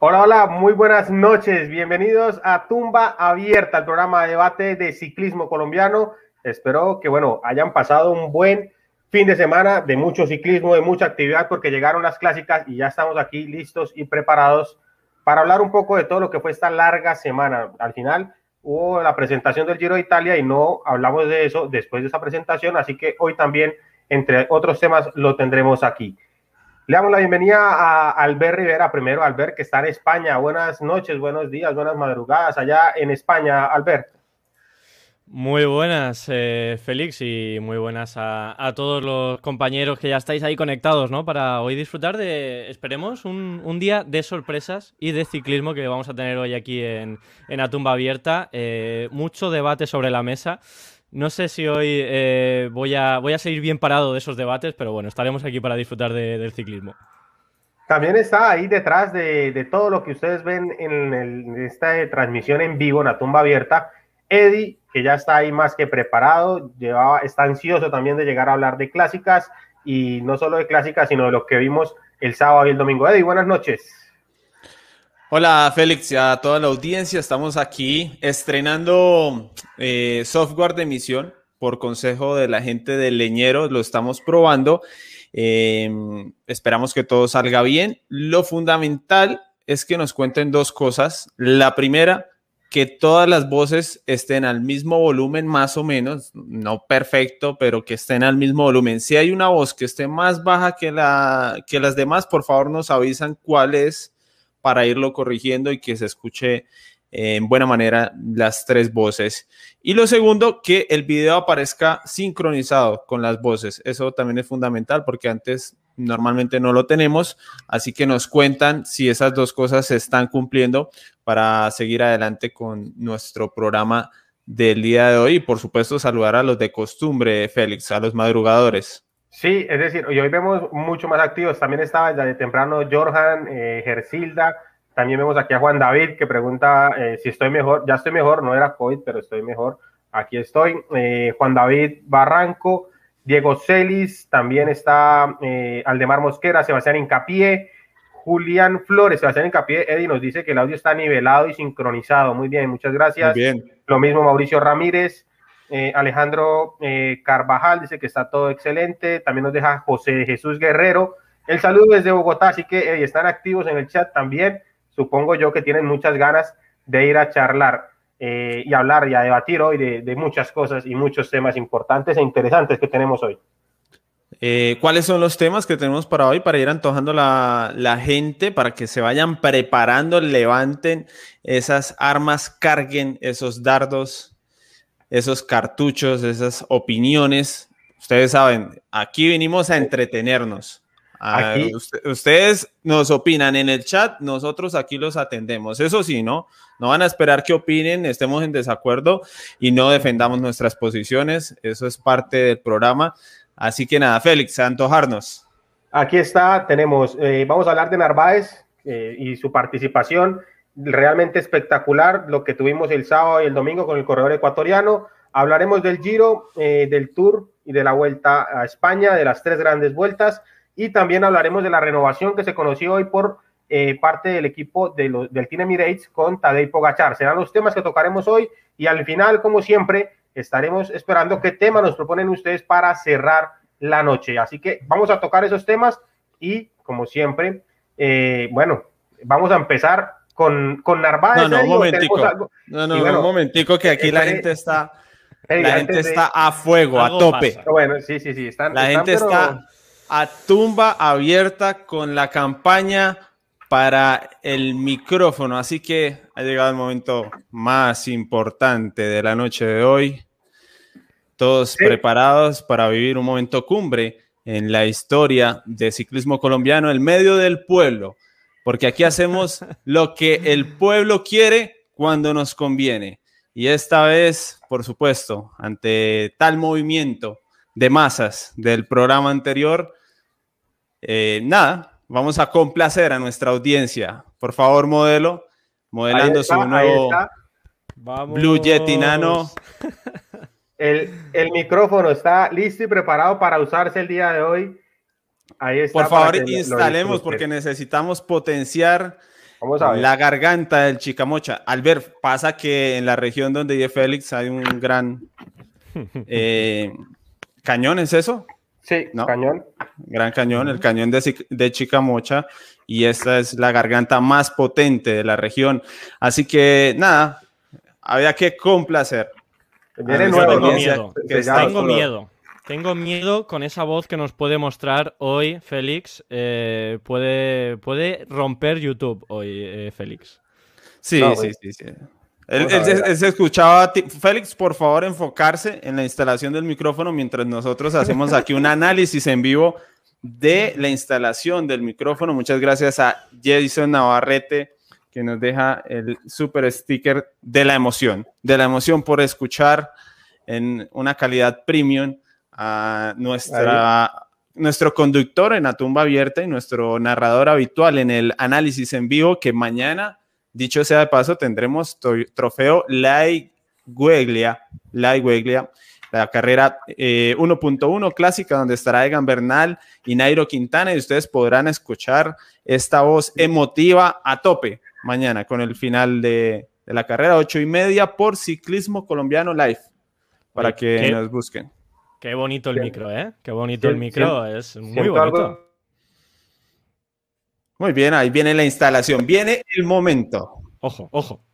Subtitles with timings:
[0.00, 1.68] Hola, hola, muy buenas noches.
[1.68, 6.12] Bienvenidos a Tumba Abierta, el programa de debate de ciclismo colombiano.
[6.44, 8.70] Espero que, bueno, hayan pasado un buen
[9.10, 12.86] fin de semana de mucho ciclismo, de mucha actividad, porque llegaron las clásicas y ya
[12.86, 14.78] estamos aquí listos y preparados
[15.24, 17.72] para hablar un poco de todo lo que fue esta larga semana.
[17.80, 22.04] Al final hubo la presentación del Giro de Italia y no hablamos de eso después
[22.04, 23.74] de esa presentación, así que hoy también,
[24.08, 26.16] entre otros temas, lo tendremos aquí.
[26.88, 30.38] Le damos la bienvenida a Albert Rivera, primero Albert, que está en España.
[30.38, 34.06] Buenas noches, buenos días, buenas madrugadas allá en España, Albert.
[35.26, 40.56] Muy buenas, eh, Félix, y muy buenas a, todos los compañeros que ya estáis ahí
[40.56, 41.26] conectados, ¿no?
[41.26, 46.14] Para hoy disfrutar de, esperemos, un, día de sorpresas y de ciclismo que vamos a
[46.14, 47.18] tener hoy aquí en,
[47.50, 48.48] en tumba abierta.
[48.52, 50.60] Eh, mucho debate sobre la mesa.
[51.10, 54.74] No sé si hoy eh, voy, a, voy a seguir bien parado de esos debates,
[54.74, 56.94] pero bueno, estaremos aquí para disfrutar del ciclismo.
[57.86, 63.00] También está ahí detrás de, todo lo que ustedes ven en, esta transmisión en vivo,
[63.00, 63.90] en la tumba abierta,
[64.28, 68.52] Eddie, que ya está ahí más que preparado, llevaba, está ansioso también de llegar a
[68.52, 69.50] hablar de clásicas
[69.86, 73.08] y no solo de clásicas, sino de lo que vimos el sábado y el domingo.
[73.08, 74.07] Eddie, buenas noches.
[75.30, 82.34] Hola Félix a toda la audiencia, estamos aquí estrenando eh, software de emisión por consejo
[82.34, 84.80] de la gente de Leñero, lo estamos probando,
[85.34, 88.00] em, esperamos que todo salga bien.
[88.08, 91.28] Lo fundamental es que nos cuenten dos cosas.
[91.36, 92.30] La primera,
[92.70, 97.94] que todas las voces estén al mismo volumen más o menos, no perfecto, pero que
[97.94, 98.98] estén al mismo volumen.
[98.98, 102.70] Si hay una voz que esté más baja que, la, que las demás, por favor
[102.70, 104.14] nos avisan cuál es
[104.60, 106.66] para irlo corrigiendo y que se escuche
[107.10, 109.48] en buena manera las tres voces.
[109.82, 113.80] Y lo segundo, que el video aparezca sincronizado con las voces.
[113.84, 117.38] Eso también es fundamental porque antes normalmente no lo tenemos.
[117.66, 120.90] Así que nos cuentan si esas dos cosas se están cumpliendo
[121.24, 124.10] para seguir adelante con nuestro programa
[124.44, 125.34] del día de hoy.
[125.36, 129.07] Y por supuesto, saludar a los de costumbre, Félix, a los madrugadores.
[129.38, 131.60] Sí, es decir, hoy vemos mucho más activos.
[131.60, 134.56] También estaba desde temprano Jorjan, eh, Gersilda.
[134.94, 137.84] También vemos aquí a Juan David que pregunta eh, si estoy mejor.
[137.86, 139.78] Ya estoy mejor, no era COVID, pero estoy mejor.
[140.10, 140.80] Aquí estoy.
[140.92, 142.88] Eh, Juan David Barranco,
[143.22, 147.70] Diego Celis, también está eh, Aldemar Mosquera, Sebastián Incapié,
[148.10, 152.34] Julián Flores, Sebastián Incapié, Eddie nos dice que el audio está nivelado y sincronizado.
[152.34, 153.34] Muy bien, muchas gracias.
[153.34, 153.62] bien.
[153.86, 155.27] Lo mismo Mauricio Ramírez.
[155.70, 159.20] Eh, Alejandro eh, Carvajal dice que está todo excelente.
[159.20, 161.16] También nos deja José Jesús Guerrero.
[161.46, 164.62] El saludo desde Bogotá, así que están activos en el chat también.
[164.90, 166.54] Supongo yo que tienen muchas ganas
[166.86, 170.94] de ir a charlar eh, y hablar y a debatir hoy de, muchas cosas y
[170.94, 173.38] muchos temas importantes e interesantes que tenemos hoy.
[174.80, 178.86] ¿Cuáles son los temas que tenemos para hoy para ir antojando la gente, para que
[178.86, 181.06] se vayan preparando, levanten
[181.42, 184.37] esas armas, carguen esos dardos
[185.10, 187.68] esos cartuchos, esas opiniones.
[187.98, 190.82] Ustedes saben, aquí venimos a entretenernos.
[192.04, 195.80] ustedes nos opinan en el chat, nosotros aquí los atendemos.
[195.80, 196.46] Eso sí, ¿no?
[196.78, 199.22] No van a esperar que opinen, estemos en desacuerdo
[199.58, 201.56] y no defendamos nuestras posiciones.
[201.62, 203.14] Eso es parte del programa.
[203.56, 205.44] Así que nada, Félix, antojarnos.
[205.90, 210.40] Aquí está, tenemos, eh, vamos a hablar de Narváez eh, y su participación
[210.80, 215.08] realmente espectacular lo que tuvimos el sábado y el domingo con el corredor ecuatoriano.
[215.32, 219.58] Hablaremos del Giro, eh, del Tour y de la Vuelta a España, de las tres
[219.58, 220.42] grandes vueltas.
[220.76, 224.90] Y también hablaremos de la renovación que se conoció hoy por eh, parte del equipo
[224.90, 227.16] de del Team Emirates con Tadej Pogachar.
[227.16, 231.82] Serán los temas que tocaremos hoy y al final, como siempre, estaremos esperando qué tema
[231.82, 233.50] nos proponen ustedes para cerrar
[233.80, 234.38] la noche.
[234.38, 236.00] Así que vamos a tocar esos temas
[236.38, 237.64] y, como siempre,
[237.96, 238.84] eh, bueno,
[239.24, 241.42] vamos a empezar con, con Narváez.
[241.42, 242.48] No, no, un momentico.
[242.68, 244.92] No, no, un momentico que aquí la gente está,
[245.48, 247.60] la gente está a fuego, a tope.
[247.66, 248.46] Bueno, sí, sí, sí.
[248.46, 249.66] Están, la gente está
[250.08, 253.18] a tumba abierta con la campaña
[253.68, 255.58] para el micrófono.
[255.58, 260.24] Así que ha llegado el momento más importante de la noche de hoy.
[261.34, 267.36] Todos preparados para vivir un momento cumbre en la historia de ciclismo colombiano, el medio
[267.36, 268.14] del pueblo
[268.64, 273.20] porque aquí hacemos lo que el pueblo quiere cuando nos conviene.
[273.54, 277.40] Y esta vez, por supuesto, ante tal movimiento
[277.74, 279.94] de masas del programa anterior,
[281.00, 284.24] eh, nada, vamos a complacer a nuestra audiencia.
[284.38, 285.44] Por favor, modelo,
[285.90, 287.10] modelando su nuevo
[288.28, 289.50] Blue Yeti Nano.
[290.76, 294.80] El, el micrófono está listo y preparado para usarse el día de hoy
[295.92, 299.18] Por favor, instalemos porque necesitamos potenciar
[299.60, 300.00] Vamos a ver.
[300.00, 301.62] La garganta del Chicamocha.
[301.66, 305.20] Albert, pasa que en la región donde vive Félix hay un gran
[306.26, 306.92] eh,
[307.62, 308.46] cañón, ¿es eso?
[308.82, 309.64] Sí, cañón.
[309.98, 312.46] Gran cañón, el cañón de, de Chicamocha.
[312.86, 315.82] Y esta es la garganta más potente de la región.
[316.20, 317.42] Así que nada,
[318.00, 319.30] había que complacer.
[319.96, 321.12] Viene tengo miedo.
[321.28, 322.30] tengo miedo.
[322.68, 326.22] Tengo miedo con esa voz que nos puede mostrar hoy Félix.
[326.28, 330.42] Eh, puede, puede romper YouTube hoy, eh, Félix.
[331.00, 331.86] Sí, sí, sí, sí.
[332.46, 333.90] Él, se, escuchaba.
[334.20, 339.26] Félix, por favor, enfocarse en la instalación del micrófono mientras nosotros hacemos aquí un análisis
[339.28, 339.76] en vivo
[340.20, 342.34] de la instalación del micrófono.
[342.34, 344.76] Muchas gracias a Jason Navarrete
[345.10, 349.90] que nos deja el super sticker de la emoción, de la emoción por escuchar
[350.46, 352.14] en una calidad premium
[352.60, 358.92] a nuestra, nuestro conductor en la tumba abierta y nuestro narrador habitual en el análisis
[358.94, 360.18] en vivo, que mañana,
[360.52, 362.00] dicho sea de paso, tendremos
[362.34, 363.52] trofeo Lai
[363.86, 364.60] Gueglia,
[364.90, 365.70] Lai Gueglia,
[366.10, 371.68] la carrera 1.1 eh, clásica donde estará Egan Bernal y Nairo Quintana y ustedes podrán
[371.68, 377.66] escuchar esta voz emotiva a tope mañana con el final de, la carrera 8 y
[377.66, 379.78] media por Ciclismo Colombiano Live
[380.52, 381.70] para que nos busquen.
[382.18, 383.32] Qué bonito el micro, ¿eh?
[383.42, 385.64] Qué bonito el micro, es muy bonito.
[387.78, 390.62] Muy bien, ahí viene la instalación, viene el momento.
[390.80, 391.44] Ojo, ojo.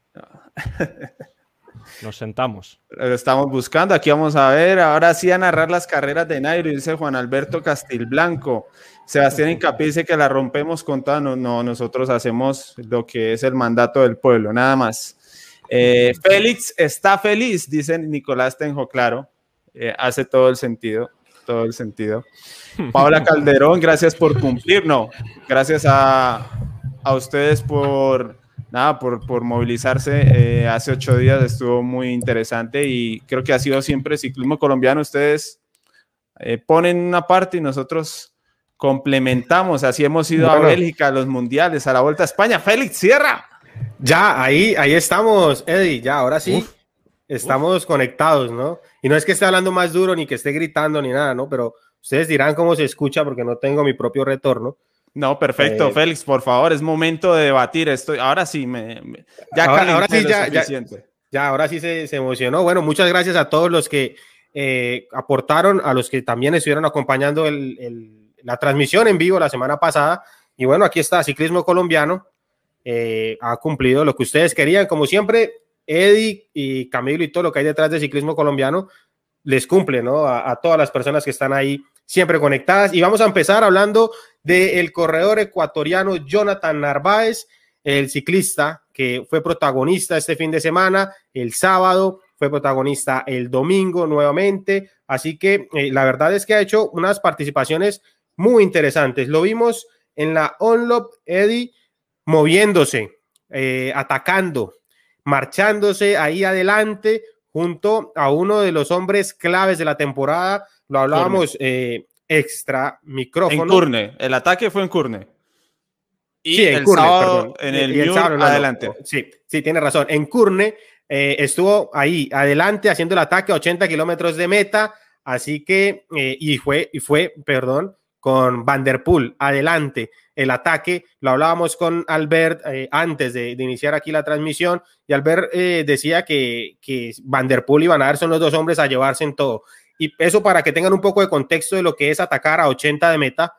[2.03, 2.81] Nos sentamos.
[2.89, 6.71] Lo estamos buscando, aquí vamos a ver, ahora sí a narrar las carreras de Nairo,
[6.71, 8.69] dice Juan Alberto Castilblanco.
[9.07, 13.43] Sebastián Incapí dice que la rompemos con toda, no, no, nosotros hacemos lo que es
[13.43, 15.19] el mandato del pueblo, nada más.
[15.69, 19.29] Eh, Félix está feliz, dice Nicolás Tenjo, claro.
[19.75, 21.11] Eh, hace todo el sentido,
[21.45, 22.25] todo el sentido.
[22.93, 25.11] Paula Calderón, gracias por cumplir, no,
[25.49, 26.49] gracias a,
[27.03, 28.39] a ustedes por,
[28.71, 30.23] nada, por, por movilizarse.
[30.63, 35.01] Eh, hace ocho días estuvo muy interesante y creo que ha sido siempre ciclismo colombiano.
[35.01, 35.61] Ustedes
[36.39, 38.33] eh, ponen una parte y nosotros
[38.77, 39.83] complementamos.
[39.83, 42.61] Así hemos ido a Bélgica, a los mundiales, a la Vuelta a España.
[42.61, 43.49] Félix, cierra.
[43.99, 46.65] Ya, ahí, ahí estamos, Eddie, ya, ahora sí.
[47.37, 48.81] Estamos conectados, ¿no?
[49.03, 51.49] Y no es que esté hablando más duro ni que esté gritando ni nada, ¿no?
[51.49, 54.79] Pero ustedes dirán cómo se escucha porque no tengo mi propio retorno.
[55.15, 58.15] No, perfecto, eh, Félix, por favor, es momento de debatir esto.
[58.21, 59.01] Ahora sí, me,
[59.55, 60.49] ya ahora, sí, ya,
[61.31, 62.65] ya, ahora sí se, se, emocionó.
[62.65, 64.17] Bueno, muchas gracias a todos los que
[64.53, 69.79] eh, aportaron, a los que también estuvieron acompañando el, la transmisión en vivo la semana
[69.79, 70.23] pasada.
[70.57, 72.29] Y bueno, aquí está Ciclismo Colombiano.
[72.85, 74.87] Eh, ha cumplido lo que ustedes querían.
[74.87, 78.89] Como siempre, Eddie y Camilo y todo lo que hay detrás de ciclismo colombiano
[79.45, 80.27] les cumple, ¿no?
[80.27, 82.95] A, todas las personas que están ahí siempre conectadas.
[82.95, 84.11] Y vamos a empezar hablando
[84.43, 87.47] del corredor ecuatoriano Jonathan Narváez,
[87.83, 94.07] el ciclista que fue protagonista este fin de semana, el sábado, fue protagonista el domingo
[94.07, 94.91] nuevamente.
[95.07, 98.03] Así que eh, la verdad es que ha hecho unas participaciones
[98.37, 99.29] muy interesantes.
[99.29, 99.87] Lo vimos
[100.17, 101.73] en la Onlop, Eddie,
[102.27, 103.19] moviéndose,
[103.51, 104.75] eh, atacando,
[105.25, 107.23] marchándose ahí adelante
[107.53, 110.67] junto a uno de los hombres claves de la temporada.
[110.89, 113.63] Lo hablábamos eh, extra micrófono.
[113.63, 115.27] En Curne, el ataque fue en Curne.
[116.43, 118.91] Y sí, en el Curne, en el, adelante.
[119.05, 120.07] Sí, sí, tiene razón.
[120.11, 120.75] En Curne
[121.09, 124.95] eh, estuvo ahí adelante haciendo el ataque a 80 kilómetros de meta.
[125.25, 131.05] Así que, eh, y fue, y fue, perdón, con Vanderpool adelante el ataque.
[131.21, 136.25] Lo hablábamos con Albert eh, antes de, iniciar aquí la transmisión y Albert eh, decía
[136.25, 139.35] que, que Van Der Poel y Van Aert son los dos hombres a llevarse en
[139.35, 139.65] todo.
[139.99, 142.69] Y eso para que tengan un poco de contexto de lo que es atacar a
[142.69, 143.55] 80 de meta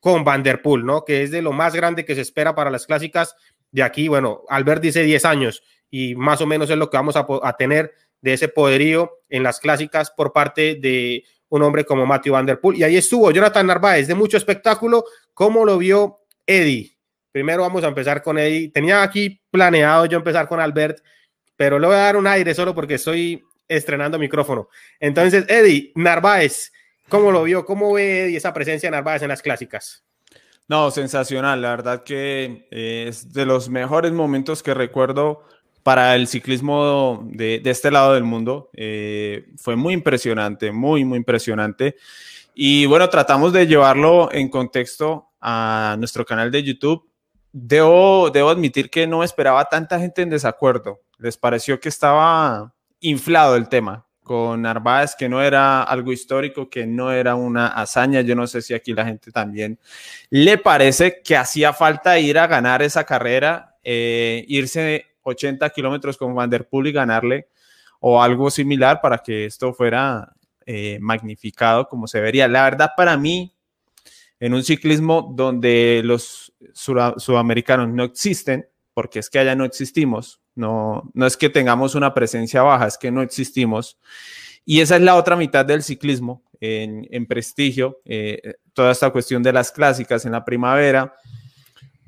[0.00, 1.04] con Van Der Poel, ¿no?
[1.04, 3.36] Que es de lo más grande que se espera para las clásicas
[3.70, 4.08] de aquí.
[4.08, 7.56] Bueno, Albert dice 10 años y más o menos es lo que vamos a, a
[7.56, 12.46] tener de ese poderío en las clásicas por parte de un hombre como Matthew Van
[12.46, 12.78] Der Poel.
[12.78, 15.04] Y ahí estuvo Jonathan Narváez, de mucho espectáculo.
[15.34, 16.96] ¿Cómo lo vio Eddie?
[17.32, 18.70] Primero vamos a empezar con Eddie.
[18.70, 20.98] Tenía aquí planeado yo empezar con Albert,
[21.56, 24.68] pero le voy a dar un aire solo porque estoy estrenando micrófono.
[24.98, 26.72] Entonces, Eddie, Narváez,
[27.08, 27.64] ¿cómo lo vio?
[27.64, 30.04] ¿Cómo ve Eddie esa presencia de Narváez en las clásicas?
[30.68, 31.62] No, sensacional.
[31.62, 35.44] La verdad que eh, es de los mejores momentos que recuerdo
[35.88, 38.68] para el ciclismo de, este lado del mundo.
[38.74, 41.96] Eh, fue muy impresionante, muy, muy impresionante.
[42.54, 47.08] Y bueno, tratamos de llevarlo en contexto a nuestro canal de YouTube.
[47.52, 51.00] Debo, debo admitir que no esperaba tanta gente en desacuerdo.
[51.16, 56.86] Les pareció que estaba inflado el tema con Narváez, que no era algo histórico, que
[56.86, 58.20] no era una hazaña.
[58.20, 59.78] Yo no sé si aquí la gente también
[60.28, 66.34] le parece que hacía falta ir a ganar esa carrera eh, irse 80 kilómetros con
[66.34, 67.48] Van Der Poel y ganarle
[68.00, 70.32] o algo similar para que esto fuera
[70.66, 72.48] eh, magnificado como se vería.
[72.48, 73.54] La verdad, para mí,
[74.40, 81.10] en un ciclismo donde los sudamericanos no existen, porque es que allá no existimos, no,
[81.14, 83.98] no es que tengamos una presencia baja, es que no existimos.
[84.64, 89.52] Y esa es la otra mitad del ciclismo en, prestigio, eh, toda esta cuestión de
[89.52, 91.14] las clásicas en la primavera.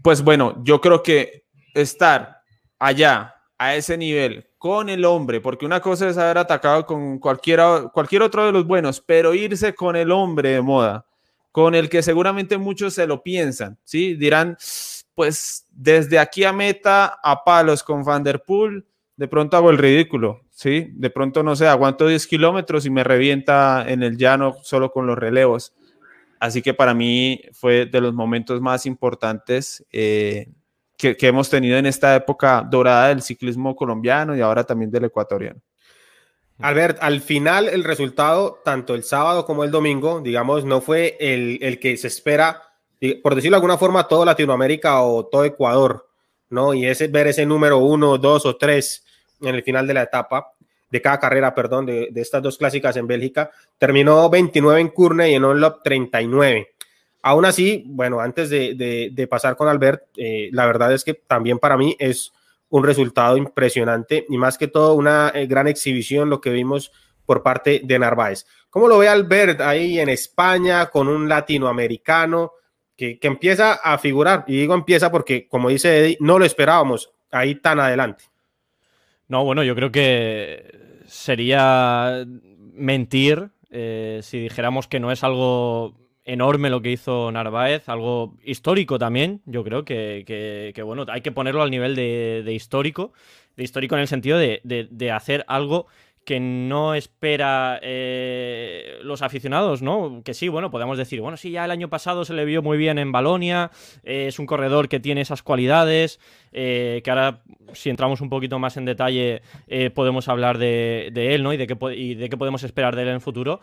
[0.03, 2.40] Pues bueno, yo creo que estar
[2.81, 7.91] allá a ese nivel con el hombre, porque una cosa es haber atacado con cualquiera,
[7.93, 11.07] cualquier otro de los buenos, pero irse con el hombre de moda,
[11.53, 14.15] con el que seguramente muchos se lo piensan, ¿sí?
[14.15, 14.57] Dirán,
[15.15, 20.89] pues desde aquí a meta, a palos con Van de pronto hago el ridículo, ¿sí?
[20.95, 25.07] De pronto, no sé, aguanto 10 kilómetros y me revienta en el llano solo con
[25.07, 25.75] los relevos.
[26.39, 30.49] Así que para mí fue de los momentos más importantes eh,
[31.01, 35.61] que, hemos tenido en esta época dorada del ciclismo colombiano y ahora también del ecuatoriano.
[36.59, 41.59] Albert, al final el resultado, tanto el sábado como el domingo, digamos, no fue el,
[41.63, 42.63] el que se espera,
[43.23, 46.07] por decirlo de alguna forma, todo Latinoamérica o todo Ecuador,
[46.51, 46.75] ¿no?
[46.75, 49.05] Y ese ver ese número uno, dos o tres
[49.41, 50.53] en el final de la etapa,
[50.91, 55.31] de cada carrera, perdón, de, de estas dos clásicas en Bélgica, terminó 29 en Curne
[55.31, 56.75] y en Onlop 39.
[57.23, 61.77] Aún así, bueno, antes de, pasar con Albert, eh, la verdad es que también para
[61.77, 62.33] mí es
[62.71, 66.93] un resultado impresionante y más que todo una eh, gran exhibición lo que vimos
[67.27, 68.47] por parte de Narváez.
[68.71, 72.53] ¿Cómo lo ve Albert ahí en España con un latinoamericano
[72.97, 74.45] que, que empieza a figurar?
[74.47, 78.25] Y digo empieza porque, como dice Eddie, no lo esperábamos ahí tan adelante.
[79.29, 82.25] No, bueno, yo creo que sería
[82.73, 85.95] mentir eh, si dijéramos que no es algo
[86.33, 91.63] enorme lo que hizo Narváez, algo histórico también, yo creo que, bueno, hay que ponerlo
[91.63, 93.13] al nivel de, histórico,
[93.57, 95.87] de histórico en el sentido de, hacer algo
[96.25, 100.23] que no espera eh, los aficionados, ¿no?
[100.23, 102.79] Que sí, bueno, podemos decir, bueno, sí, ya el año pasado se le vio muy
[102.79, 103.73] bien en Balonia,
[104.05, 106.21] eh, es un corredor que tiene esas cualidades,
[106.53, 109.43] eh, que ahora, si entramos un poquito más en detalle,
[109.95, 111.53] podemos hablar de, él, ¿no?
[111.53, 113.61] Y de, qué, y de qué podemos esperar de él en el futuro.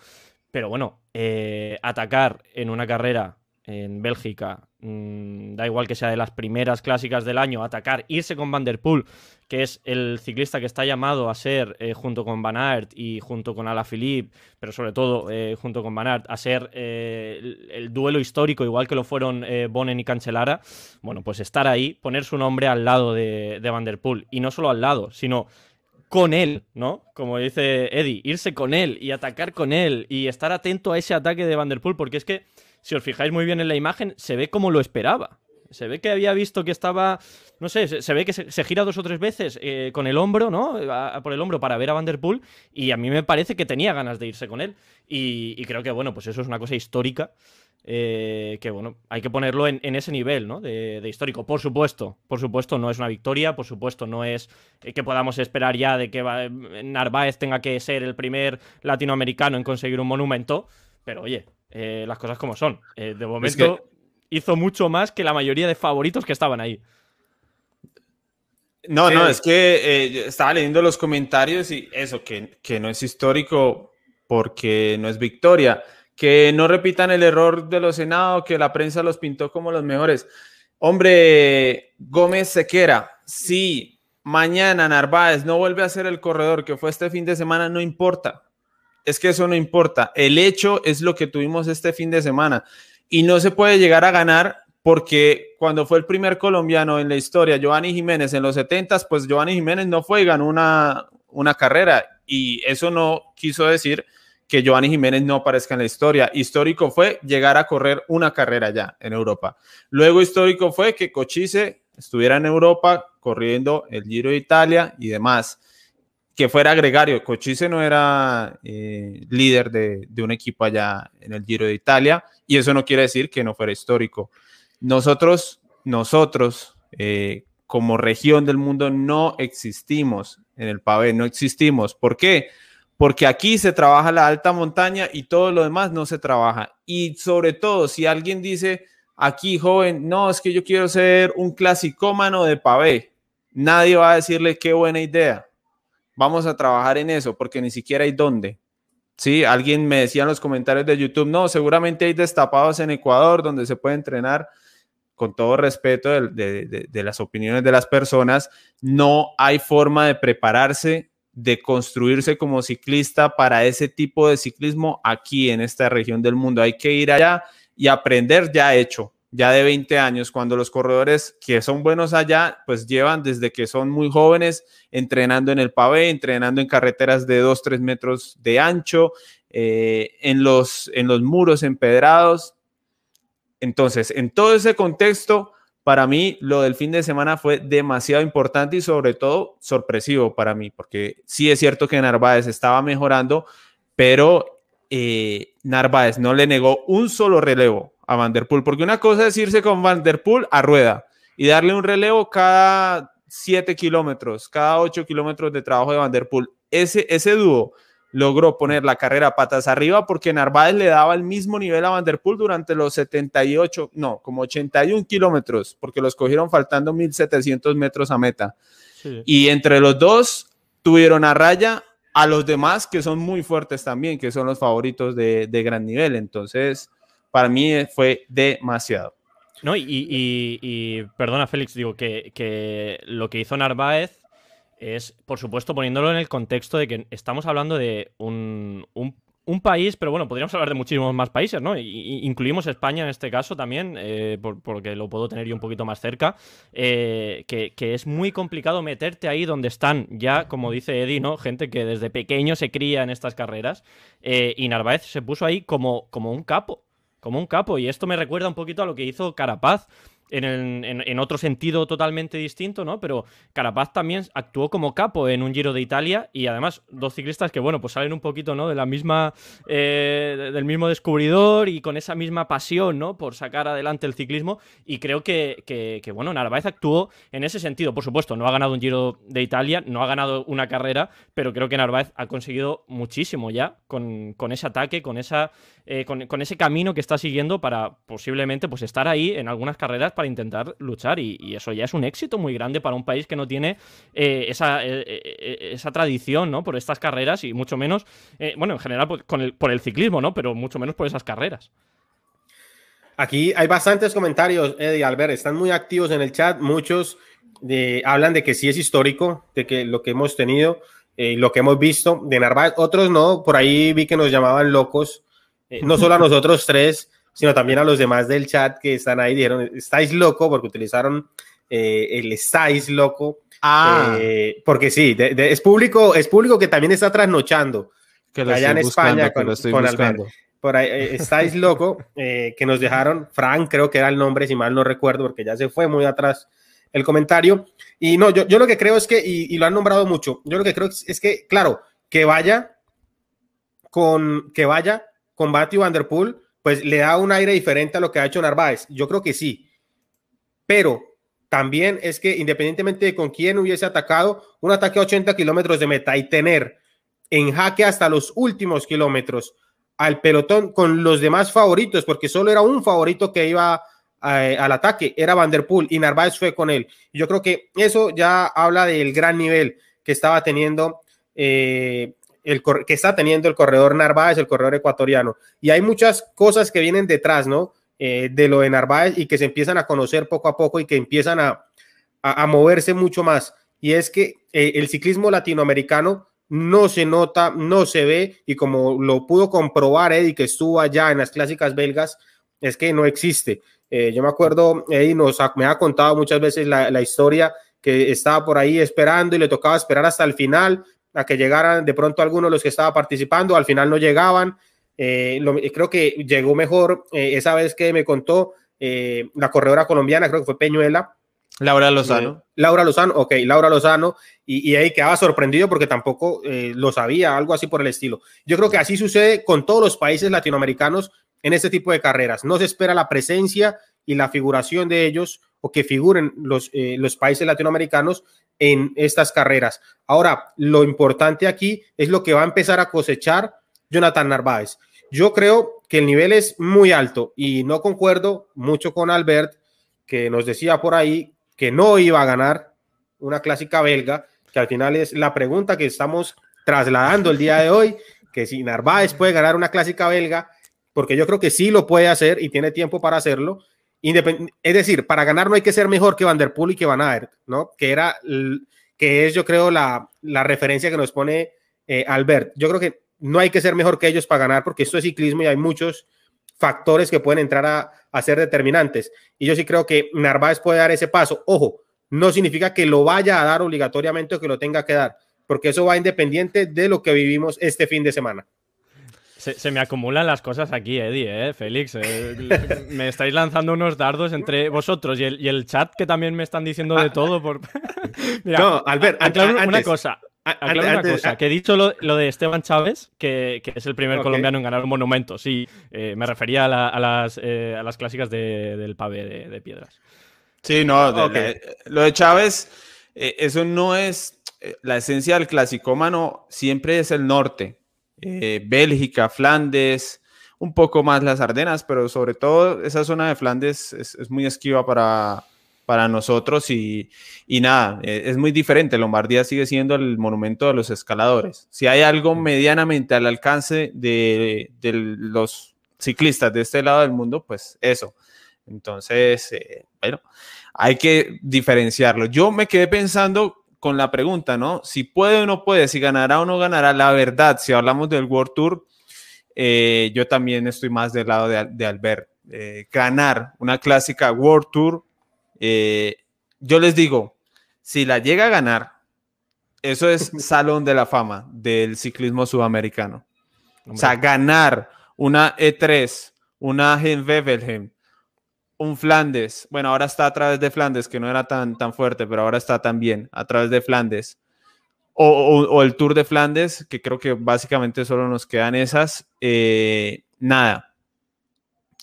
[0.57, 6.17] Pero bueno, eh, atacar en una carrera en Bélgica, mm, da igual que sea de
[6.17, 9.05] las primeras clásicas del año, atacar, irse con Van Der Poel,
[9.47, 13.19] que es el ciclista que está llamado a ser, eh, junto con Van Aert y
[13.19, 18.19] junto con Alaphilippe, pero sobre todo eh, junto con Van Aert, a ser el, duelo
[18.19, 20.61] histórico, igual que lo fueron Bonen y Cancelara,
[21.03, 24.39] bueno, pues estar ahí, poner su nombre al lado de, de Van Der Poel, y
[24.39, 25.45] no solo al lado, sino
[26.09, 27.03] con él, ¿no?
[27.13, 31.13] Como dice Eddie, irse con él y atacar con él y estar atento a ese
[31.13, 32.45] ataque de Vanderpool, porque es que,
[32.81, 35.39] si os fijáis muy bien en la imagen, se ve como lo esperaba.
[35.69, 37.19] Se ve que había visto que estaba,
[37.59, 40.49] no sé, se, ve que se, gira dos o tres veces eh, con el hombro,
[40.49, 40.79] ¿no?
[41.21, 44.17] por el hombro para ver a Vanderpool y a mí me parece que tenía ganas
[44.17, 44.75] de irse con él.
[45.09, 47.31] y creo que, bueno, pues eso es una cosa histórica
[47.89, 50.59] eh, que bueno, hay que ponerlo en, ese nivel ¿no?
[50.59, 51.45] de, histórico.
[51.45, 54.49] Por supuesto, por supuesto, no es una victoria, por supuesto, no es
[54.83, 56.21] eh, que podamos esperar ya de que
[56.83, 60.67] Narváez tenga que ser el primer latinoamericano en conseguir un monumento,
[61.05, 62.81] pero oye, eh, las cosas como son.
[62.97, 63.89] de momento
[64.29, 66.81] hizo mucho más que la mayoría de favoritos que estaban ahí.
[68.89, 73.93] No, no, es que estaba leyendo los comentarios y eso, que, que no es histórico
[74.27, 75.81] porque no es victoria
[76.17, 79.83] que no repitan el error de los senados, que la prensa los pintó como los
[79.83, 80.27] mejores.
[80.79, 87.11] Hombre, Gómez Sequera, si mañana Narváez no vuelve a ser el corredor que fue este
[87.11, 88.43] fin de semana, no importa.
[89.05, 90.11] Es que eso no importa.
[90.15, 92.63] El hecho es lo que tuvimos este fin de semana.
[93.07, 97.15] Y no se puede llegar a ganar porque cuando fue el primer colombiano en la
[97.15, 101.53] historia, Giovanni Jiménez, en los 70, pues Giovanni Jiménez no fue y ganó una, una
[101.53, 102.21] carrera.
[102.25, 104.03] Y eso no quiso decir
[104.47, 106.31] que Giovanni Jiménez no aparezca en la historia.
[106.33, 109.57] Histórico fue llegar a correr una carrera ya en Europa.
[109.89, 115.59] Luego histórico fue que Cochise estuviera en Europa corriendo el Giro de Italia y demás.
[116.33, 117.23] Que fuera gregario.
[117.23, 122.57] Cochise no era eh, líder de, un equipo allá en el Giro de Italia y
[122.57, 124.29] eso no quiere decir que no fuera histórico.
[124.79, 131.95] Nosotros, nosotros, eh, como región del mundo, no existimos en el pavé, no existimos.
[131.95, 132.49] ¿Por qué?
[133.27, 136.75] Aquí se trabaja la alta montaña y todo lo demás no se trabaja.
[136.85, 138.85] Y sobre todo, si alguien dice
[139.15, 143.13] aquí, joven, no, es que yo quiero ser un clasicómano de pavé,
[143.51, 145.47] nadie va a decirle qué buena idea.
[146.15, 148.59] Vamos a trabajar en eso, porque ni siquiera hay dónde.
[149.17, 153.41] Sí, alguien me decía en los comentarios de YouTube, no, seguramente hay destapados en Ecuador
[153.41, 154.47] donde se puede entrenar.
[155.15, 158.51] con todo respeto de, las opiniones de las personas,
[158.81, 165.51] no hay forma de prepararse, de construirse como ciclista para ese tipo de ciclismo aquí
[165.51, 166.63] en esta región del mundo.
[166.63, 167.43] Hay que ir allá
[167.75, 172.57] y aprender ya hecho, ya de 20 años, cuando los corredores que son buenos allá,
[172.65, 177.37] pues llevan desde que son muy jóvenes entrenando en el pavé, entrenando en carreteras de
[177.37, 179.11] 2, 3 metros de ancho,
[179.51, 182.55] eh, en, los, en los muros empedrados.
[183.59, 185.51] Entonces, en todo ese contexto,
[185.87, 190.53] para mí lo del fin de semana fue demasiado importante y sobre todo sorpresivo para
[190.53, 193.45] mí, porque sí es cierto que Narváez estaba mejorando,
[193.95, 199.37] pero eh, Narváez no le negó un solo relevo a Vanderpool, porque una cosa es
[199.37, 201.05] irse con Vanderpool a rueda
[201.37, 206.51] y darle un relevo cada 7 kilómetros, cada 8 kilómetros de trabajo de Vanderpool.
[206.69, 207.71] Ese, ese dúo
[208.11, 212.37] logró poner la carrera patas arriba porque Narváez le daba el mismo nivel a Vanderpool
[212.37, 218.55] durante los 78, no, como 81 kilómetros, porque los cogieron faltando 1700 metros a meta.
[219.25, 220.49] Y entre los dos
[220.81, 221.83] tuvieron a raya
[222.13, 226.15] a los demás que son muy fuertes también, que son los favoritos de, gran nivel.
[226.15, 226.89] Entonces,
[227.31, 229.15] para mí fue demasiado.
[229.63, 234.19] No, y, perdona, Félix, digo que, que lo que hizo Narváez
[234.79, 238.85] es, por supuesto, poniéndolo en el contexto de que estamos hablando de un,
[239.63, 241.77] país, pero bueno, podríamos hablar de muchísimos más países, ¿no?
[241.77, 245.85] Y, incluimos España en este caso también, eh, porque lo puedo tener yo un poquito
[245.85, 246.35] más cerca,
[246.73, 251.37] eh, que, es muy complicado meterte ahí donde están ya, como dice Eddie, ¿no?
[251.37, 253.83] Gente que desde pequeño se cría en estas carreras,
[254.21, 256.83] eh, y Narváez se puso ahí como, como un capo,
[257.19, 259.87] como un capo, y esto me recuerda un poquito a lo que hizo Carapaz
[260.29, 262.99] en, otro sentido totalmente distinto, ¿no?
[262.99, 267.51] Pero Carapaz también actuó como capo en un Giro de Italia y además dos ciclistas
[267.51, 268.67] que, bueno, pues salen un poquito, ¿no?
[268.67, 269.33] De la misma,
[269.67, 273.17] eh, del mismo descubridor y con esa misma pasión, ¿no?
[273.17, 277.93] Por sacar adelante el ciclismo y creo que, que, bueno, Narváez actuó en ese sentido.
[277.93, 281.53] Por supuesto, no ha ganado un Giro de Italia, no ha ganado una carrera, pero
[281.53, 285.51] creo que Narváez ha conseguido muchísimo ya con, con ese ataque, con, esa,
[285.85, 289.77] eh, con, con ese camino que está siguiendo para posiblemente pues estar ahí en algunas
[289.77, 293.27] carreras para intentar luchar y, eso ya es un éxito muy grande para un país
[293.27, 293.77] que no tiene
[294.15, 296.63] eh, esa, eh, eh, esa, tradición ¿no?
[296.63, 298.07] por estas carreras y mucho menos,
[298.57, 300.33] bueno, en general por, con el, por el ciclismo, ¿no?
[300.33, 301.69] pero mucho menos por esas carreras.
[303.15, 307.19] Aquí hay bastantes comentarios, Eddie Albert, están muy activos en el chat, muchos
[307.61, 310.81] de, hablan de que sí es histórico, de que lo que hemos tenido,
[311.15, 315.23] lo que hemos visto de Narváez, otros no, por ahí vi que nos llamaban locos,
[315.83, 319.35] no solo a nosotros tres, sino también a los demás del chat que están ahí,
[319.35, 321.29] dijeron, estáis loco, porque utilizaron
[321.69, 323.41] eh, el estáis loco.
[323.61, 324.17] Ah.
[324.19, 327.91] Eh, porque sí, es, público, es público que también está trasnochando.
[328.33, 329.85] Que allá en España con, con
[330.59, 334.55] Por ahí, eh, estáis loco, que nos dejaron, Frank creo que era el nombre, si
[334.55, 336.47] mal no recuerdo, porque ya se fue muy atrás
[336.91, 337.67] el comentario.
[337.99, 340.57] Y no, yo, yo lo que creo es que, y, lo han nombrado mucho, yo
[340.57, 342.77] lo que creo es, que, claro, que vaya
[343.91, 348.19] con, que vaya con Batty Vanderpool pues le da un aire diferente a lo que
[348.19, 348.87] ha hecho Narváez.
[348.89, 349.69] Yo creo que sí.
[350.65, 351.01] Pero
[351.47, 355.87] también es que independientemente de con quién hubiese atacado, un ataque a 80 kilómetros de
[355.87, 356.77] meta y tener
[357.29, 359.55] en jaque hasta los últimos kilómetros
[359.95, 363.81] al pelotón con los demás favoritos, porque solo era un favorito que iba
[364.21, 366.89] eh, al ataque, era Vanderpool y Narváez fue con él.
[367.13, 370.99] Yo creo que eso ya habla del gran nivel que estaba teniendo
[371.33, 372.15] eh,
[372.47, 375.35] el, que está teniendo el corredor Narváez, el corredor ecuatoriano.
[375.59, 377.73] Y hay muchas cosas que vienen detrás, ¿no?
[377.99, 380.85] Eh, de lo de Narváez y que se empiezan a conocer poco a poco y
[380.85, 381.65] que empiezan a,
[382.21, 383.53] a, moverse mucho más.
[383.81, 389.03] Y es que eh, el ciclismo latinoamericano no se nota, no se ve, y como
[389.03, 392.17] lo pudo comprobar Eddie, que estuvo allá en las clásicas belgas,
[392.61, 393.61] es que no existe.
[393.89, 398.45] Eh, yo me acuerdo, Eddie nos me ha contado muchas veces la, historia que estaba
[398.45, 400.85] por ahí esperando y le tocaba esperar hasta el final
[401.17, 404.55] a que llegaran de pronto algunos de los que estaban participando, al final no llegaban.
[404.95, 405.41] Eh,
[405.73, 410.41] creo que llegó mejor eh, esa vez que me contó eh, la corredora colombiana, creo
[410.41, 411.15] que fue Peñuela.
[411.59, 412.43] Laura Lozano.
[412.53, 417.65] Laura Lozano, ok, Laura Lozano, y, ahí quedaba sorprendido porque tampoco lo sabía, algo así
[417.65, 418.21] por el estilo.
[418.45, 422.45] Yo creo que así sucede con todos los países latinoamericanos en este tipo de carreras.
[422.45, 427.17] No se espera la presencia y la figuración de ellos o que figuren los, los
[427.17, 428.23] países latinoamericanos
[428.59, 429.81] en estas carreras.
[430.05, 433.55] Ahora, lo importante aquí es lo que va a empezar a cosechar
[433.89, 434.77] Jonathan Narváez.
[435.11, 439.53] Yo creo que el nivel es muy alto y no concuerdo mucho con Albert,
[440.05, 442.73] que nos decía por ahí que no iba a ganar
[443.19, 447.69] una clásica belga, que al final es la pregunta que estamos trasladando el día de
[447.69, 447.95] hoy,
[448.33, 450.49] que si Narváez puede ganar una clásica belga,
[450.93, 453.59] porque yo creo que sí lo puede hacer y tiene tiempo para hacerlo,
[454.01, 456.85] es decir, para ganar no hay que ser mejor que Van Der Poel y que
[456.85, 457.71] Van Aert, ¿no?
[457.77, 458.15] Que era,
[458.97, 461.51] que es yo creo la, la referencia que nos pone
[461.87, 462.53] eh, Albert.
[462.55, 465.03] Yo creo que no hay que ser mejor que ellos para ganar porque esto es
[465.03, 466.07] ciclismo y hay muchos
[466.57, 469.11] factores que pueden entrar a, a ser determinantes.
[469.37, 471.43] Y yo sí creo que Narváez puede dar ese paso.
[471.45, 475.17] Ojo, no significa que lo vaya a dar obligatoriamente o que lo tenga que dar,
[475.45, 478.47] porque eso va independiente de lo que vivimos este fin de semana.
[479.55, 481.53] Se, me acumulan las cosas aquí, Eddie, ¿eh?
[481.53, 481.95] Félix.
[481.95, 486.63] Eh, me estáis lanzando unos dardos entre vosotros y el, chat que también me están
[486.63, 487.13] diciendo de ah.
[487.13, 487.41] todo.
[487.41, 487.61] Por...
[488.43, 489.21] no, Albert,
[489.67, 490.19] una cosa.
[490.61, 494.63] una cosa, que he dicho lo, de Esteban Chávez, que, es el primer colombiano en
[494.63, 495.37] ganar un monumento.
[495.37, 499.99] Sí, eh, me refería a, las, eh, a, las, clásicas del pavé de piedras.
[500.61, 501.29] Sí, no, lo
[502.01, 502.69] de Chávez,
[503.15, 507.79] eh, eso no es eh, la esencia del clasicómano, siempre es el norte.
[508.21, 510.21] Eh, Bélgica, Flandes,
[510.59, 514.85] un poco más las Ardenas, pero sobre todo esa zona de Flandes es, muy esquiva
[514.85, 515.43] para,
[515.85, 517.09] para nosotros y,
[517.47, 518.97] nada, es muy diferente.
[518.97, 521.67] Lombardía sigue siendo el monumento de los escaladores.
[521.69, 527.43] Si hay algo medianamente al alcance de, de los ciclistas de este lado del mundo,
[527.45, 528.15] pues eso.
[528.65, 529.55] Entonces,
[530.01, 530.21] bueno,
[530.73, 532.25] hay que diferenciarlo.
[532.25, 534.81] Yo me quedé pensando con la pregunta, ¿no?
[534.83, 538.25] Si puede o no puede, si ganará o no ganará, la verdad, si hablamos del
[538.25, 538.87] World Tour,
[539.55, 542.29] eh, yo también estoy más del lado de, Albert.
[542.49, 545.03] Eh, ganar una clásica World Tour,
[545.59, 546.17] eh,
[546.59, 547.37] yo les digo,
[547.81, 548.91] si la llega a ganar,
[549.81, 553.25] eso es salón de la fama del ciclismo sudamericano.
[553.85, 557.25] O sea, ganar una E3, una Gen
[558.77, 562.27] un Flandes, bueno, ahora está a través de Flandes, que no era tan, tan fuerte,
[562.27, 564.37] pero ahora está también a través de Flandes.
[565.19, 569.27] O, el Tour de Flandes, que creo que básicamente solo nos quedan esas.
[569.41, 570.93] Eh, nada,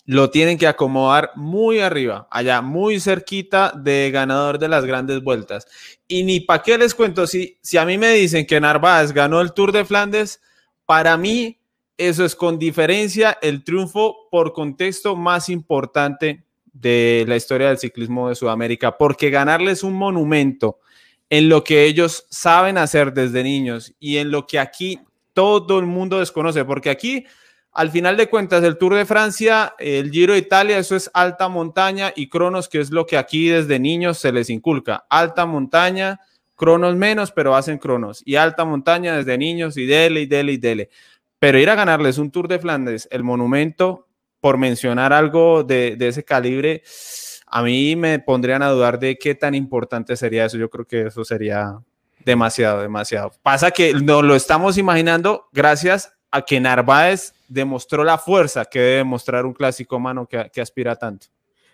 [0.05, 5.67] lo tienen que acomodar muy arriba, allá, muy cerquita de ganador de las grandes vueltas.
[6.09, 9.41] Y ni para qué les cuento, si, si a mí me dicen que Narváez ganó
[9.41, 10.41] el Tour de Flandes,
[10.85, 11.61] para mí
[11.97, 18.29] eso es con diferencia el triunfo por contexto más importante de la historia del ciclismo
[18.29, 20.81] de Sudamérica, porque ganarles un monumento
[21.31, 25.01] en lo que ellos saben hacer desde niños y en lo que aquí
[25.33, 27.25] todo el mundo desconoce, porque aquí,
[27.73, 31.49] al final de cuentas, el Tour de Francia, el Giro de Italia, eso es alta
[31.49, 35.07] montaña y cronos, que es lo que aquí desde niños se les inculca.
[35.09, 36.21] Alta montaña,
[36.55, 38.23] cronos menos, pero hacen cronos.
[38.25, 40.91] Y alta montaña desde niños y dele y dele y dele.
[41.41, 44.07] Pero ir a ganarles un Tour de Flandes, el monumento,
[44.45, 46.83] por mencionar algo de, ese calibre,
[47.47, 50.59] a mí me pondrían a dudar de qué tan importante sería eso.
[50.59, 51.79] Yo creo que eso sería
[52.27, 53.33] demasiado, demasiado.
[53.43, 58.97] Pasa que no lo estamos imaginando gracias a que Narváez demostró la fuerza que debe
[58.97, 61.29] demostrar un clásico humano que, aspira tanto.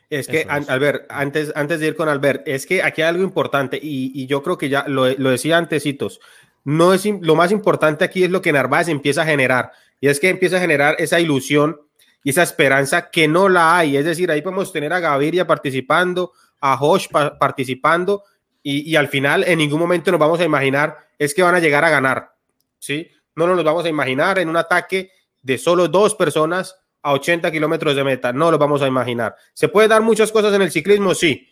[0.08, 3.80] Es que, Albert, antes, antes de ir con Albert, es que aquí hay algo importante
[3.82, 6.20] y, yo creo que ya lo, lo, decía antesitos.
[6.62, 10.20] No es lo más importante aquí es lo que Narváez empieza a generar y es
[10.20, 11.89] que empieza a generar esa ilusión
[12.22, 13.96] y esa esperanza que no la hay.
[13.96, 18.24] Es decir, ahí podemos tener a Gaviria participando, a Hosh participando
[18.62, 21.84] y, al final en ningún momento nos vamos a imaginar es que van a llegar
[21.84, 22.34] a ganar.
[22.78, 23.10] ¿sí?
[23.34, 25.10] No nos lo vamos a imaginar en un ataque
[25.42, 28.32] de solo dos personas a 80 kilómetros de meta.
[28.32, 29.34] No lo vamos a imaginar.
[29.54, 31.14] ¿Se puede dar muchas cosas en el ciclismo?
[31.14, 31.48] Sí,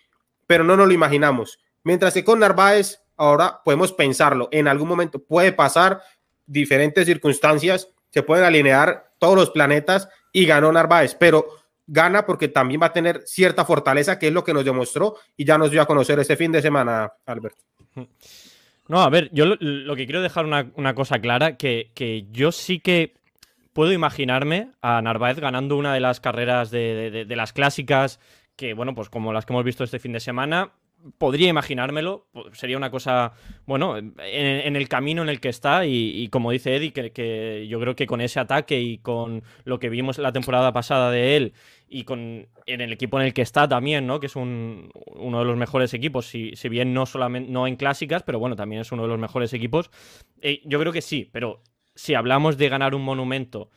[0.47, 1.59] pero no nos lo imaginamos.
[1.85, 4.49] Mientras que con Narváez ahora podemos pensarlo.
[4.51, 6.03] En algún momento puede pasar
[6.47, 11.47] diferentes circunstancias, se pueden alinear todos los planetas y ganó Narváez, pero
[11.87, 15.45] gana porque también va a tener cierta fortaleza, que es lo que nos demostró y
[15.45, 17.57] ya nos dio a conocer este fin de semana, Albert.
[18.89, 22.81] No, a ver, yo lo, que quiero dejar una, cosa clara, que, que, yo sí
[22.81, 23.15] que
[23.73, 28.19] puedo imaginarme a Narváez ganando una de las carreras de, de las clásicas,
[28.57, 30.73] que bueno, pues como las que hemos visto este fin de semana,
[31.19, 33.33] podría imaginármelo, sería una cosa,
[33.67, 37.95] bueno, en, el camino en el que está y, como dice Eddie, que, yo creo
[37.97, 41.53] que con ese ataque y con lo que vimos la temporada pasada de él
[41.89, 44.21] y con en el equipo en el que está también, ¿no?
[44.21, 48.23] Que es uno de los mejores equipos, si, si, bien no solamente no en clásicas,
[48.23, 49.91] pero bueno, también es uno de los mejores equipos.
[50.43, 51.63] Eh, yo creo que sí, pero
[51.95, 53.71] si hablamos de ganar un monumento,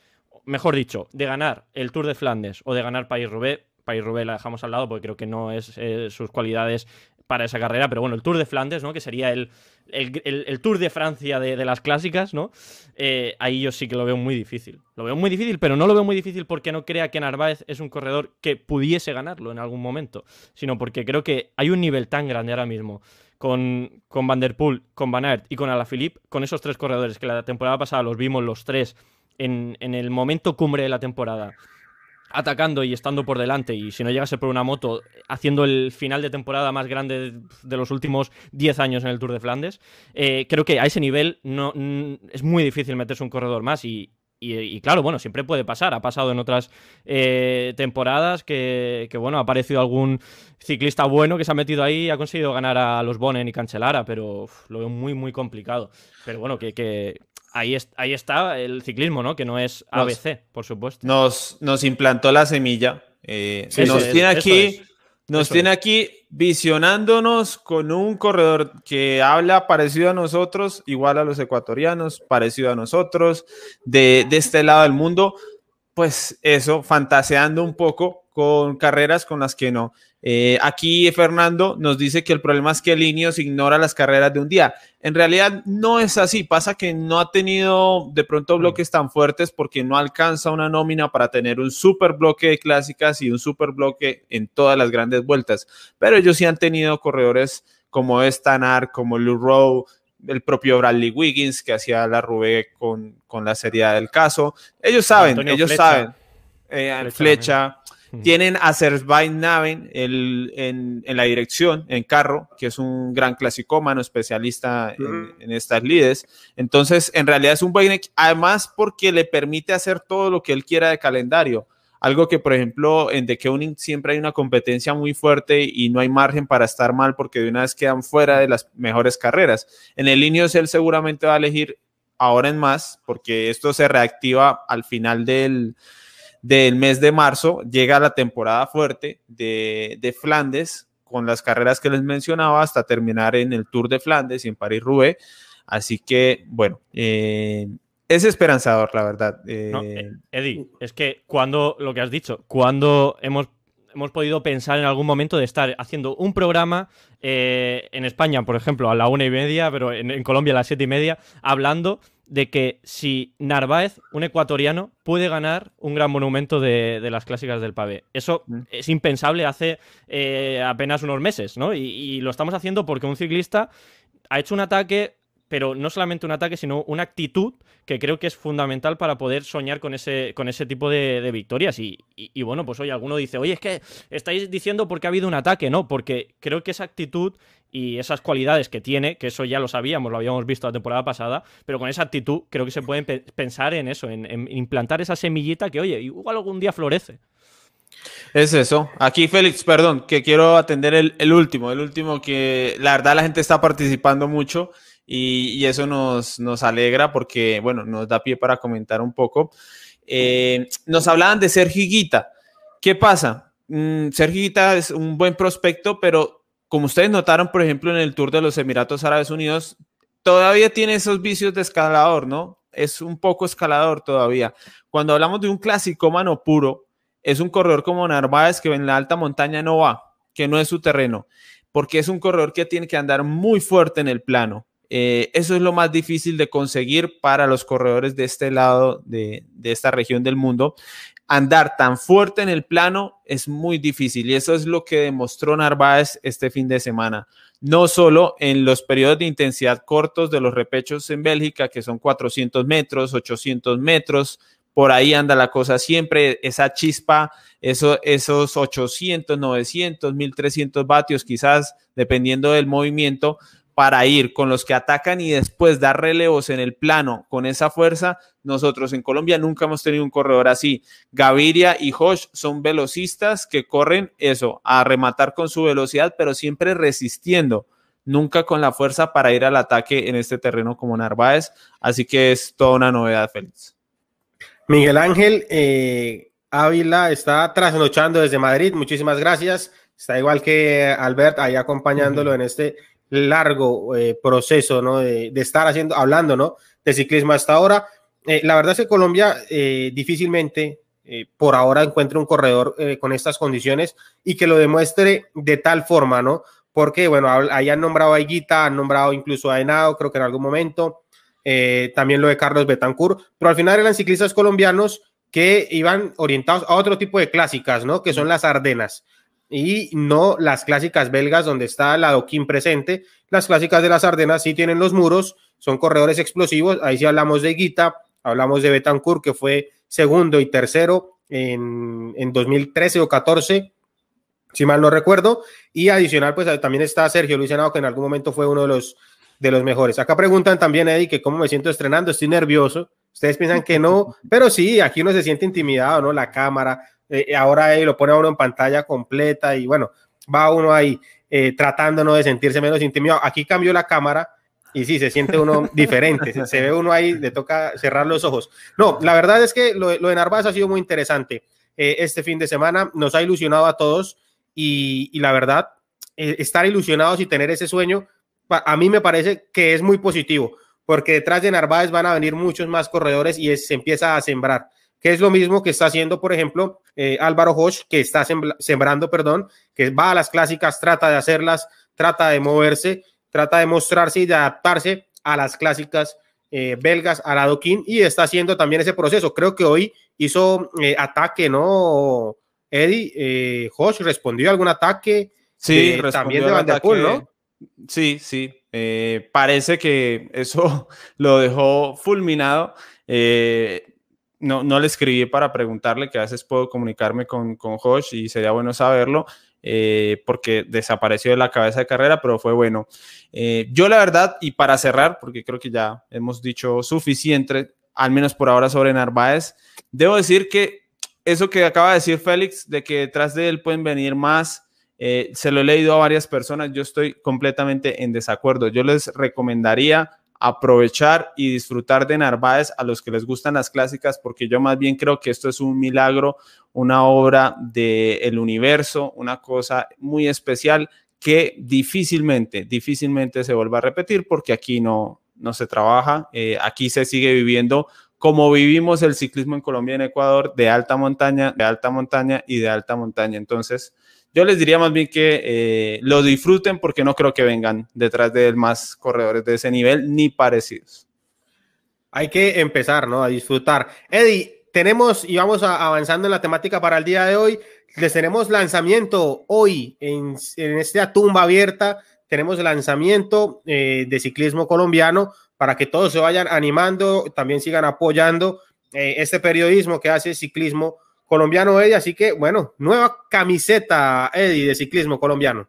[0.45, 4.63] mejor dicho, de ganar el Tour de Flandes o de ganar País-Roubaix, País-Roubaix la dejamos
[4.63, 6.87] al lado porque creo que no es eh, sus cualidades
[7.31, 8.91] para esa carrera, pero bueno, el Tour de Flandes, ¿no?
[8.91, 9.51] Que sería el,
[9.93, 12.51] el, Tour de Francia de, las clásicas, ¿no?
[12.97, 14.81] Eh, ahí yo sí que lo veo muy difícil.
[14.97, 17.63] Lo veo muy difícil, pero no lo veo muy difícil porque no crea que Narváez
[17.67, 21.79] es un corredor que pudiese ganarlo en algún momento, sino porque creo que hay un
[21.79, 23.01] nivel tan grande ahora mismo
[23.37, 27.17] con, con Van Der Poel, con Van Aert y con Alaphilippe, con esos tres corredores
[27.17, 28.97] que la temporada pasada los vimos los tres
[29.37, 31.53] en, en el momento cumbre de la temporada
[32.33, 36.21] atacando y estando por delante y si no llegase por una moto haciendo el final
[36.21, 39.79] de temporada más grande de, los últimos 10 años en el Tour de Flandes,
[40.13, 41.73] eh, creo que a ese nivel no,
[42.31, 44.11] es muy difícil meterse un corredor más y,
[44.43, 45.93] y, claro, bueno, siempre puede pasar.
[45.93, 46.71] Ha pasado en otras
[47.05, 50.19] eh, temporadas que, bueno, ha aparecido algún
[50.59, 53.51] ciclista bueno que se ha metido ahí y ha conseguido ganar a los Bonen y
[53.51, 55.91] Cancelara, pero lo veo muy, muy complicado.
[56.25, 57.19] Pero bueno, que,
[57.51, 59.35] ahí, ahí está el ciclismo, ¿no?
[59.35, 61.05] Que no es ABC, por supuesto.
[61.05, 63.03] Nos, nos implantó la semilla.
[63.23, 64.81] Eh, nos tiene aquí
[65.31, 71.39] nos tiene aquí visionándonos con un corredor que habla parecido a nosotros, igual a los
[71.39, 73.45] ecuatorianos, parecido a nosotros,
[73.85, 75.35] de, de este lado del mundo.
[75.93, 79.93] Pues eso, fantaseando un poco con carreras con las que no.
[80.23, 84.31] Eh, aquí Fernando nos dice que el problema es que el Ineos ignora las carreras
[84.33, 84.75] de un día.
[85.01, 89.51] En realidad no es así, pasa que no ha tenido de pronto bloques tan fuertes
[89.51, 93.71] porque no alcanza una nómina para tener un super bloque de clásicas y un super
[93.71, 95.67] bloque en todas las grandes vueltas.
[95.97, 99.85] Pero ellos sí han tenido corredores como Stanar, como Lou Rowe,
[100.27, 104.53] el propio Bradley Wiggins que hacía la Rubé con, con la seriedad del caso.
[104.81, 106.13] Ellos saben, ellos saben.
[106.69, 107.80] Eh, Flecha
[108.23, 114.93] tienen a Servain Naven en, la dirección, en carro, que es un gran clasicómano, especialista
[114.97, 116.25] en, estas lides.
[116.55, 120.65] Entonces, en realidad es un buen además porque le permite hacer todo lo que él
[120.65, 121.67] quiera de calendario.
[122.01, 125.99] Algo que, por ejemplo, en The Keuning siempre hay una competencia muy fuerte y no
[125.99, 129.67] hay margen para estar mal porque de una vez quedan fuera de las mejores carreras.
[129.95, 131.77] En el Ineos él seguramente va a elegir
[132.17, 135.75] ahora en más porque esto se reactiva al final del,
[136.41, 142.01] del mes de marzo llega la temporada fuerte de, Flandes con las carreras que les
[142.01, 145.17] mencionaba hasta terminar en el Tour de Flandes y en París-Roubaix.
[145.65, 147.67] Así que, bueno, eh,
[148.07, 149.41] es esperanzador, la verdad.
[149.47, 153.49] Eh, eh, Eddie, es que cuando, lo que has dicho, cuando hemos,
[153.93, 156.89] hemos podido pensar en algún momento de estar haciendo un programa
[157.21, 160.67] en España, por ejemplo, a la una y media, pero en, en Colombia a las
[160.67, 161.99] siete y media, hablando
[162.31, 167.73] de que si Narváez, un ecuatoriano, puede ganar un gran monumento de, las clásicas del
[167.73, 168.05] pavé.
[168.13, 168.59] Eso mm.
[168.71, 171.73] es impensable hace eh, apenas unos meses, ¿no?
[171.73, 173.69] Y, lo estamos haciendo porque un ciclista
[174.29, 175.17] ha hecho un ataque,
[175.49, 179.43] pero no solamente un ataque, sino una actitud que creo que es fundamental para poder
[179.43, 181.79] soñar con ese, con ese tipo de, victorias.
[181.79, 185.27] Y, y, bueno, pues hoy alguno dice, oye, es que estáis diciendo porque ha habido
[185.27, 185.89] un ataque, ¿no?
[185.89, 187.33] Porque creo que esa actitud
[187.71, 191.05] y esas cualidades que tiene, que eso ya lo sabíamos, lo habíamos visto la temporada
[191.05, 195.15] pasada, pero con esa actitud creo que se puede pensar en eso, en, implantar esa
[195.15, 197.19] semillita que, oye, igual algún día florece.
[198.33, 198.89] Es eso.
[198.99, 203.41] Aquí, Félix, perdón, que quiero atender el, último, el último que la verdad la gente
[203.41, 204.71] está participando mucho
[205.05, 209.51] y, eso nos, nos, alegra porque, bueno, nos da pie para comentar un poco.
[210.07, 212.29] Eh, nos hablaban de Sergio Guita.
[212.81, 213.53] ¿Qué pasa?
[213.67, 216.40] Mm, Sergio Guita es un buen prospecto, pero
[216.71, 219.75] como ustedes notaron, por ejemplo, en el Tour de los Emiratos Árabes Unidos,
[220.23, 222.59] todavía tiene esos vicios de escalador, ¿no?
[222.71, 224.53] Es un poco escalador todavía.
[224.89, 226.85] Cuando hablamos de un clásico mano puro,
[227.23, 230.69] es un corredor como Narváez que en la alta montaña no va, que no es
[230.69, 231.27] su terreno,
[231.73, 234.65] porque es un corredor que tiene que andar muy fuerte en el plano.
[234.89, 239.43] Eh, eso es lo más difícil de conseguir para los corredores de este lado de,
[239.49, 240.75] de esta región del mundo
[241.31, 245.55] andar tan fuerte en el plano es muy difícil y eso es lo que demostró
[245.55, 247.25] Narváez este fin de semana.
[247.61, 251.99] No solo en los periodos de intensidad cortos de los repechos en Bélgica, que son
[251.99, 254.41] 400 metros, 800 metros,
[254.73, 261.75] por ahí anda la cosa siempre, esa chispa, eso, esos 800, 900, 1300 vatios quizás,
[261.95, 263.37] dependiendo del movimiento,
[263.81, 267.71] para ir con los que atacan y después dar relevos en el plano con esa
[267.71, 270.83] fuerza, nosotros en Colombia nunca hemos tenido un corredor así.
[271.11, 276.75] Gaviria y Josh son velocistas que corren eso, a rematar con su velocidad, pero siempre
[276.75, 277.65] resistiendo,
[278.05, 281.51] nunca con la fuerza para ir al ataque en este terreno como Narváez.
[281.79, 283.75] Así que es toda una novedad, Félix.
[284.67, 288.75] Miguel Ángel eh, Ávila está trasnochando desde Madrid.
[288.75, 289.71] Muchísimas gracias.
[289.97, 292.75] Está igual que Albert ahí acompañándolo en este
[293.11, 294.99] largo eh, proceso, ¿no?
[294.99, 296.55] De, estar haciendo, hablando, ¿no?
[296.83, 297.85] De ciclismo hasta ahora.
[298.25, 300.79] Eh, la verdad es que Colombia eh, difícilmente
[301.35, 306.21] por ahora encuentra un corredor con estas condiciones y que lo demuestre de tal forma,
[306.21, 306.43] ¿no?
[306.71, 310.23] Porque, bueno, ahí han nombrado a Higuita, han nombrado incluso a Henao, creo que en
[310.23, 311.01] algún momento,
[311.95, 316.75] también lo de Carlos Betancourt, pero al final eran ciclistas colombianos que iban orientados a
[316.75, 318.03] otro tipo de clásicas, ¿no?
[318.03, 319.03] Que son las Ardenas
[319.51, 323.03] y no las clásicas belgas donde está la Doquín presente.
[323.29, 326.79] Las clásicas de las Ardenas sí tienen los muros, son corredores explosivos.
[326.81, 332.33] Ahí sí hablamos de Guita, hablamos de Betancourt, que fue segundo y tercero en, en
[332.33, 333.73] 2013 o 14
[334.53, 335.43] si mal no recuerdo.
[335.73, 338.67] Y adicional, pues también está Sergio Luis Henao, que en algún momento fue uno de
[338.67, 338.95] los,
[339.39, 339.99] de los mejores.
[339.99, 342.89] Acá preguntan también, Eddie, que cómo me siento estrenando, estoy nervioso.
[343.13, 346.13] Ustedes piensan que no, pero sí, aquí uno se siente intimidado, ¿no?
[346.13, 349.91] La cámara, eh, ahora lo pone a uno en pantalla completa y bueno,
[350.33, 352.15] va uno ahí eh, tratando ¿no?
[352.15, 353.21] de sentirse menos intimidado.
[353.23, 354.29] Aquí cambió la cámara
[354.73, 358.49] y sí, se siente uno diferente, se, ve uno ahí, le toca cerrar los ojos.
[358.77, 361.43] No, la verdad es que lo, de Narváez ha sido muy interesante.
[361.77, 364.17] Eh, este fin de semana nos ha ilusionado a todos
[364.53, 365.69] y, la verdad,
[366.17, 368.07] eh, estar ilusionados y tener ese sueño,
[368.49, 372.35] a mí me parece que es muy positivo, porque detrás de Narváez van a venir
[372.35, 374.67] muchos más corredores y se empieza a sembrar,
[374.99, 378.25] que es lo mismo que está haciendo, por ejemplo, eh, Álvaro Hosch, que está
[378.59, 383.65] sembrando, perdón, que va a las clásicas, trata de hacerlas, trata de moverse, trata de
[383.65, 386.17] mostrarse y de adaptarse a las clásicas
[386.51, 389.33] eh, belgas, a la Doquín, y está haciendo también ese proceso.
[389.33, 392.37] Creo que hoy hizo ataque, ¿no?
[392.69, 395.33] Eddie, eh, respondió a algún ataque.
[395.57, 397.29] Sí, también de Van ¿no?
[397.87, 398.51] Sí, sí.
[398.71, 402.73] Eh, parece que eso lo dejó fulminado.
[403.05, 403.90] Eh,
[404.41, 408.29] no, no le escribí para preguntarle, que a veces puedo comunicarme con, con Josh y
[408.29, 409.25] sería bueno saberlo,
[409.63, 412.87] eh, porque desapareció de la cabeza de carrera, pero fue bueno.
[413.69, 418.33] yo la verdad, y para cerrar, porque creo que ya hemos dicho suficiente, al menos
[418.33, 419.55] por ahora sobre Narváez,
[419.91, 420.81] debo decir que
[421.25, 424.63] eso que acaba de decir Félix, de que detrás de él pueden venir más,
[424.97, 428.67] eh, se lo he leído a varias personas, yo estoy completamente en desacuerdo.
[428.67, 434.17] Yo les recomendaría aprovechar y disfrutar de Narváez a los que les gustan las clásicas,
[434.17, 436.37] porque yo más bien creo que esto es un milagro,
[436.73, 444.27] una obra del universo, una cosa muy especial que difícilmente, difícilmente se vuelva a repetir
[444.27, 449.55] porque aquí no, no se trabaja, eh, aquí se sigue viviendo como vivimos el ciclismo
[449.55, 453.37] en Colombia y en Ecuador, de alta montaña, de alta montaña y de alta montaña.
[453.37, 453.95] Entonces,
[454.33, 458.31] yo les diría más bien que eh, lo disfruten porque no creo que vengan detrás
[458.31, 461.07] de él más corredores de ese nivel ni parecidos.
[462.11, 463.23] Hay que empezar, ¿no?
[463.23, 463.87] A disfrutar.
[464.09, 467.59] Eddie, tenemos y vamos avanzando en la temática para el día de hoy.
[467.97, 471.99] Les tenemos lanzamiento hoy en, esta tumba abierta.
[472.27, 478.61] Tenemos lanzamiento eh, de ciclismo colombiano para que todos se vayan animando, también sigan apoyando
[478.93, 481.95] eh, este periodismo que hace ciclismo colombiano, Eddie.
[481.95, 485.67] Así que, bueno, nueva camiseta, Eddie, de ciclismo colombiano.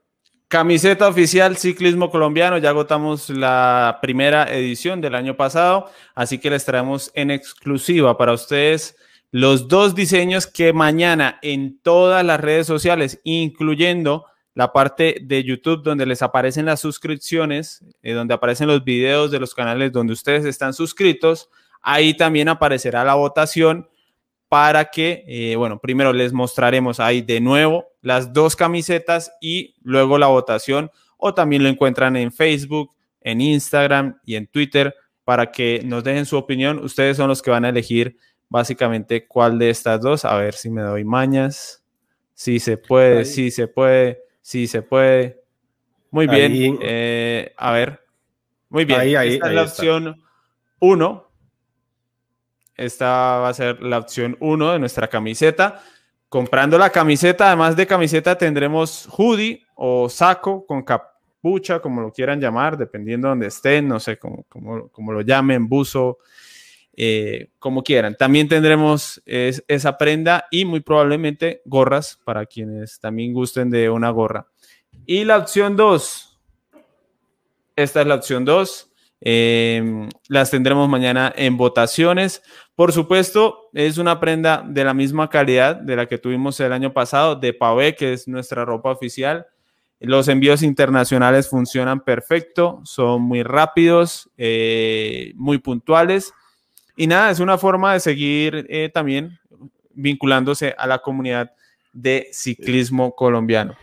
[0.52, 6.66] Camiseta oficial Ciclismo Colombiano, ya agotamos la primera edición del año pasado, así que les
[6.66, 8.94] traemos en exclusiva para ustedes
[9.30, 15.82] los dos diseños que mañana en todas las redes sociales, incluyendo la parte de YouTube
[15.82, 20.44] donde les aparecen las suscripciones, eh, donde aparecen los videos de los canales donde ustedes
[20.44, 21.48] están suscritos.
[21.80, 23.88] Ahí también aparecerá la votación
[24.52, 30.18] para que, eh, bueno, primero les mostraremos ahí de nuevo las dos camisetas y luego
[30.18, 30.90] la votación.
[31.16, 32.90] O también lo encuentran en Facebook,
[33.22, 36.84] en Instagram y en Twitter para que nos dejen su opinión.
[36.84, 38.18] Ustedes son los que van a elegir
[38.50, 40.26] básicamente cuál de estas dos.
[40.26, 41.82] A ver si me doy mañas.
[42.34, 44.20] Si se puede, si se puede.
[44.42, 45.40] Sí, se puede.
[46.10, 46.78] Muy bien.
[46.82, 48.02] Eh, a ver.
[48.68, 49.00] Muy bien.
[49.00, 50.22] Ahí, Esta es la opción
[50.78, 51.31] 1.
[52.82, 55.82] Esta va a ser la opción 1 de nuestra camiseta.
[56.28, 62.40] Comprando la camiseta, además de camiseta, tendremos hoodie o saco con capucha, como lo quieran
[62.40, 66.18] llamar, dependiendo de donde estén, no sé cómo, cómo, lo llamen, buzo,
[66.96, 68.16] eh, como quieran.
[68.16, 74.48] También tendremos esa prenda y muy probablemente gorras para quienes también gusten de una gorra.
[75.06, 76.40] Y la opción 2.
[77.76, 78.91] Esta es la opción 2.
[79.24, 82.42] Em, las tendremos mañana en votaciones.
[82.74, 86.92] Por supuesto, es una prenda de la misma calidad de la que tuvimos el año
[86.92, 89.46] pasado, de Pavé, que es nuestra ropa oficial.
[90.00, 96.32] Los envíos internacionales funcionan perfecto, son muy rápidos, eh, muy puntuales
[96.96, 99.38] y nada, es una forma de seguir eh, también
[99.94, 101.52] vinculándose a la comunidad
[101.92, 103.76] de ciclismo colombiano.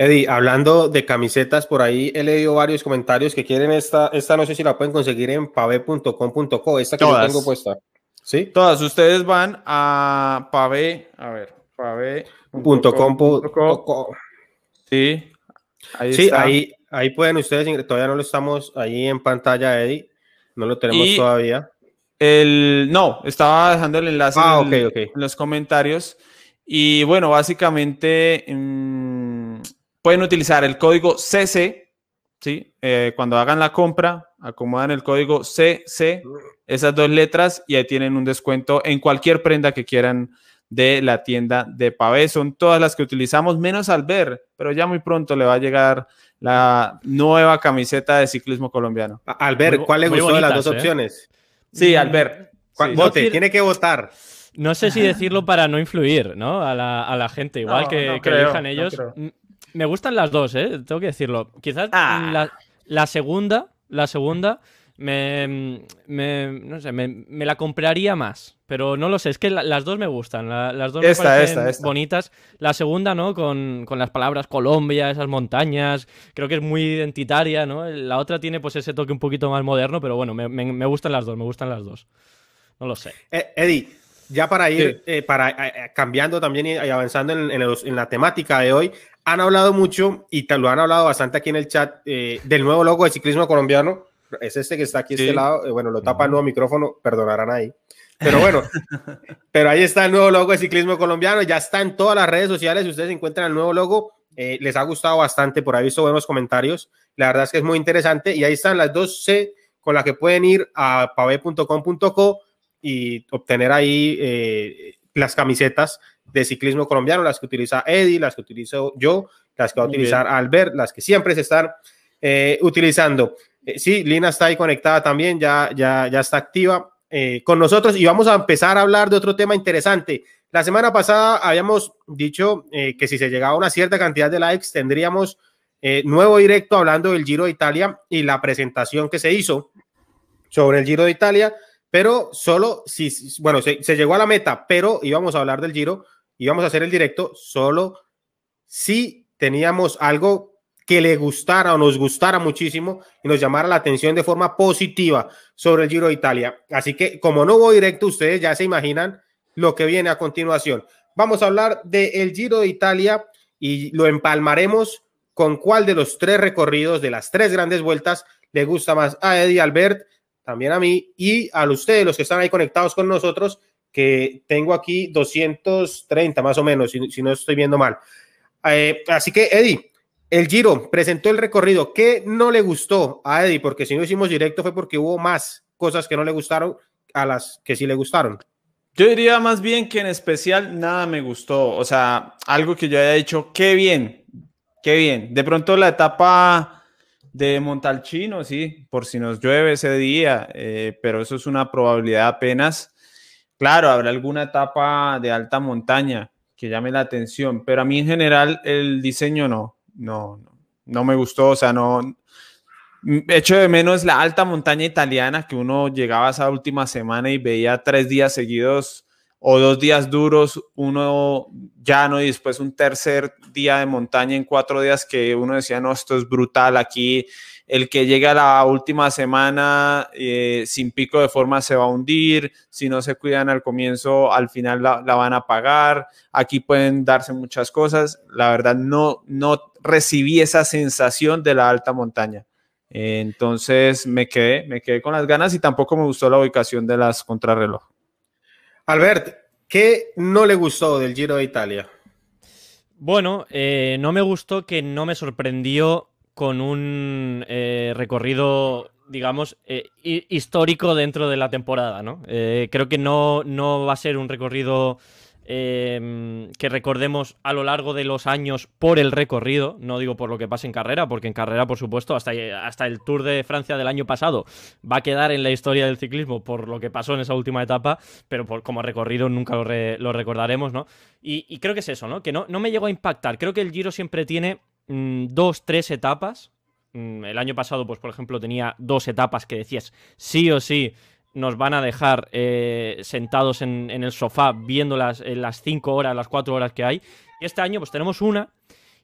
[0.00, 4.46] Eddie, hablando de camisetas, por ahí he leído varios comentarios que quieren esta, esta no
[4.46, 7.76] sé si la pueden conseguir en pave.com.co, esta que yo tengo puesta.
[8.22, 8.46] ¿Sí?
[8.46, 13.42] Todas, ustedes van a pave, a ver, pave.com.co.
[14.88, 15.22] Sí,
[15.98, 20.08] ahí sí, ahí, ahí pueden ustedes, todavía no lo estamos ahí en pantalla, Eddie,
[20.56, 21.68] no lo tenemos todavía.
[22.18, 26.16] El, no, estaba dejando el enlace ah, en, los comentarios.
[26.64, 29.19] Y bueno, básicamente mm,
[30.02, 31.92] pueden utilizar el código CC,
[32.40, 32.74] ¿sí?
[32.80, 36.22] Eh, cuando hagan la compra, acomodan el código CC,
[36.66, 40.30] esas dos letras, y ahí tienen un descuento en cualquier prenda que quieran
[40.68, 42.28] de la tienda de Pavé.
[42.28, 46.06] Son todas las que utilizamos, menos Albert, pero ya muy pronto le va a llegar
[46.38, 49.20] la nueva camiseta de ciclismo colombiano.
[49.26, 50.70] Albert, ¿cuál le gustó de las dos ¿eh?
[50.70, 51.28] opciones?
[51.72, 52.50] Sí, Albert.
[52.94, 54.10] Vote, tiene que votar.
[54.54, 56.62] No sé si decirlo para no influir, ¿no?
[56.62, 58.96] A la, gente, igual que, elijan ellos.
[59.74, 60.80] Me gustan las dos, ¿eh?
[60.86, 61.50] Tengo que decirlo.
[61.60, 62.30] Quizás ah.
[62.32, 62.52] la,
[62.84, 64.60] la, segunda, la segunda
[65.00, 68.56] me, no sé, me, la compraría más.
[68.66, 70.48] Pero no lo sé, es que las dos me gustan.
[70.48, 72.30] las dos me parecen bonitas.
[72.58, 73.34] La segunda, ¿no?
[73.34, 76.06] Con, las palabras Colombia, esas montañas.
[76.34, 77.88] Creo que es muy identitaria, ¿no?
[77.88, 81.24] La otra tiene pues ese toque un poquito más moderno, pero bueno, me, gustan las
[81.24, 82.06] dos, me gustan las dos.
[82.78, 83.12] No lo sé.
[83.30, 83.88] Eh, Eddie,
[84.28, 88.92] ya para ir eh, para, eh, cambiando también y, avanzando en, la temática de hoy,
[89.24, 92.84] han hablado mucho y te lo han hablado bastante aquí en el chat del nuevo
[92.84, 94.10] logo de ciclismo colombiano
[94.40, 95.66] es este que está aquí a este lado.
[95.66, 97.72] Eh, bueno, lo tapa el nuevo micrófono, perdonarán ahí.
[98.18, 98.62] Pero bueno,
[99.52, 101.42] pero ahí está el nuevo logo de ciclismo colombiano.
[101.42, 102.84] Ya está en todas las redes sociales.
[102.84, 105.62] Si ustedes encuentran el nuevo logo, eh, les ha gustado bastante.
[105.62, 106.90] Por ahí visto buenos comentarios.
[107.16, 108.34] La verdad es que es muy interesante.
[108.34, 112.40] Y ahí están las dos C con las que pueden ir a pave.com.co
[112.82, 115.98] y obtener ahí eh, las camisetas
[116.32, 119.88] de ciclismo colombiano, las que utiliza Eddie, las que utilizo yo, las que va a
[119.88, 121.70] utilizar Albert, las que siempre se están
[122.60, 123.36] utilizando.
[123.64, 127.96] Eh, sí, Lina está ahí conectada también, ya, ya, ya está activa eh, con nosotros
[127.96, 130.24] y vamos a empezar a hablar de otro tema interesante.
[130.50, 134.40] La semana pasada habíamos dicho eh, que si se llegaba a una cierta cantidad de
[134.40, 135.38] likes tendríamos
[136.04, 139.70] nuevo directo hablando del Giro de Italia y la presentación que se hizo
[140.50, 141.54] sobre el Giro de Italia,
[141.90, 145.72] pero solo si, bueno, se, se llegó a la meta, pero íbamos a hablar del
[145.72, 146.04] Giro,
[146.44, 147.98] íbamos a hacer el directo solo
[148.66, 150.54] si teníamos algo
[150.86, 155.28] que le gustara o nos gustara muchísimo y nos llamara la atención de forma positiva
[155.54, 156.58] sobre el Giro de Italia.
[156.70, 159.20] Así que como no voy directo, ustedes ya se imaginan
[159.54, 160.84] lo que viene a continuación.
[161.14, 163.24] Vamos a hablar del Giro de Italia
[163.58, 168.64] y lo empalmaremos con cuál de los tres recorridos de las tres grandes vueltas le
[168.64, 170.06] gusta más a Eddie Albert,
[170.42, 173.60] también a mí y a ustedes, los que están ahí conectados con nosotros,
[173.92, 177.98] que tengo aquí 230 más o menos, si, no estoy viendo mal.
[178.64, 179.90] Eh, así que, Eddie,
[180.30, 181.92] el Giro presentó el recorrido.
[181.92, 183.60] ¿Qué no le gustó a Eddie?
[183.60, 186.76] Porque si no hicimos directo fue porque hubo más cosas que no le gustaron
[187.14, 188.38] a las que sí le gustaron.
[188.94, 191.70] Yo diría más bien que en especial nada me gustó.
[191.70, 194.24] O sea, algo que yo haya dicho, qué bien,
[194.82, 195.34] qué bien.
[195.34, 196.84] De pronto la etapa
[197.32, 202.28] de Montalcino, sí, por si nos llueve ese día, eh, pero eso es una probabilidad
[202.28, 202.89] apenas.
[203.60, 208.06] Claro, habrá alguna etapa de alta montaña que llame la atención, pero a mí en
[208.06, 210.40] general el diseño no no,
[210.86, 212.00] no, me gustó, o sea, no,
[213.28, 217.82] Echo de menos la alta montaña italiana que uno llegaba esa última semana y veía
[217.82, 219.06] tres días seguidos
[219.38, 221.48] o dos días duros, uno
[221.82, 225.92] llano y después un tercer día de montaña en cuatro días que uno decía, no,
[225.92, 227.26] esto es brutal aquí.
[227.70, 232.52] El que llega la última semana eh, sin pico de forma se va a hundir,
[232.68, 236.08] si no se cuidan al comienzo, al final la, la, van a pagar.
[236.32, 238.20] Aquí pueden darse muchas cosas.
[238.28, 242.44] La verdad, no, no recibí esa sensación de la alta montaña.
[242.90, 246.96] Entonces me quedé, me quedé con las ganas y tampoco me gustó la ubicación de
[246.96, 247.84] las contrarreloj.
[248.86, 249.36] Albert,
[249.68, 251.88] ¿qué no le gustó del Giro de Italia?
[252.98, 256.09] Bueno, eh, no me gustó que no me sorprendió
[256.40, 262.22] con un eh, recorrido, digamos, eh, histórico dentro de la temporada, ¿no?
[262.22, 264.96] creo que no, no va a ser un recorrido
[265.52, 270.30] Em, que recordemos a lo largo de los años por el recorrido, no digo por
[270.30, 272.30] lo que pase en carrera, porque en carrera, por supuesto, hasta,
[272.64, 274.44] hasta el Tour de Francia del año pasado
[274.88, 277.64] va a quedar en la historia del ciclismo por lo que pasó en esa última
[277.64, 280.86] etapa, pero como recorrido nunca lo, recordaremos, ¿no?
[281.20, 282.22] Y, creo que es eso, ¿no?
[282.22, 283.36] Que no, no me llegó a impactar.
[283.36, 284.60] Creo que el Giro siempre tiene
[284.90, 286.50] mm, dos, tres etapas.
[286.92, 290.94] Mm, el año pasado, pues por ejemplo, tenía dos etapas que decías sí o sí
[291.32, 296.14] nos van a dejar eh, sentados en, el sofá viendo las, eh, las cinco horas,
[296.14, 297.02] las cuatro horas que hay.
[297.40, 298.50] Y este año pues tenemos una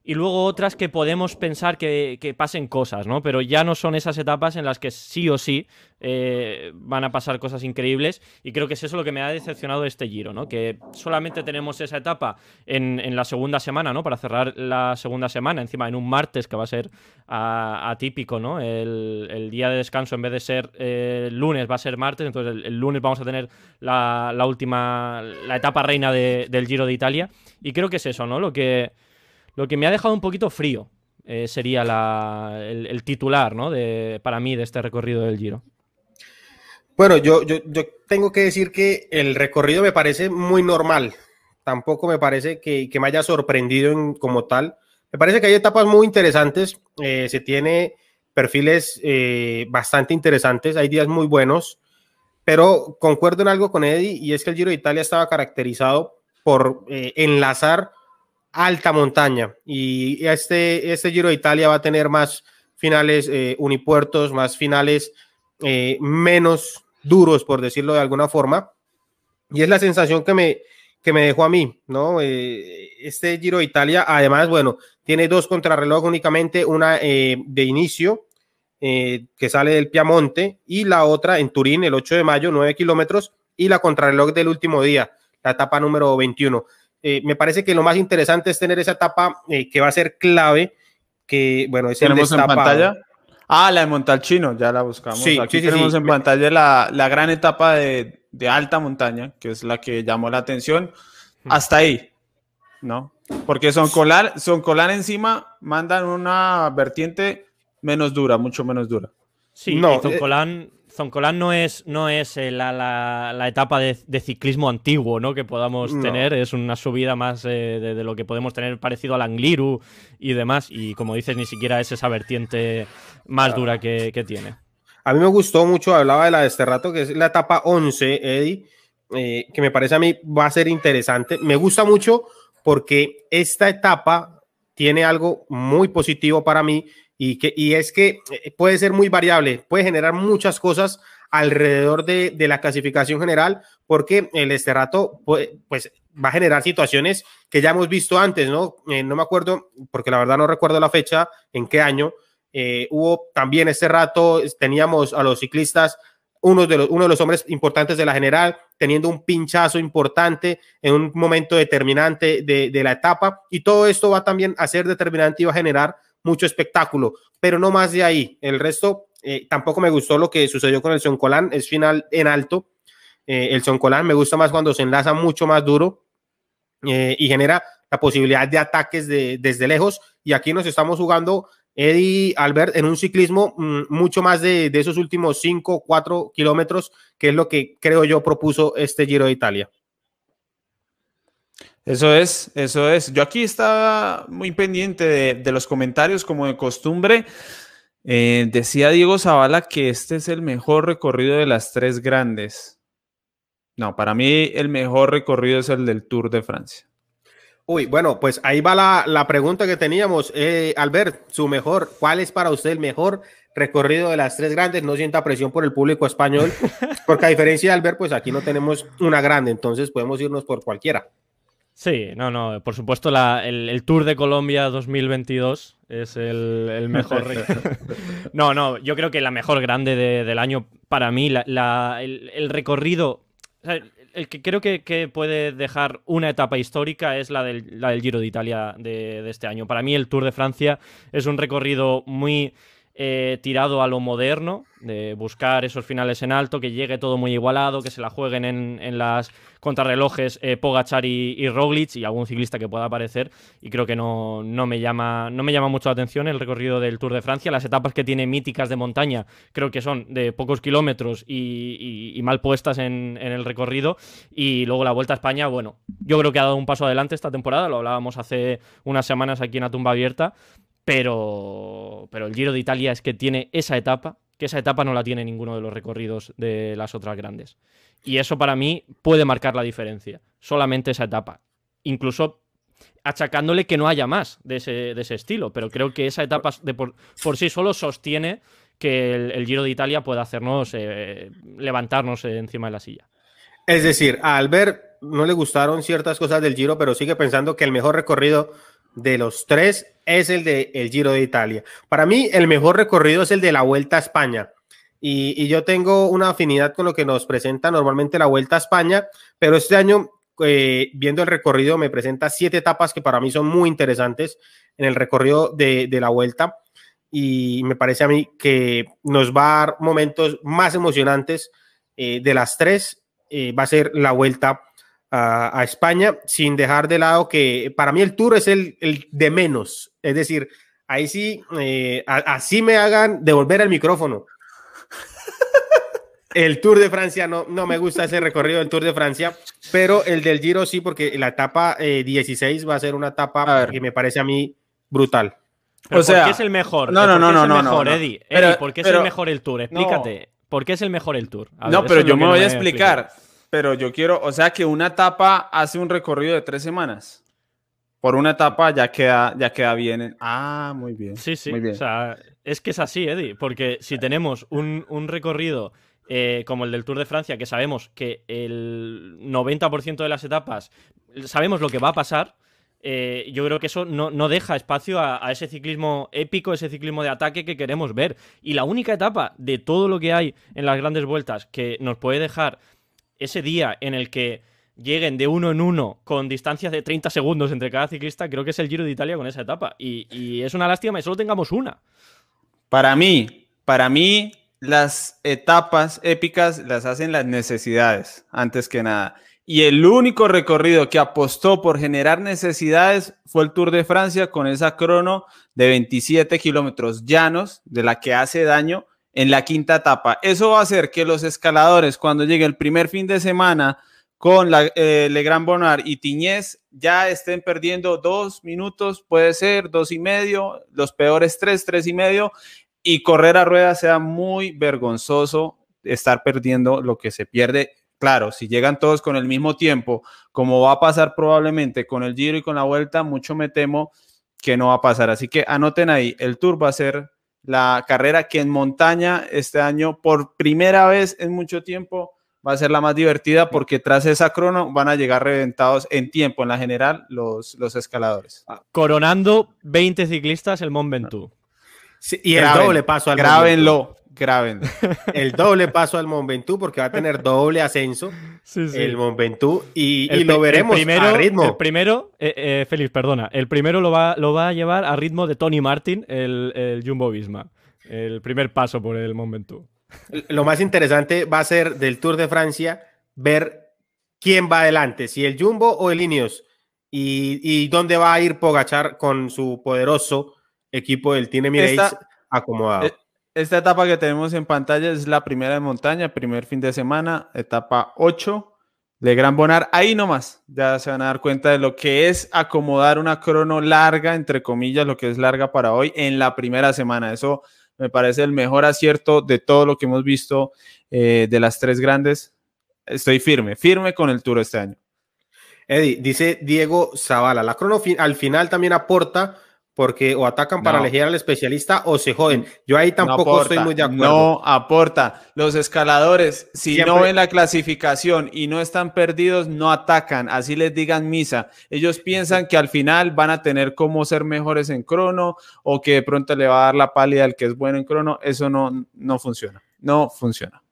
[0.09, 3.23] y luego otras que podemos pensar que, pasen cosas, ¿no?
[3.23, 5.67] Pero ya no son esas etapas en las que sí o sí
[6.01, 9.31] eh, van a pasar cosas increíbles y creo que es eso lo que me ha
[9.31, 10.49] decepcionado de este giro, ¿no?
[10.49, 12.37] Que solamente tenemos esa etapa
[12.67, 14.05] en, la segunda semana, ¿no?
[14.05, 16.89] Para cerrar la segunda semana, encima en un martes que va a ser
[17.27, 18.61] atípico, ¿no?
[18.61, 22.65] El, día de descanso en vez de ser eh, lunes va a ser martes, entonces
[22.65, 23.49] el, lunes vamos a tener
[23.81, 27.29] la, última, la etapa reina del Giro de Italia
[27.61, 28.39] y creo que es eso, ¿no?
[28.39, 28.93] Lo que
[29.57, 30.89] lo que me ha dejado un poquito frío
[31.25, 33.71] eh, sería el, titular, ¿no?
[33.71, 35.65] De, para mí de este recorrido del Giro.
[36.97, 37.61] Bueno, yo, yo,
[38.07, 41.15] tengo que decir que el recorrido me parece muy normal.
[41.65, 44.77] tampoco me parece que, me haya sorprendido en, como tal.
[45.11, 46.81] Me parece que hay etapas muy interesantes.
[47.03, 47.95] Eh, se tiene
[48.33, 50.77] perfiles eh, bastante interesantes.
[50.77, 51.81] Hay días muy buenos.
[52.45, 56.21] Pero concuerdo en algo con Eddie y es que el Giro de Italia estaba caracterizado
[56.45, 57.91] por enlazar
[58.57, 62.43] alta montaña y este, este Giro de Italia va a tener más
[62.77, 65.13] finales unipuertos, más finales
[66.01, 68.73] menos duros, por decirlo de alguna forma.
[69.51, 70.59] Y es la sensación que me,
[71.07, 72.21] que me dejó a mí, ¿no?
[72.21, 78.27] Eh, este Giro de Italia, además, bueno, tiene dos contrarreloj únicamente, una eh, de inicio,
[78.81, 82.75] eh, que sale del Piamonte, y la otra en Turín, el 8 de mayo, 9
[82.75, 85.13] kilómetros, y la contrarreloj del último día,
[85.45, 86.67] la etapa número 21.
[87.03, 90.75] Me parece que lo más interesante es tener esa etapa que va a ser clave,
[91.27, 92.95] que, bueno, es ¿Tenemos en pantalla?
[93.49, 95.23] Ah, la de Montalcino, ya la buscamos.
[95.23, 99.65] Sí, Aquí tenemos en pantalla la, la gran etapa de, de alta montaña, que es
[99.65, 100.93] la que llamó la atención,
[101.45, 101.53] hmm.
[101.53, 102.11] hasta ahí,
[102.83, 103.13] ¿no?
[103.47, 107.47] Porque son colar, son colar encima mandan una vertiente
[107.83, 109.11] menos dura, mucho menos dura.
[109.53, 115.21] Sí, no, Zoncolán, Zoncolán no es, no es eh, la, la, etapa de, ciclismo antiguo
[115.21, 115.35] ¿no?
[115.35, 117.49] que podamos tener, es una subida más eh,
[117.81, 119.81] de, lo que podemos tener parecido al Angliru
[120.19, 122.87] y demás, y como dices, ni siquiera es esa vertiente
[123.27, 124.57] más dura que, que tiene.
[125.05, 127.63] A mí me gustó mucho, hablaba de la de este rato, que es la etapa
[127.65, 128.65] 11, Eddie,
[129.15, 131.39] eh, que me parece a mí va a ser interesante.
[131.39, 132.25] Me gusta mucho
[132.65, 134.43] porque esta etapa
[134.75, 136.87] tiene algo muy positivo para mí
[137.19, 141.01] y, que, y es que eh, puede ser muy variable, puede generar muchas cosas
[141.31, 145.91] alrededor de, de la clasificación general, porque el esterrato pues, pues
[146.23, 148.77] va a generar situaciones que ya hemos visto antes, ¿no?
[148.89, 152.13] Eh, no me acuerdo, porque la verdad no recuerdo la fecha, en qué año,
[152.53, 155.99] eh, hubo también este rato, teníamos a los ciclistas,
[156.41, 160.61] uno de, los, uno de los hombres importantes de la general, teniendo un pinchazo importante
[160.81, 163.43] en un momento determinante de, la etapa.
[163.51, 167.59] Y todo esto va también a ser determinante y va a generar mucho espectáculo, pero
[167.59, 168.39] no más de ahí.
[168.41, 172.27] El resto, eh, tampoco me gustó lo que sucedió con el Soncolán, es final en
[172.27, 172.67] alto.
[173.27, 176.03] Eh, el Soncolán me gusta más cuando se enlaza mucho más duro
[176.83, 180.01] y genera la posibilidad de ataques de, desde lejos.
[180.23, 184.97] Y aquí nos estamos jugando Eddie Albert en un ciclismo mm, mucho más de, esos
[184.97, 189.71] últimos 5, 4 kilómetros, que es lo que creo yo propuso este Giro de Italia.
[191.87, 193.13] Eso es, eso es.
[193.13, 197.27] Yo aquí estaba muy pendiente de, los comentarios, como de costumbre.
[198.03, 202.81] Eh, decía Diego Zavala que este es el mejor recorrido de las tres grandes.
[203.77, 206.89] No, para mí el mejor recorrido es el del Tour de Francia.
[207.67, 208.75] Uy, bueno, pues ahí va
[209.07, 210.33] la, pregunta que teníamos.
[210.35, 213.23] Eh, Albert, su mejor, ¿cuál es para usted el mejor
[213.55, 214.83] recorrido de las tres grandes?
[214.83, 216.53] No sienta presión por el público español,
[217.07, 220.65] porque a diferencia de Albert, pues aquí no tenemos una grande, entonces podemos irnos por
[220.65, 221.09] cualquiera.
[221.77, 227.27] Sí, no, no, por supuesto el, Tour de Colombia 2022 es el, mejor.
[228.33, 233.27] no, no, yo creo que la mejor grande del año para mí, la, el, recorrido,
[233.63, 238.21] el que creo que, puede dejar una etapa histórica es la del, la del Giro
[238.21, 239.67] de Italia de, este año.
[239.67, 240.79] Para mí el Tour de Francia
[241.13, 242.55] es un recorrido muy
[242.99, 247.33] eh, tirado a lo moderno, de buscar esos finales en alto, que llegue todo muy
[247.33, 249.31] igualado, que se la jueguen en, las
[249.61, 253.31] contrarrelojes eh, Pogachar y, Roglic y algún ciclista que pueda aparecer.
[253.61, 256.81] Y creo que no, no, me llama, no me llama mucho la atención el recorrido
[256.81, 257.51] del Tour de Francia.
[257.51, 262.41] Las etapas que tiene míticas de montaña creo que son de pocos kilómetros y, mal
[262.41, 263.99] puestas en, en, el recorrido.
[264.31, 267.15] Y luego la Vuelta a España, bueno, yo creo que ha dado un paso adelante
[267.15, 270.33] esta temporada, lo hablábamos hace unas semanas aquí en la tumba abierta.
[270.87, 274.95] Pero, pero el Giro de Italia es que tiene esa etapa que esa etapa no
[274.95, 277.57] la tiene ninguno de los recorridos de las otras grandes.
[278.05, 281.41] Y eso para mí puede marcar la diferencia, solamente esa etapa.
[281.83, 282.43] Incluso
[283.05, 286.95] achacándole que no haya más de ese, estilo, pero creo que esa etapa de por,
[287.37, 288.43] sí solo sostiene
[288.79, 293.09] que el, Giro de Italia pueda hacernos eh, levantarnos encima de la silla.
[293.67, 297.65] Es decir, a Albert no le gustaron ciertas cosas del Giro, pero sigue pensando que
[297.65, 298.53] el mejor recorrido
[298.97, 301.63] de los tres es el de el Giro de Italia.
[301.89, 304.51] Para mí, el mejor recorrido es el de la Vuelta a España.
[305.01, 309.07] Y, yo tengo una afinidad con lo que nos presenta normalmente la Vuelta a España,
[309.39, 310.11] pero este año,
[310.45, 314.39] eh, viendo el recorrido, me presenta siete etapas que para mí son muy interesantes
[314.79, 316.57] en el recorrido de, la Vuelta.
[317.11, 321.51] Y me parece a mí que nos va a dar momentos más emocionantes
[321.97, 323.03] eh, de las tres.
[323.29, 324.63] Eh, va a ser la Vuelta
[325.11, 328.77] a, España, sin dejar de lado que para mí el tour es el,
[329.11, 329.93] de menos.
[330.03, 330.49] Es decir,
[330.87, 334.27] ahí sí, eh, así me hagan devolver el micrófono.
[336.35, 339.35] El Tour de Francia no, no me gusta ese recorrido del Tour de Francia,
[339.73, 343.67] pero el del Giro sí, porque la etapa 16 eh, va a ser una etapa
[343.69, 344.55] que me parece a mí
[344.91, 345.35] brutal.
[345.91, 346.93] o sea, ¿por qué es el mejor?
[346.93, 348.21] No, no, no, no, no, mejor, Eddie?
[348.59, 349.63] ¿por qué es el mejor el Tour?
[349.63, 350.29] Explícate.
[350.51, 351.49] ¿Por qué es el mejor el Tour?
[351.71, 353.09] no, pero yo me voy a explicar.
[353.51, 357.25] Pero yo quiero, o sea, que una etapa hace un recorrido de tres semanas.
[358.01, 360.17] Por una etapa ya queda, ya queda bien.
[360.21, 361.17] Ah, muy bien.
[361.17, 361.51] Sí, sí.
[361.51, 361.75] Muy bien.
[361.75, 363.35] O sea, es que es así, Eddie.
[363.35, 365.73] Porque si tenemos un, un recorrido
[366.09, 370.71] eh, como el del Tour de Francia, que sabemos que el 90% de las etapas
[371.25, 372.37] sabemos lo que va a pasar,
[372.81, 377.09] eh, yo creo que eso no, deja espacio a, ese ciclismo épico, ese ciclismo de
[377.09, 378.17] ataque que queremos ver.
[378.43, 381.99] Y la única etapa de todo lo que hay en las grandes vueltas que nos
[381.99, 382.61] puede dejar
[383.19, 384.43] ese día en el que
[384.77, 388.51] lleguen de uno en uno con distancias de 30 segundos entre cada ciclista, creo que
[388.51, 389.75] es el Giro de Italia con esa etapa.
[389.79, 391.81] Y, es una lástima que solo tengamos una.
[392.69, 399.17] Para mí, para mí, las etapas épicas las hacen las necesidades, antes que nada.
[399.49, 404.49] Y el único recorrido que apostó por generar necesidades fue el Tour de Francia con
[404.49, 408.87] esa crono de 27 kilómetros llanos, de la que hace daño
[409.17, 410.19] en la quinta etapa.
[410.23, 413.79] Eso va a hacer que los escaladores, cuando llegue el primer fin de semana
[414.19, 419.91] con la, eh, Legrand Bonnard y Tiñez, ya estén perdiendo dos minutos, puede ser dos
[419.91, 422.31] y medio, los peores tres, tres y medio,
[422.83, 428.47] y correr a rueda sea muy vergonzoso estar perdiendo lo que se pierde Claro, si
[428.47, 432.43] llegan todos con el mismo tiempo, como va a pasar probablemente con el Giro y
[432.43, 433.91] con la Vuelta, mucho me temo
[434.37, 435.09] que no va a pasar.
[435.09, 437.11] Así que anoten ahí, el Tour va a ser
[437.47, 442.13] la carrera que en montaña este año, por primera vez en mucho tiempo,
[442.47, 446.11] va a ser la más divertida porque tras esa crono van a llegar reventados en
[446.11, 448.45] tiempo, en la general, los, los escaladores.
[448.71, 451.33] Coronando 20 ciclistas el Mont Ventoux.
[452.23, 454.61] y el doble paso al Grábenlo graben.
[455.13, 458.11] El doble paso al Mont Ventoux porque va a tener doble ascenso
[458.55, 461.45] el Mont Ventoux y, lo veremos primero, a ritmo.
[461.45, 464.97] El primero, eh, eh, Félix, perdona, el primero lo va, lo va a llevar a
[464.97, 467.51] ritmo de Tony Martin, el, Jumbo Visma.
[467.89, 469.65] El primer paso por el Mont Ventoux.
[470.29, 472.83] Lo más interesante va a ser del Tour de Francia
[473.15, 473.71] ver
[474.21, 476.45] quién va adelante, si el Jumbo o el Ineos
[476.91, 480.35] y, dónde va a ir Pogachar con su poderoso
[480.73, 481.97] equipo del Team Emirates
[482.31, 482.87] acomodado.
[482.87, 482.93] Eh,
[483.37, 487.29] esta etapa que tenemos en pantalla es la primera de montaña, primer fin de semana,
[487.35, 488.51] etapa 8
[488.99, 489.69] de Gran Bonar.
[489.73, 493.61] Ahí nomás ya se van a dar cuenta de lo que es acomodar una crono
[493.61, 497.13] larga, entre comillas, lo que es larga para hoy en la primera semana.
[497.13, 497.43] Eso
[497.77, 500.53] me parece el mejor acierto de todo lo que hemos visto
[500.91, 502.35] eh, de las tres grandes.
[502.87, 504.77] Estoy firme, firme con el Tour este año.
[505.69, 509.37] Eddie, dice Diego Zavala, la crono al final también aporta
[509.77, 512.47] porque o atacan para elegir al especialista o se joden.
[512.67, 514.05] Yo ahí tampoco estoy muy de acuerdo.
[514.05, 515.21] No aporta.
[515.35, 520.31] Los escaladores, si no ven la clasificación y no están perdidos, no atacan.
[520.31, 521.51] Así les digan misa.
[521.69, 525.93] Ellos piensan que al final van a tener cómo ser mejores en crono o que
[525.93, 528.19] de pronto le va a dar la pálida al que es bueno en crono.
[528.23, 529.63] Eso no, no funciona.
[529.79, 530.63] No funciona.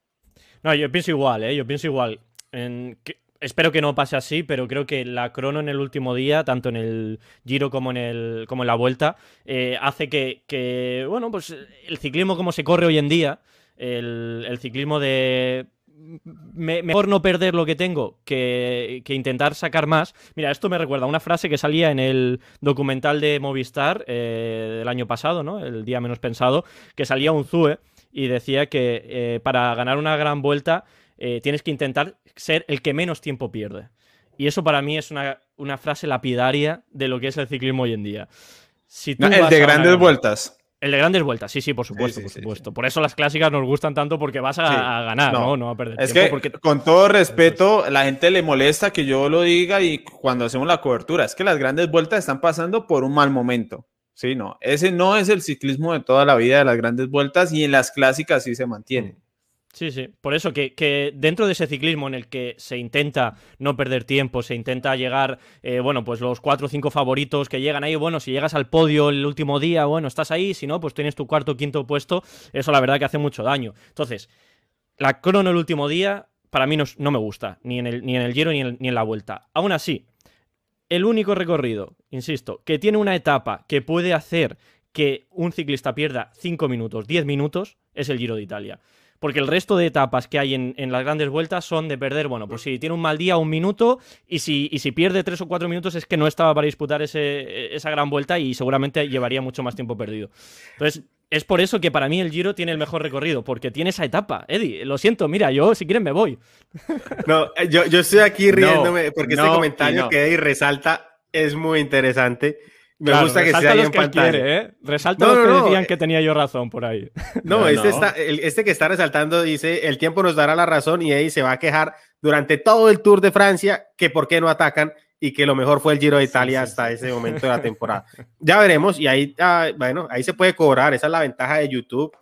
[0.63, 1.55] No, yo pienso igual, ¿eh?
[1.55, 2.21] Yo pienso igual.
[2.51, 6.15] En que Espero que no pase así, pero creo que la crono en el último
[6.15, 11.05] día, tanto en el Giro como en, el, como en la vuelta, eh, hace que,
[11.11, 11.55] bueno, pues
[11.87, 13.41] el ciclismo como se corre hoy en día,
[13.77, 15.67] el, ciclismo de
[16.55, 20.15] mejor no perder lo que tengo que, intentar sacar más.
[20.37, 24.77] Mira, esto me recuerda a una frase que salía en el documental de Movistar eh,
[24.79, 25.63] del año pasado, ¿no?
[25.63, 26.65] El día menos pensado,
[26.95, 27.79] que salía un Zue
[28.11, 30.87] y decía que eh, para ganar una gran vuelta
[31.19, 33.89] eh, tienes que intentar ser el que menos tiempo pierde.
[34.37, 37.93] Y eso para mí es una, frase lapidaria de lo que es el ciclismo hoy
[37.93, 38.29] en día.
[39.07, 40.59] el de grandes vueltas.
[40.81, 42.75] El de grandes vueltas, sí, sí, por supuesto, por supuesto.
[42.75, 45.57] Por eso las clásicas nos gustan tanto porque vas a, ganar, no.
[45.57, 45.71] ¿no?
[45.71, 49.81] a perder es Que, con todo respeto, la gente le molesta que yo lo diga
[49.81, 53.31] y cuando hacemos la cobertura, es que las grandes vueltas están pasando por un mal
[53.31, 53.87] momento.
[54.13, 57.51] Sí, no, ese no es el ciclismo de toda la vida de las grandes vueltas
[57.51, 59.17] y en las clásicas sí se mantiene.
[59.75, 60.09] Sí, sí.
[60.21, 64.41] Por eso que, dentro de ese ciclismo en el que se intenta no perder tiempo,
[64.45, 68.21] se intenta llegar, eh, bueno, pues los cuatro o cinco favoritos que llegan ahí, bueno,
[68.21, 71.27] si llegas al podio el último día, bueno, estás ahí, si no, pues tienes tu
[71.27, 72.23] cuarto o quinto puesto,
[72.53, 73.75] eso la verdad que hace mucho daño.
[73.89, 74.31] Entonces,
[74.97, 78.23] la crono el último día, para mí no, me gusta, ni en el, ni en
[78.23, 79.49] el Giro ni en, ni en la Vuelta.
[79.55, 80.07] Aún así,
[80.89, 84.57] el único recorrido, insisto, que tiene una etapa que puede hacer
[84.93, 88.79] que un ciclista pierda cinco minutos, diez minutos, es el Giro de Italia
[89.19, 92.47] porque el resto de etapas que hay en, las grandes vueltas son de perder, bueno,
[92.47, 95.69] pues si tiene un mal día, un minuto, y si, si pierde tres o cuatro
[95.69, 99.75] minutos es que no estaba para disputar esa gran vuelta y seguramente llevaría mucho más
[99.75, 100.31] tiempo perdido.
[100.73, 103.91] Entonces, es por eso que para mí el Giro tiene el mejor recorrido, porque tiene
[103.91, 104.45] esa etapa.
[104.47, 106.39] Eddie, lo siento, mira, yo si quieren me voy.
[107.27, 112.59] No, yo, yo estoy aquí riéndome porque este comentario que Eddie resalta es muy interesante.
[113.13, 114.31] Me gusta que sea ahí en pantalla.
[114.31, 114.71] Quiere, ¿eh?
[114.83, 117.11] Resalta los que decían que tenía yo razón por ahí.
[117.45, 121.13] No, este, Está, este que está resaltando dice, el tiempo nos dará la razón y
[121.13, 124.49] Eddie se va a quejar durante todo el Tour de Francia que por qué no
[124.49, 127.63] atacan y que lo mejor fue el Giro de Italia hasta ese momento de la
[127.63, 128.07] temporada.
[128.39, 131.69] ya veremos y ahí, ah, bueno, ahí se puede cobrar, esa es la ventaja de
[131.69, 132.13] YouTube,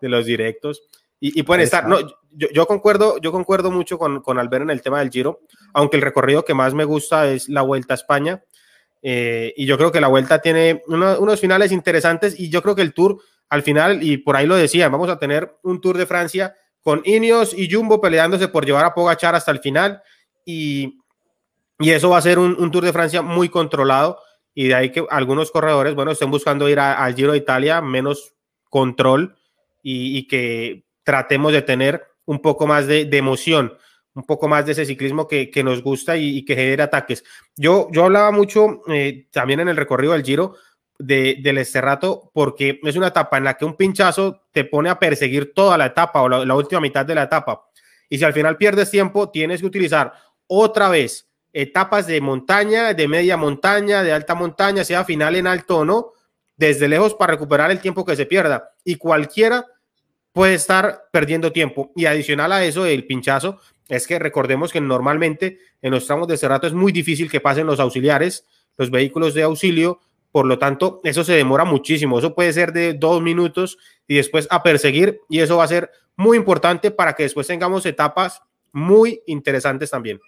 [0.00, 0.82] de los directos.
[1.22, 4.80] Y, pueden estar, no, yo, yo, concuerdo, yo concuerdo mucho con, con Albert en el
[4.80, 5.40] tema del Giro,
[5.74, 8.42] aunque el recorrido que más me gusta es la Vuelta a España.
[9.02, 12.82] Eh, y yo creo que la Vuelta tiene unos finales interesantes y yo creo que
[12.82, 16.06] el Tour al final, y por ahí lo decía, vamos a tener un Tour de
[16.06, 20.02] Francia con Ineos y Jumbo peleándose por llevar a Pogachar hasta el final
[20.44, 21.00] y
[21.80, 24.18] y eso va a ser un, Tour de Francia muy controlado
[24.54, 28.34] y de ahí que algunos corredores, bueno, estén buscando ir al Giro de Italia, menos
[28.68, 29.36] control
[29.82, 33.72] y, que tratemos de tener un poco más de, emoción,
[34.14, 37.24] un poco más de ese ciclismo que, nos gusta y, que genere ataques.
[37.56, 40.54] Yo, yo hablaba mucho eh, también en el recorrido del Giro
[40.98, 44.98] de, del Esterrato porque es una etapa en la que un pinchazo te pone a
[44.98, 47.64] perseguir toda la etapa o la última mitad de la etapa.
[48.08, 50.12] Y si al final pierdes tiempo, tienes que utilizar
[50.46, 55.78] otra vez etapas de montaña, de media montaña, de alta montaña, sea final en alto
[55.78, 56.12] o no,
[56.56, 58.74] desde lejos para recuperar el tiempo que se pierda.
[58.84, 59.64] Y cualquiera
[60.32, 61.92] puede estar perdiendo tiempo.
[61.96, 63.60] Y adicional a eso, el pinchazo,
[63.90, 67.66] es que recordemos que normalmente en los tramos de Cerrato es muy difícil que pasen
[67.66, 68.46] los auxiliares,
[68.78, 70.00] los vehículos de auxilio,
[70.32, 72.18] por lo tanto, eso se demora muchísimo.
[72.18, 75.90] Eso puede ser de dos minutos y después a perseguir, y eso va a ser
[76.16, 78.40] muy importante para que después tengamos etapas
[78.72, 80.20] muy interesantes también.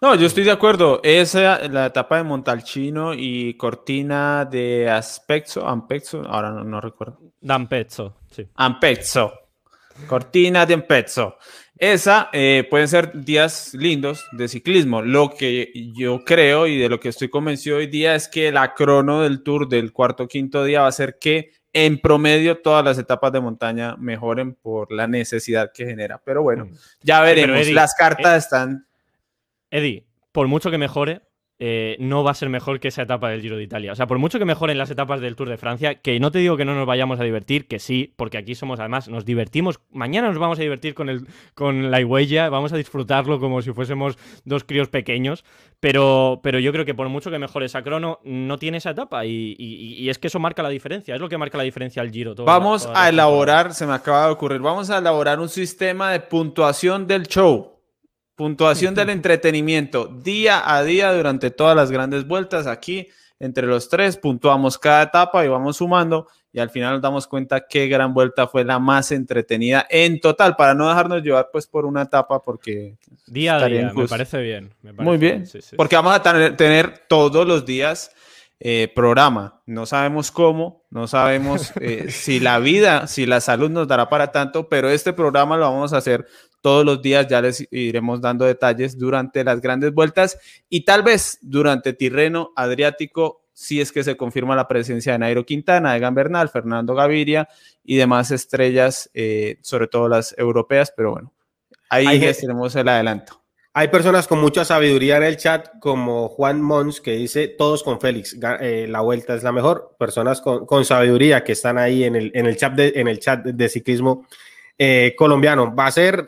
[0.00, 1.00] No, yo estoy de acuerdo.
[1.02, 7.18] Esa, la etapa de Montalcino y Cortina de Aspezzo, Ampezzo, ahora no, recuerdo.
[7.40, 8.46] D'Ampezzo, sí.
[8.54, 9.32] Ampezzo.
[10.06, 11.36] Cortina de Ampezzo.
[11.78, 15.02] Esa eh, pueden ser días lindos de ciclismo.
[15.02, 18.72] Lo que yo creo y de lo que estoy convencido hoy día es que la
[18.72, 22.96] crono del tour del cuarto quinto día va a ser que en promedio todas las
[22.96, 26.22] etapas de montaña mejoren por la necesidad que genera.
[26.24, 26.74] Pero bueno, mm.
[27.02, 27.68] ya veremos.
[27.68, 28.86] las cartas eh, están
[29.70, 31.20] Eddie, por mucho que mejore,
[31.58, 33.92] eh, no va a ser mejor que esa etapa del Giro de Italia.
[33.92, 36.38] O sea, por mucho que mejoren las etapas del Tour de Francia, que no te
[36.38, 39.80] digo que no nos vayamos a divertir, que sí, porque aquí somos, además, nos divertimos.
[39.90, 43.72] Mañana nos vamos a divertir con, el, con la huella, vamos a disfrutarlo como si
[43.72, 45.44] fuésemos dos críos pequeños.
[45.80, 49.24] Pero, pero yo creo que por mucho que mejore esa crono, no tiene esa etapa.
[49.24, 52.34] Y, es que eso marca la diferencia, es lo que marca la diferencia al Giro.
[52.34, 57.06] vamos a elaborar, se me acaba de ocurrir, vamos a elaborar un sistema de puntuación
[57.06, 57.75] del show.
[58.36, 62.66] Puntuación del entretenimiento día a día durante todas las grandes vueltas.
[62.66, 63.08] Aquí,
[63.40, 66.28] entre los tres, puntuamos cada etapa y vamos sumando.
[66.52, 70.54] Y al final nos damos cuenta qué gran vuelta fue la más entretenida en total,
[70.54, 74.70] para no dejarnos llevar pues por una etapa, porque día a día, me parece bien.
[74.82, 75.44] Muy bien,
[75.76, 78.10] porque vamos a tener, todos los días
[78.60, 79.60] eh, programa.
[79.66, 84.32] No sabemos cómo, no sabemos eh, si la vida, si la salud nos dará para
[84.32, 86.26] tanto, pero este programa lo vamos a hacer
[86.66, 90.36] todos los días ya les iremos dando detalles durante las grandes vueltas
[90.68, 95.46] y tal vez durante Tirreno Adriático, si es que se confirma la presencia de Nairo
[95.46, 97.48] Quintana, Egan Bernal, Fernando Gaviria
[97.84, 101.32] y demás estrellas, eh, sobre todo las europeas, pero bueno,
[101.88, 103.40] ahí les tenemos el adelanto.
[103.72, 108.00] Hay personas con mucha sabiduría en el chat, como Juan Mons, que dice todos con
[108.00, 109.94] Félix, eh, la vuelta es la mejor.
[110.00, 113.44] Personas con, sabiduría que están ahí en el, en el chat, de, en el chat
[113.44, 114.26] de ciclismo
[114.76, 115.72] eh, colombiano.
[115.72, 116.26] Va a ser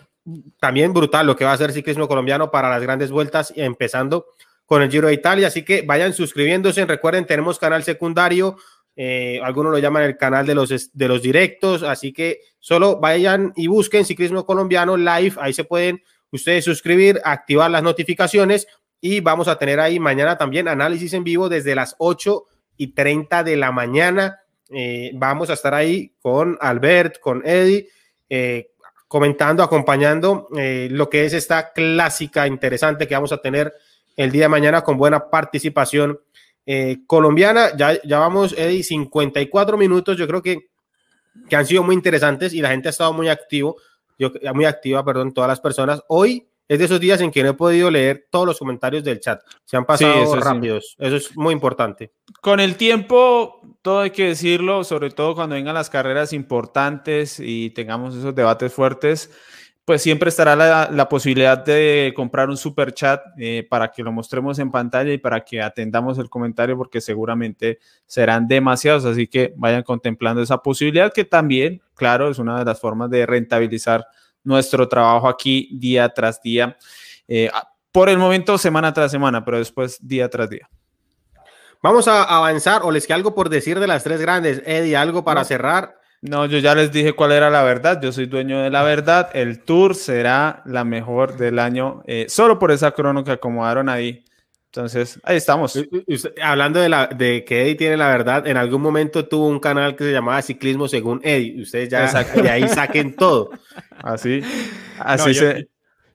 [0.59, 4.27] también brutal lo que va a hacer ciclismo colombiano para las grandes vueltas, empezando
[4.67, 5.47] con el Giro de Italia.
[5.47, 6.85] Así que vayan suscribiéndose.
[6.85, 8.57] Recuerden, tenemos canal secundario.
[8.97, 11.83] Eh, algunos lo llaman el canal de los, de los directos.
[11.83, 15.37] Así que solo vayan y busquen ciclismo colombiano live.
[15.41, 18.67] Ahí se pueden ustedes suscribir, activar las notificaciones
[19.01, 22.45] y vamos a tener ahí mañana también análisis en vivo desde las 8
[22.77, 24.41] y 30 de la mañana.
[24.71, 27.89] Eh, vamos a estar ahí con Albert, con Eddie.
[28.29, 28.71] Eh,
[29.09, 33.75] comentando, acompañando eh, lo que es esta clásica interesante que vamos a tener
[34.17, 36.21] el día de mañana con buena participación
[36.67, 37.75] eh, colombiana.
[37.77, 40.17] Ya, ya vamos, Eddie, 54 minutos.
[40.19, 40.69] Yo creo que,
[41.49, 43.77] que han sido muy interesantes y la gente ha estado muy activo,
[44.19, 46.03] yo, muy activa, perdón, todas las personas.
[46.09, 49.21] Hoy es de esos días en que no he podido leer todos los comentarios del
[49.21, 49.41] chat.
[49.65, 50.95] Se han pasado rápidos.
[50.99, 52.13] Eso es muy importante.
[52.43, 57.71] Con el tiempo, todo hay que decirlo, sobre todo cuando vengan las carreras importantes y
[57.71, 59.31] tengamos esos debates fuertes,
[59.89, 64.59] pues siempre estará la, posibilidad de comprar un super chat eh, para que lo mostremos
[64.59, 69.83] en pantalla y para que atendamos el comentario porque seguramente serán demasiados, así que vayan
[69.85, 74.07] contemplando esa posibilidad que también, claro, es una de las formas de rentabilizar
[74.49, 76.77] nuestro trabajo aquí día tras día.
[77.29, 77.51] Eh,
[77.93, 80.69] por el momento, semana tras semana, pero después día tras día.
[81.83, 84.63] Vamos a avanzar o les queda algo por decir de las tres grandes.
[84.65, 85.99] Eddie, algo para cerrar.
[86.23, 88.01] No, yo ya les dije cuál era la verdad.
[88.01, 89.29] Yo soy dueño de la verdad.
[89.35, 94.25] El tour será la mejor del año, eh, solo por esa crono que acomodaron ahí.
[94.73, 95.79] Entonces, ahí estamos.
[96.43, 99.97] hablando de, la, de que Eddie tiene la verdad, en algún momento tuvo un canal
[99.97, 101.63] que se llamaba Ciclismo según Eddie.
[101.63, 103.51] Ustedes ya de ahí saquen todo.
[104.03, 104.43] Así,
[105.01, 105.69] así se.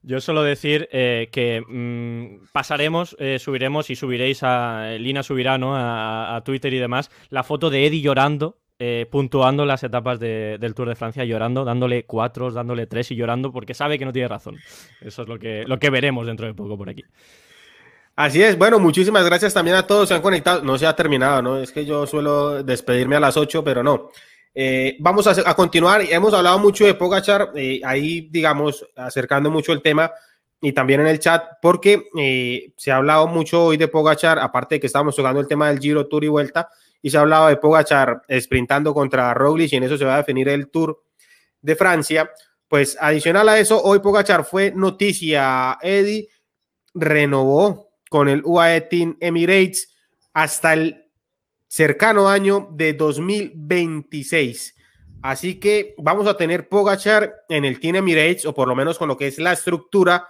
[0.04, 4.96] Yo, solo decir eh, que mm, pasaremos, eh, subiremos y subiréis a.
[5.00, 5.76] Lina subirá ¿no?
[5.76, 10.74] a, a Twitter y demás la foto de Eddie llorando eh, puntuando las etapas del
[10.76, 14.28] Tour de Francia, llorando, dándole cuatro, dándole tres y llorando porque sabe que no tiene
[14.28, 14.58] razón.
[15.00, 17.04] Eso es lo que, lo que veremos dentro de poco por aquí.
[18.16, 21.42] Así es, bueno, muchísimas gracias también a todos, se han conectado, no se ha terminado,
[21.42, 21.58] ¿no?
[21.58, 24.12] Es que yo suelo despedirme a las 8, pero no.
[24.54, 29.82] Eh, vamos a, continuar, hemos hablado mucho de Pogachar, eh, ahí digamos, acercando mucho el
[29.82, 30.12] tema
[30.62, 32.04] y también en el chat, porque
[32.78, 35.80] se ha hablado mucho hoy de Pogachar, aparte de que estamos tocando el tema del
[35.80, 36.70] Giro, Tour y Vuelta,
[37.02, 40.18] y se ha hablado de Pogachar sprintando contra Roglic y en eso se va a
[40.18, 41.04] definir el Tour
[41.62, 42.30] de Francia.
[42.68, 46.30] Pues adicional a eso, hoy Pogachar fue noticia, Eddie
[46.94, 49.92] renovó con el UAE Team Emirates
[50.36, 51.10] hasta el
[51.68, 54.76] cercano año de 2026.
[55.24, 59.08] Así que vamos a tener Pogachar en el Team Emirates, o por lo menos con
[59.08, 60.28] lo que es la estructura,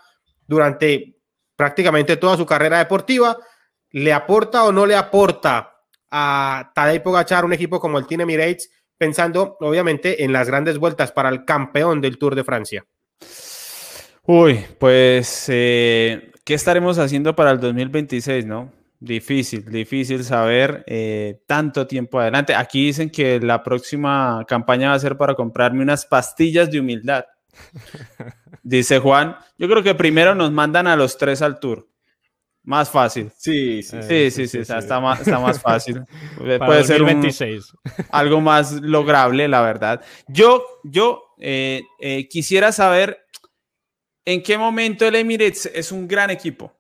[0.48, 1.18] durante
[1.58, 3.38] prácticamente toda su carrera deportiva.
[3.92, 5.76] ¿Le aporta o no le aporta
[6.10, 11.12] a Tadej Pogachar, un equipo como el Team Emirates, pensando obviamente en las grandes vueltas
[11.12, 12.86] para el campeón del Tour de Francia?
[14.26, 18.72] Uy, pues, eh, ¿qué estaremos haciendo para el 2026, no?
[19.00, 22.56] Difícil, difícil saber eh, tanto tiempo adelante.
[22.56, 27.26] Aquí dicen que la próxima campaña va a ser para comprarme unas pastillas de humildad.
[28.64, 31.90] Dice Juan, yo creo que primero nos mandan a los tres al tour.
[32.64, 33.30] Más fácil.
[33.38, 36.02] Sí, sí, sí, sí, sí, está, más, está más fácil.
[36.38, 37.30] Puede ser un,
[38.10, 40.02] algo más lograble, la verdad.
[40.30, 43.23] Yo, yo eh, eh, quisiera saber
[44.26, 46.74] en qué momento el Emirates es un gran equipo.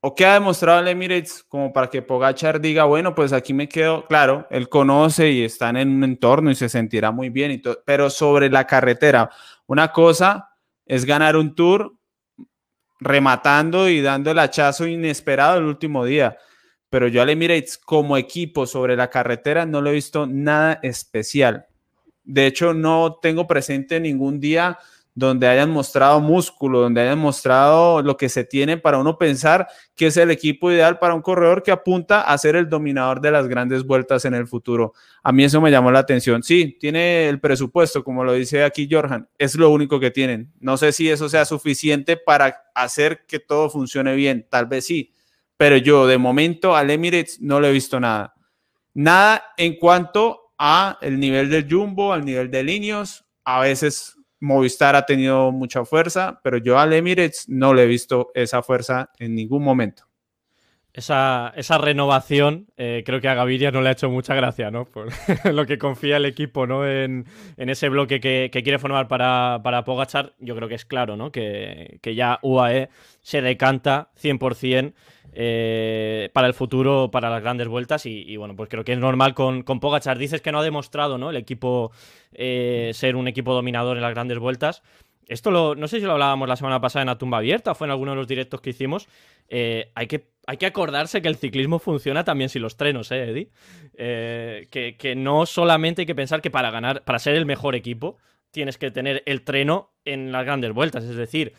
[0.00, 3.68] ¿O qué ha demostrado el Emirates como para que Pogachar diga, bueno, pues aquí me
[3.68, 4.06] quedo?
[4.06, 8.50] Claro, él conoce y están en un entorno y se sentirá muy bien, pero sobre
[8.50, 9.30] la carretera,
[9.66, 10.50] una cosa
[10.84, 11.94] es ganar un tour
[13.00, 16.36] rematando y dando el hachazo inesperado el último día.
[16.90, 21.66] Pero yo al Emirates como equipo sobre la carretera no lo he visto nada especial.
[22.22, 24.78] De hecho, no tengo presente ningún día
[25.14, 30.08] donde hayan mostrado músculo, donde hayan mostrado lo que se tiene para uno pensar que
[30.08, 33.46] es el equipo ideal para un corredor que apunta a ser el dominador de las
[33.46, 34.92] grandes vueltas en el futuro.
[35.22, 36.42] A mí eso me llamó la atención.
[36.42, 40.52] Sí, tiene el presupuesto, como lo dice aquí Jorjan, es lo único que tienen.
[40.58, 45.12] No sé si eso sea suficiente para hacer que todo funcione bien, tal vez sí,
[45.56, 48.34] pero yo de momento al Emirates no le he visto nada.
[48.94, 54.94] Nada en cuanto a el nivel del Jumbo, al nivel de Linios, a veces Movistar
[54.94, 59.34] ha tenido mucha fuerza, pero yo al Emirates no le he visto esa fuerza en
[59.34, 60.04] ningún momento.
[60.92, 64.84] Esa, esa renovación eh, creo que a Gaviria no le ha hecho mucha gracia, ¿no?
[64.84, 65.08] Por
[65.52, 66.86] lo que confía el equipo, ¿no?
[66.86, 67.26] En,
[67.56, 71.32] ese bloque que, quiere formar para, para, Pogachar, yo creo que es claro, ¿no?
[71.32, 72.90] Que, que ya UAE
[73.22, 74.92] se decanta 100%
[75.36, 78.06] eh, para el futuro, para las grandes vueltas.
[78.06, 80.16] Y, bueno, pues creo que es normal con, con Pogachar.
[80.16, 81.30] Dices que no ha demostrado ¿no?
[81.30, 81.90] el equipo
[82.32, 84.82] eh, ser un equipo dominador en las grandes vueltas.
[85.26, 87.86] Esto lo, no sé si lo hablábamos la semana pasada en la tumba abierta, fue
[87.86, 89.08] en alguno de los directos que hicimos.
[89.48, 93.30] Eh, hay, que, hay que acordarse que el ciclismo funciona también sin los trenos, ¿eh,
[93.30, 93.50] Eddie?
[94.70, 98.18] que, que, no solamente hay que pensar que para ganar, para ser el mejor equipo,
[98.50, 101.04] tienes que tener el treno en las grandes vueltas.
[101.04, 101.54] Es decir,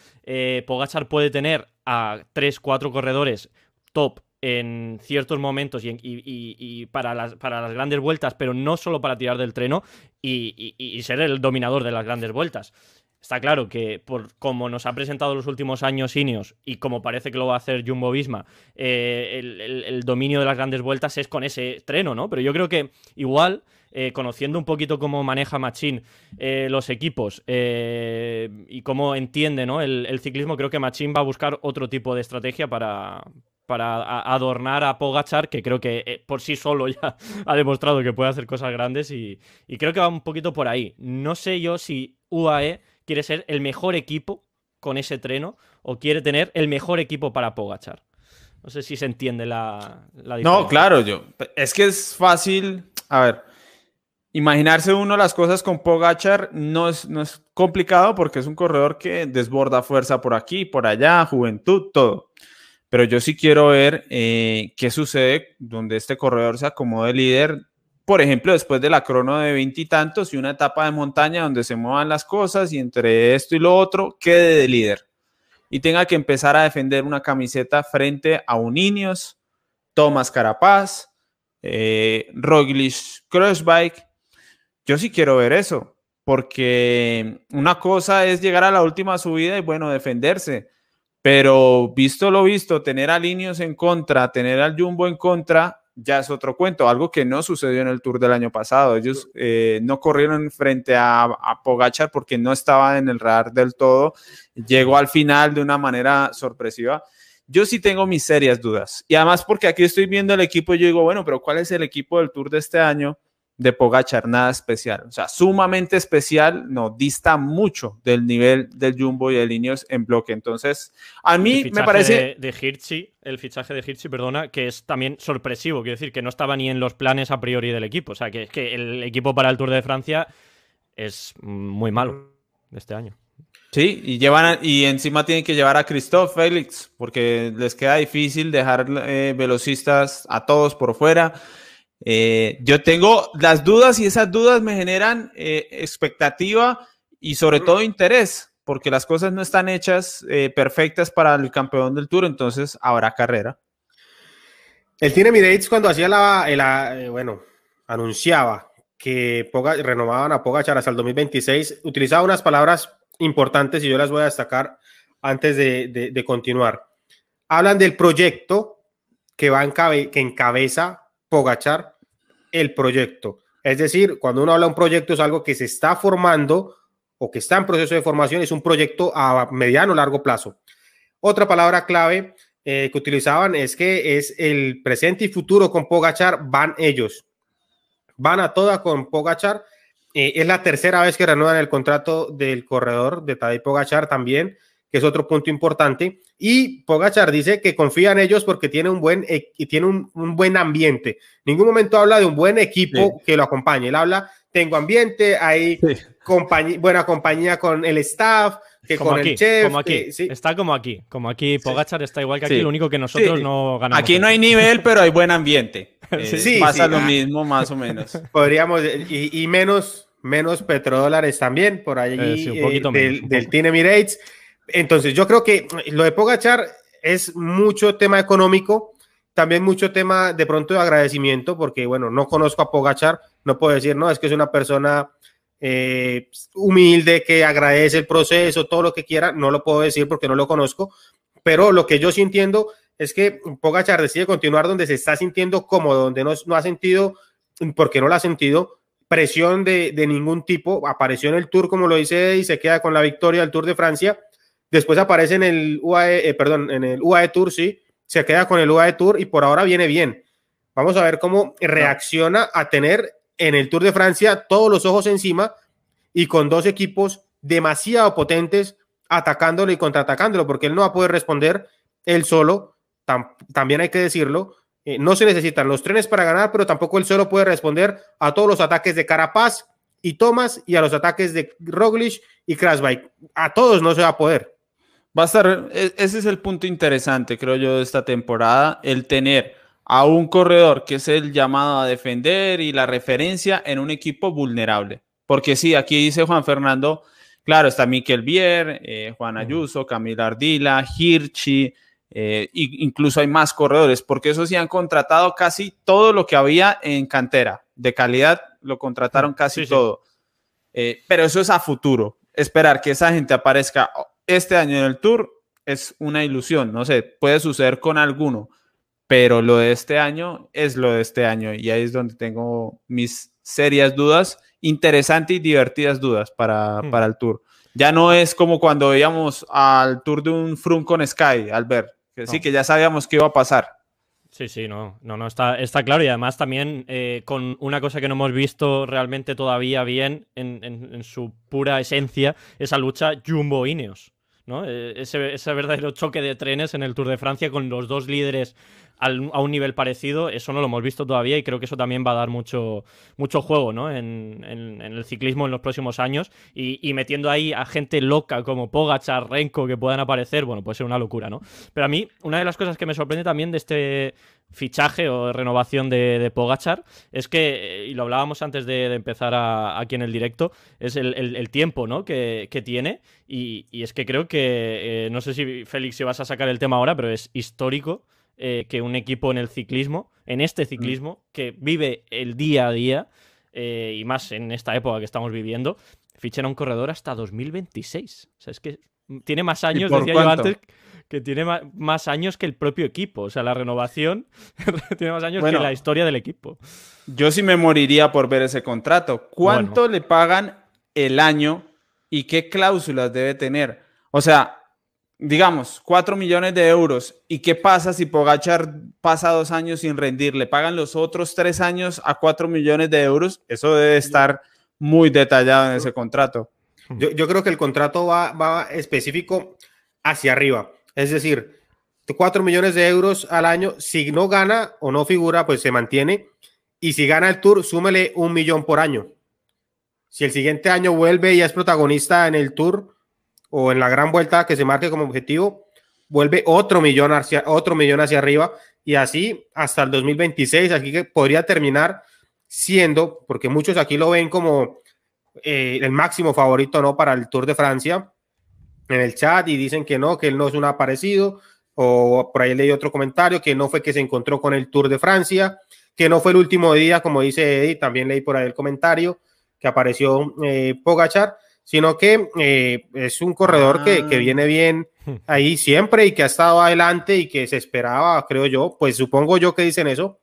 [0.67, 3.49] Pogachar puede tener a 3, 4 corredores
[3.95, 9.53] top en ciertos momentos y, para, las, grandes vueltas, pero no solo para tirar del
[9.53, 9.81] treno
[10.21, 12.71] y, ser el dominador de las grandes vueltas.
[13.19, 17.31] Está claro que por como nos ha presentado los últimos años Ineos y como parece
[17.31, 19.41] que lo va a hacer Jumbo Visma, eh,
[19.87, 22.29] el, dominio de las grandes vueltas es con ese treno, ¿no?
[22.29, 26.03] Pero yo creo que igual, eh, conociendo un poquito cómo maneja Machín
[26.37, 29.81] eh, los equipos y cómo entiende ¿no?
[29.81, 33.23] el, el, ciclismo, creo que Machín va a buscar otro tipo de estrategia para,
[33.65, 38.13] para adornar a Pogachar, que creo que eh, por sí solo ya ha demostrado que
[38.13, 39.39] puede hacer cosas grandes y,
[39.77, 40.95] creo que va un poquito por ahí.
[40.97, 44.43] No sé yo si UAE quiere ser el mejor equipo
[44.79, 48.03] con ese treno o quiere tener el mejor equipo para Pogachar.
[48.63, 50.43] No sé si se entiende la, la diferencia.
[50.43, 51.23] No, claro, yo.
[51.55, 52.83] Es que es fácil.
[53.09, 53.43] A ver,
[54.35, 58.97] imaginarse uno las cosas con Pogachar no es, no es complicado porque es un corredor
[58.97, 62.31] que desborda fuerza por aquí, por allá, juventud, todo.
[62.89, 67.67] Pero yo sí quiero ver eh, qué sucede donde este corredor se acomode líder
[68.05, 71.75] por ejemplo, después de la crono de veintitantos y, una etapa de montaña donde se
[71.75, 75.09] muevan las cosas y entre esto y lo otro quede de líder
[75.69, 79.39] y tenga que empezar a defender una camiseta frente a un Ineos,
[79.95, 81.09] Thomas Carapaz,
[81.63, 82.93] eh, Roglic
[83.27, 84.05] Crossbike.
[84.85, 89.61] Yo sí quiero ver eso, porque una cosa es llegar a la última subida y
[89.61, 90.69] bueno, defenderse,
[91.25, 96.19] pero visto lo visto, tener a Ineos en contra, tener al Jumbo en contra, ya
[96.19, 98.95] es otro cuento, algo que no sucedió en el Tour del año pasado.
[98.95, 103.73] Ellos eh, no corrieron frente a, a, Pogachar porque no estaba en el radar del
[103.73, 104.13] todo.
[104.53, 107.03] Llegó al final de una manera sorpresiva.
[107.47, 109.03] Yo sí tengo mis serias dudas.
[109.07, 111.71] Y además porque aquí estoy viendo el equipo y yo digo, bueno, pero ¿cuál es
[111.71, 113.17] el equipo del Tour de este año?
[113.57, 115.05] De Pogachar, nada especial.
[115.07, 120.05] O sea, sumamente especial, no, dista mucho del nivel del Jumbo y de Ineos en
[120.05, 120.33] bloque.
[120.33, 120.93] Entonces,
[121.23, 122.35] a mí me parece...
[122.37, 126.29] De, de el fichaje de Hirschi, perdona, que es también sorpresivo, quiero decir, que no
[126.29, 128.11] estaba ni en los planes a priori del equipo.
[128.11, 130.27] O sea, que, que el equipo para el Tour de Francia
[130.95, 132.33] es muy malo
[132.71, 133.17] este año.
[133.71, 138.51] Sí, y llevan y encima tienen que llevar a Christoph Félix, porque les queda difícil
[138.51, 141.33] dejar eh, velocistas a todos por fuera.
[142.07, 146.87] Eh, yo tengo las dudas y esas dudas me generan eh, expectativa
[147.19, 151.95] y sobre todo interés, porque las cosas no están hechas eh, perfectas para el campeón
[151.95, 153.59] del tour, entonces habrá carrera.
[154.99, 156.47] El Team Emirates cuando hacía la,
[157.09, 157.41] bueno,
[157.87, 159.49] anunciaba que
[159.83, 164.25] renovaban a Pogachar hasta el 2026, utilizaba unas palabras importantes y yo las voy a
[164.25, 164.77] destacar
[165.23, 166.87] antes de, de continuar.
[167.49, 168.83] Hablan del proyecto
[169.35, 171.94] que va en que encabeza Pogachar
[172.59, 173.39] el proyecto.
[173.63, 176.75] Es decir, cuando uno habla de un proyecto es algo que se está formando
[177.17, 180.59] o que está en proceso de formación, es un proyecto a mediano o largo plazo.
[181.19, 186.39] Otra palabra clave eh, que utilizaban es que es el presente y futuro con Pogachar,
[186.43, 187.25] van ellos.
[188.17, 189.63] Van a toda con Pogachar.
[190.13, 194.57] Eh, es la tercera vez que renuevan el contrato del corredor de Tadej Pogachar también
[194.91, 196.19] que es otro punto importante.
[196.37, 200.35] Y Pogachar dice que confía en ellos porque tiene un buen, e, y tiene un,
[200.35, 201.17] buen ambiente.
[201.45, 203.89] ningún momento habla de un buen equipo que lo acompañe.
[203.89, 205.79] Él habla, tengo ambiente, hay
[206.79, 208.57] buena compañía con el staff,
[208.87, 209.65] que con el chef.
[209.65, 210.05] Como aquí.
[210.17, 211.01] Está como aquí.
[211.09, 214.01] Como aquí Pogachar está igual que aquí, lo único que nosotros no ganamos.
[214.01, 215.93] Aquí no hay nivel, pero hay buen ambiente.
[216.11, 218.21] Eh, pasa lo mismo, más o menos.
[218.31, 224.19] Podríamos, y, menos, menos petrodólares también, por allí eh, un poquito del, del Team Emirates.
[224.67, 226.67] Entonces, yo creo que lo de Pogachar
[227.01, 228.93] es mucho tema económico,
[229.33, 233.75] también mucho tema de pronto de agradecimiento, porque bueno, no conozco a Pogachar, no puedo
[233.75, 235.11] decir, no, es que es una persona
[235.59, 240.27] eh, humilde que agradece el proceso, todo lo que quiera, no lo puedo decir porque
[240.27, 240.93] no lo conozco,
[241.43, 242.27] pero lo que yo sí
[242.97, 247.15] es que Pogachar decide continuar donde se está sintiendo cómodo, donde no, no ha sentido,
[247.75, 251.87] porque no lo ha sentido, presión de, de, ningún tipo, apareció en el Tour, como
[251.87, 254.19] lo dice, y se queda con la victoria del Tour de Francia,
[254.75, 258.59] Después aparece en el UAE, eh, perdón, en el UAE Tour, sí, se queda con
[258.59, 260.25] el UAE Tour y por ahora viene bien.
[260.75, 265.07] Vamos a ver cómo reacciona a tener en el Tour de Francia todos los ojos
[265.07, 265.55] encima
[266.11, 268.75] y con dos equipos demasiado potentes
[269.07, 271.69] atacándolo y contraatacándolo, porque él no va a poder responder
[272.03, 272.75] él solo,
[273.53, 274.57] también hay que decirlo.
[274.83, 278.33] Eh, no se necesitan los trenes para ganar, pero tampoco él solo puede responder a
[278.33, 279.69] todos los ataques de Carapaz
[280.01, 283.09] y Thomas y a los ataques de Roglic y Krasbike.
[283.35, 284.54] A todos no se va a poder.
[285.17, 289.07] Va a estar, e, ese es el punto interesante, creo yo, de esta temporada, el
[289.07, 289.55] tener
[289.85, 294.31] a un corredor que es el llamado a defender y la referencia en un equipo
[294.31, 295.03] vulnerable.
[295.25, 297.03] Porque sí, aquí dice Juan Fernando,
[297.43, 301.73] claro, está Miquel Bier, eh, Juan Ayuso, Camila Ardila, Hirchi,
[302.09, 306.79] eh, incluso hay más corredores, porque eso sí han contratado casi todo lo que había
[306.81, 307.65] en cantera.
[307.75, 310.03] De calidad lo contrataron casi todo.
[310.73, 312.17] Eh, pero eso es a futuro.
[312.33, 313.91] Esperar que esa gente aparezca
[314.27, 315.31] este año en el Tour
[315.65, 318.49] es una ilusión, no sé, puede suceder con alguno,
[319.07, 322.81] pero lo de este año es lo de este año y ahí es donde tengo
[322.87, 326.91] mis serias dudas, interesantes y divertidas dudas para, hmm.
[326.91, 327.41] para el Tour.
[327.73, 331.91] Ya no es como cuando veíamos al Tour de un Froome con Sky, al ver,
[332.15, 333.67] que sí, que ya sabíamos qué iba a pasar.
[334.31, 338.01] Sí, sí, no, no, no, está, está claro y además también eh, con una cosa
[338.01, 344.11] que no hemos visto realmente todavía bien en, su pura esencia, esa lucha Jumbo-Ineos,
[344.45, 344.65] ¿no?
[344.65, 348.07] Eh, ese, ese, verdadero choque de trenes en el Tour de Francia con los dos
[348.07, 348.55] líderes
[348.99, 352.03] a un nivel parecido, eso no lo hemos visto todavía y creo que eso también
[352.05, 352.85] va a dar mucho,
[353.17, 353.91] mucho juego ¿no?
[353.91, 359.29] en, el ciclismo en los próximos años y, metiendo ahí a gente loca como Pogachar,
[359.29, 361.41] Renko que puedan aparecer, bueno, puede ser una locura, ¿no?
[361.73, 364.13] Pero a mí, una de las cosas que me sorprende también de este
[364.51, 370.03] fichaje o renovación de, Pogachar es que, y lo hablábamos antes de, empezar aquí en
[370.03, 372.05] el directo, es el, tiempo ¿no?
[372.05, 376.25] que, tiene y, es que creo que, eh, no sé si Félix si vas a
[376.25, 378.05] sacar el tema ahora, pero es histórico
[378.37, 380.67] eh, que un equipo en el ciclismo, en este mm.
[380.67, 383.07] ciclismo, que vive el día a día,
[383.53, 385.77] eh, y más en esta época que estamos viviendo,
[386.17, 388.29] fichen a un corredor hasta 2026.
[388.37, 388.79] O sea, es que
[389.23, 390.57] tiene más años, decía yo antes,
[391.07, 393.23] que tiene más, años que el propio equipo.
[393.23, 394.27] O sea, la renovación
[394.97, 396.57] tiene más años que la historia del equipo.
[397.07, 399.29] Yo sí me moriría por ver ese contrato.
[399.29, 400.57] ¿Cuánto le pagan
[400.95, 401.63] el año
[402.09, 403.83] y qué cláusulas debe tener?
[404.11, 404.64] O sea,
[405.17, 407.15] digamos, 4 millones de euros.
[407.27, 410.35] ¿Y qué pasa si Pogachar pasa dos años sin rendir?
[410.35, 413.41] ¿Le pagan los otros tres años a 4 millones de euros?
[413.47, 414.41] Eso debe estar
[414.79, 416.51] muy detallado en ese contrato.
[416.89, 419.57] Yo, creo que el contrato va, va, específico
[420.03, 420.71] hacia arriba.
[420.93, 421.59] Es decir,
[422.15, 423.75] 4 millones de euros al año.
[423.79, 426.29] Si no gana o no figura, pues se mantiene.
[426.79, 429.07] Y si gana el Tour, súmele un millón por año.
[430.09, 432.94] Si el siguiente año vuelve y es protagonista en el Tour,
[433.49, 435.65] o en la gran vuelta que se marque como objetivo,
[436.07, 441.03] vuelve otro millón hacia, otro millón hacia arriba y así hasta el 2026, aquí que
[441.03, 442.03] podría terminar
[442.47, 444.79] siendo, porque muchos aquí lo ven como
[445.43, 448.11] eh, el máximo favorito no para el Tour de Francia
[448.87, 451.41] en el chat y dicen que no, que él no es un aparecido,
[451.73, 454.87] o por ahí leí otro comentario que no fue que se encontró con el Tour
[454.87, 455.59] de Francia,
[455.95, 459.19] que no fue el último día, como dice Eddie, también leí por ahí el comentario
[459.59, 464.17] que apareció eh, Pogachar sino que eh, es un corredor que, ah.
[464.17, 464.87] viene bien
[465.25, 469.37] ahí siempre y que ha estado adelante y que se esperaba, creo yo, pues supongo
[469.37, 470.19] yo que dicen eso,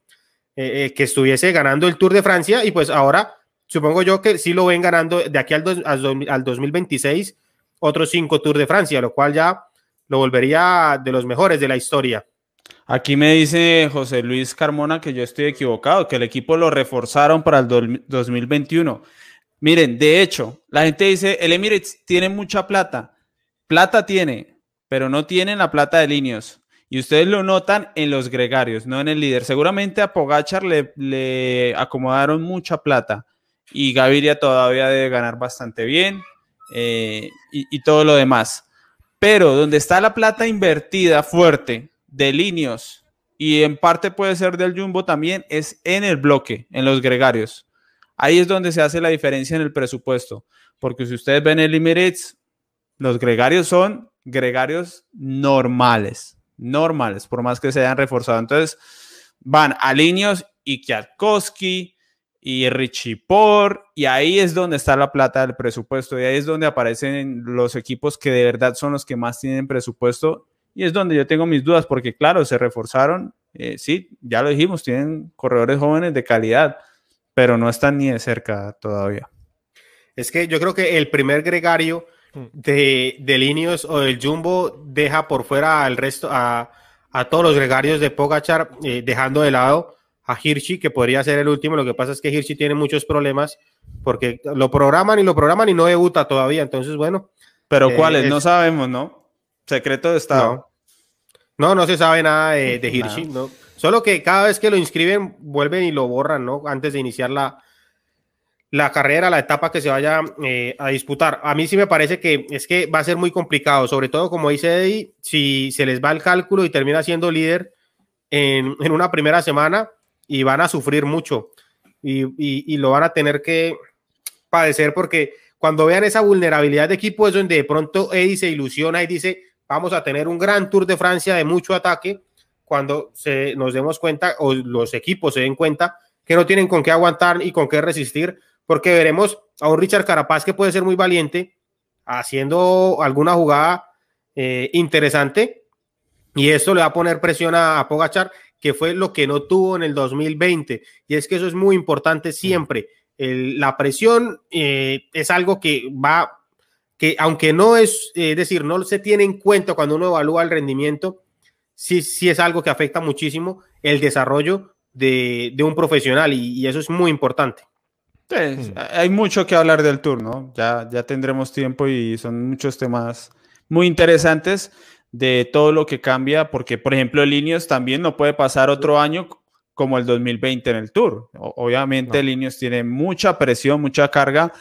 [0.55, 3.35] eh, eh, que estuviese ganando el Tour de Francia y pues ahora
[3.67, 7.37] supongo yo que sí lo ven ganando de aquí al, al, 2026
[7.81, 9.65] otros cinco Tours de Francia, lo cual ya
[10.07, 12.25] lo volvería de los mejores de la historia.
[12.87, 17.43] Aquí me dice José Luis Carmona que yo estoy equivocado, que el equipo lo reforzaron
[17.43, 19.03] para el 2021.
[19.63, 23.15] Miren, de hecho, la gente dice, el Emirates tiene mucha plata.
[23.69, 24.59] Plata tiene,
[24.89, 26.61] pero no tienen la plata de líneas.
[26.91, 29.45] Y ustedes lo notan en los gregarios, no en el líder.
[29.45, 33.25] Seguramente a Pogachar le, acomodaron mucha plata
[33.71, 36.21] y Gaviria todavía debe ganar bastante bien
[36.75, 38.65] eh, y, todo lo demás.
[39.21, 43.05] Pero donde está la plata invertida fuerte de líneas
[43.39, 47.69] y en parte puede ser del Jumbo también es en el bloque, en los gregarios.
[48.23, 50.47] Ahí es donde se hace la diferencia en el presupuesto,
[50.79, 52.39] porque si ustedes ven el Emirates,
[52.97, 58.39] los gregarios son gregarios normales, normales, por más que se hayan reforzado.
[58.39, 58.79] Entonces,
[59.41, 61.97] van a Linios y Kwiatkowski
[62.41, 66.47] y Richie Por, y ahí es donde está la plata del presupuesto, y ahí es
[66.47, 70.47] donde aparecen los equipos que de verdad son los que más tienen presupuesto,
[70.77, 74.51] y es donde yo tengo mis dudas, porque claro, se reforzaron, eh, sí, ya lo
[74.51, 76.77] dijimos, tienen corredores jóvenes de calidad,
[77.35, 79.29] pero no están ni de cerca todavía.
[80.17, 82.45] Es que yo creo que el primer gregario hmm.
[82.53, 86.71] de, de o del Jumbo deja por fuera al resto, a,
[87.31, 91.49] todos los gregarios de Pogachar, eh, dejando de lado a Hirschi, que podría ser el
[91.49, 91.77] último.
[91.77, 93.59] Lo que pasa es que Hirschi tiene muchos problemas
[94.03, 96.63] porque lo programan y lo programan y no debuta todavía.
[96.63, 97.31] Entonces, bueno.
[97.69, 99.31] Pero eh, cuáles, no sabemos, ¿no?
[99.67, 100.69] Secreto de Estado.
[101.59, 103.51] No, no, se sabe nada de, de Hirschi, ¿no?
[103.83, 106.63] Solo que cada vez que lo inscriben, vuelven y lo borran, ¿no?
[106.67, 107.59] Antes de iniciar la,
[108.71, 111.41] la carrera, la etapa que se vaya eh, a disputar.
[111.43, 114.31] A mí sí me parece que es que va a ser muy complicado, sobre todo
[114.31, 117.75] como dice Eddie, si se les va el cálculo y termina siendo líder
[118.31, 119.91] en, una primera semana
[120.29, 121.51] y van a sufrir mucho
[122.01, 123.75] y, lo van a tener que
[124.49, 129.03] padecer porque cuando vean esa vulnerabilidad de equipo es donde de pronto Eddie se ilusiona
[129.03, 132.23] y dice, vamos a tener un gran Tour de Francia de mucho ataque
[132.65, 136.83] cuando se, nos demos cuenta o los equipos se den cuenta que no tienen con
[136.83, 140.83] qué aguantar y con qué resistir, porque veremos a un Richard Carapaz que puede ser
[140.83, 141.57] muy valiente
[142.05, 143.91] haciendo alguna jugada
[144.35, 145.63] eh, interesante
[146.35, 149.77] y esto le va a poner presión a, Pogachar, que fue lo que no tuvo
[149.77, 150.83] en el 2020.
[151.07, 152.89] Y es que eso es muy importante siempre.
[153.19, 156.41] la presión eh, es algo que va,
[156.97, 160.51] que aunque no es, es decir, no se tiene en cuenta cuando uno evalúa el
[160.51, 161.23] rendimiento,
[161.75, 166.91] sí, sí es algo que afecta muchísimo el desarrollo de, un profesional y, eso es
[166.91, 167.63] muy importante.
[168.31, 168.73] Hmm.
[168.93, 170.53] hay mucho que hablar del tour, ¿no?
[170.57, 173.31] Ya, ya tendremos tiempo y son muchos temas
[173.69, 174.73] muy interesantes
[175.11, 179.29] de todo lo que cambia, porque por ejemplo Linios también no puede pasar otro año
[179.75, 181.31] como el 2020 en el Tour.
[181.35, 182.51] Obviamente no.
[182.51, 184.53] tiene mucha presión, mucha carga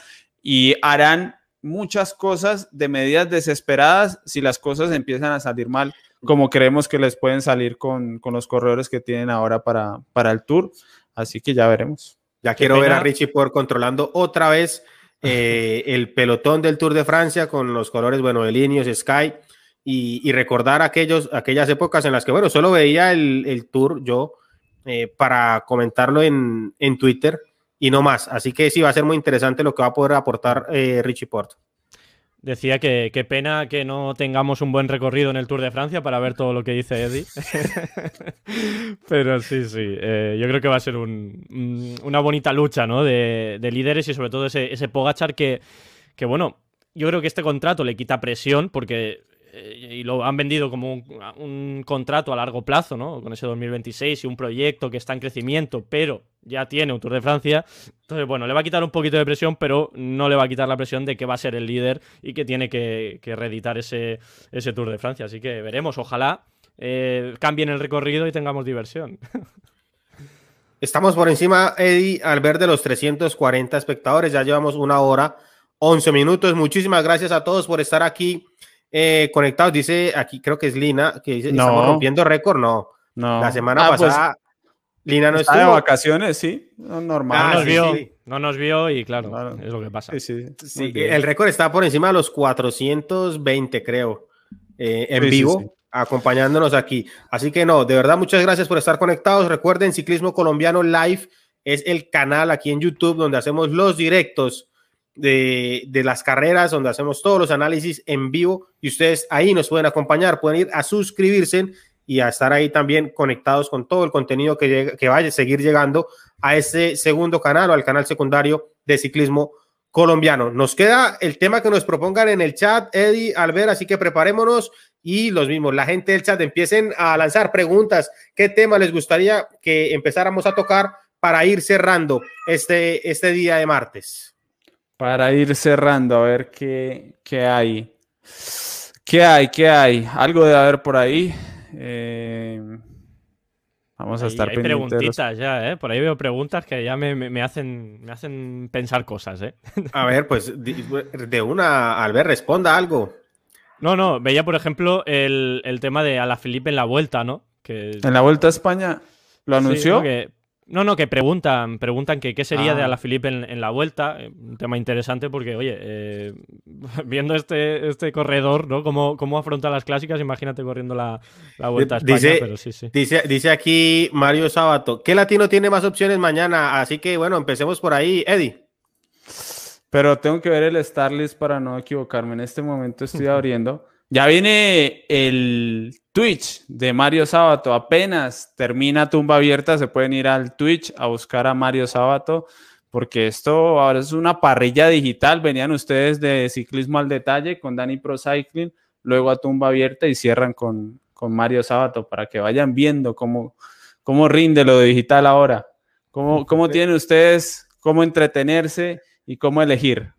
[0.41, 6.49] y harán muchas cosas de medidas desesperadas si las cosas empiezan a salir mal, como
[6.49, 10.71] creemos que les pueden salir con, los corredores que tienen ahora para, para el Tour.
[11.15, 12.17] Así que ya veremos.
[12.43, 14.83] Ya quiero ver a Richie por controlando otra vez
[15.21, 19.33] eh, el pelotón del Tour de Francia con los colores, bueno, de Linios, Sky
[19.83, 24.33] y, recordar aquellos, aquellas épocas en las que, bueno, solo veía el, tour yo
[24.85, 27.39] eh, para comentarlo en, Twitter
[27.79, 28.27] y no más.
[28.27, 31.01] Así que sí, va a ser muy interesante lo que va a poder aportar eh,
[31.03, 31.53] Richie Port.
[32.41, 36.01] Decía que qué pena que no tengamos un buen recorrido en el Tour de Francia
[36.01, 37.25] para ver todo lo que dice Eddie.
[39.07, 39.77] Pero sí, sí.
[39.79, 43.03] Eh, yo creo que va a ser una bonita lucha ¿no?
[43.03, 45.61] de, líderes y sobre todo ese, ese Pogachar que,
[46.15, 46.57] que, bueno,
[46.95, 49.21] yo creo que este contrato le quita presión porque
[49.53, 51.03] y lo han vendido como
[51.35, 53.21] un, contrato a largo plazo, ¿no?
[53.21, 57.13] Con ese 2026 y un proyecto que está en crecimiento, pero ya tiene un Tour
[57.13, 57.65] de Francia.
[58.01, 60.47] Entonces, bueno, le va a quitar un poquito de presión, pero no le va a
[60.47, 63.77] quitar la presión de que va a ser el líder y que tiene que, reeditar
[63.77, 64.19] ese,
[64.51, 65.25] ese Tour de Francia.
[65.25, 66.45] Así que veremos, ojalá
[66.77, 69.19] eh, cambien el recorrido y tengamos diversión.
[70.79, 74.31] Estamos por encima, Eddie, al ver de los 340 espectadores.
[74.31, 75.35] Ya llevamos una hora,
[75.77, 76.55] 11 minutos.
[76.55, 78.45] Muchísimas gracias a todos por estar aquí
[78.91, 79.73] eh, conectados.
[79.73, 81.63] Dice aquí, creo que es Lina, que dice, no.
[81.63, 82.59] estamos rompiendo récord.
[82.59, 83.41] No, no.
[83.41, 84.37] La semana ah, pues, pasada,
[85.03, 85.57] Lina no estuvo.
[85.57, 87.49] de vacaciones, sí, normal.
[87.49, 87.93] no, nos vio,
[88.25, 90.13] no nos vio y claro, es lo que pasa.
[90.19, 90.45] Sí,
[90.95, 94.27] el récord está por encima de los 420, creo,
[94.77, 95.75] eh, en vivo.
[95.89, 97.07] acompañándonos aquí.
[97.31, 99.47] Así que no, de verdad, muchas gracias por estar conectados.
[99.47, 101.29] Recuerden, Ciclismo Colombiano Live
[101.63, 104.70] es el canal aquí en YouTube donde hacemos los directos
[105.15, 109.85] de, las carreras, donde hacemos todos los análisis en vivo y ustedes ahí nos pueden
[109.85, 111.67] acompañar, pueden ir a suscribirse
[112.05, 115.61] y a estar ahí también conectados con todo el contenido que, que vaya a seguir
[115.61, 116.07] llegando
[116.41, 119.51] a ese segundo canal o al canal secundario de ciclismo
[119.91, 120.51] colombiano.
[120.51, 124.71] Nos queda el tema que nos propongan en el chat, Eddie, Albert, así que preparémonos
[125.03, 129.47] y los mismos, la gente del chat empiecen a lanzar preguntas, qué tema les gustaría
[129.61, 134.30] que empezáramos a tocar para ir cerrando este, este día de martes
[135.01, 137.91] para ir cerrando, a ver qué, qué hay.
[139.03, 139.47] ¿Qué hay?
[139.47, 140.07] ¿Qué hay?
[140.13, 141.33] Algo de haber por ahí.
[141.75, 142.61] Eh,
[143.97, 145.77] vamos a estar hay preguntitas ya, ¿eh?
[145.77, 149.55] Por ahí veo preguntas que ya me, hacen, me hacen pensar cosas, ¿eh?
[149.91, 153.11] A ver, pues de una, Albert, responda algo.
[153.79, 157.43] No, no, veía, por ejemplo, el, tema de Alaphilippe en la vuelta, ¿no?
[157.63, 157.97] Que...
[158.03, 159.01] En la vuelta a España
[159.45, 160.03] lo anunció.
[160.03, 160.31] No,
[160.71, 162.85] no, que preguntan, preguntan que qué sería de ah.
[162.85, 164.17] Alaphilippe en, en la vuelta.
[164.19, 166.33] Un tema interesante porque, oye, eh,
[167.05, 168.83] viendo este, este corredor, ¿no?
[168.83, 171.19] Cómo, cómo afronta las clásicas, imagínate corriendo la,
[171.57, 172.89] vuelta a España, dice, pero sí, sí.
[172.93, 176.79] Dice, dice aquí Mario Sábato, ¿qué latino tiene más opciones mañana?
[176.79, 178.23] Así que, bueno, empecemos por ahí.
[178.25, 178.65] Eddie.
[179.89, 182.33] Pero tengo que ver el Starlist para no equivocarme.
[182.33, 183.85] En este momento estoy abriendo.
[184.13, 187.73] Ya viene el Twitch de Mario Sábato.
[187.73, 192.45] Apenas termina tumba abierta, se pueden ir al Twitch a buscar a Mario Sábato,
[192.89, 195.39] porque esto ahora es una parrilla digital.
[195.39, 200.15] Venían ustedes de ciclismo al detalle con Dani Pro Cycling, luego a tumba abierta y
[200.15, 203.55] cierran con, con Mario Sábato para que vayan viendo cómo,
[204.03, 205.67] cómo rinde lo digital ahora.
[206.11, 210.11] Cómo, cómo tienen ustedes cómo entretenerse y cómo elegir.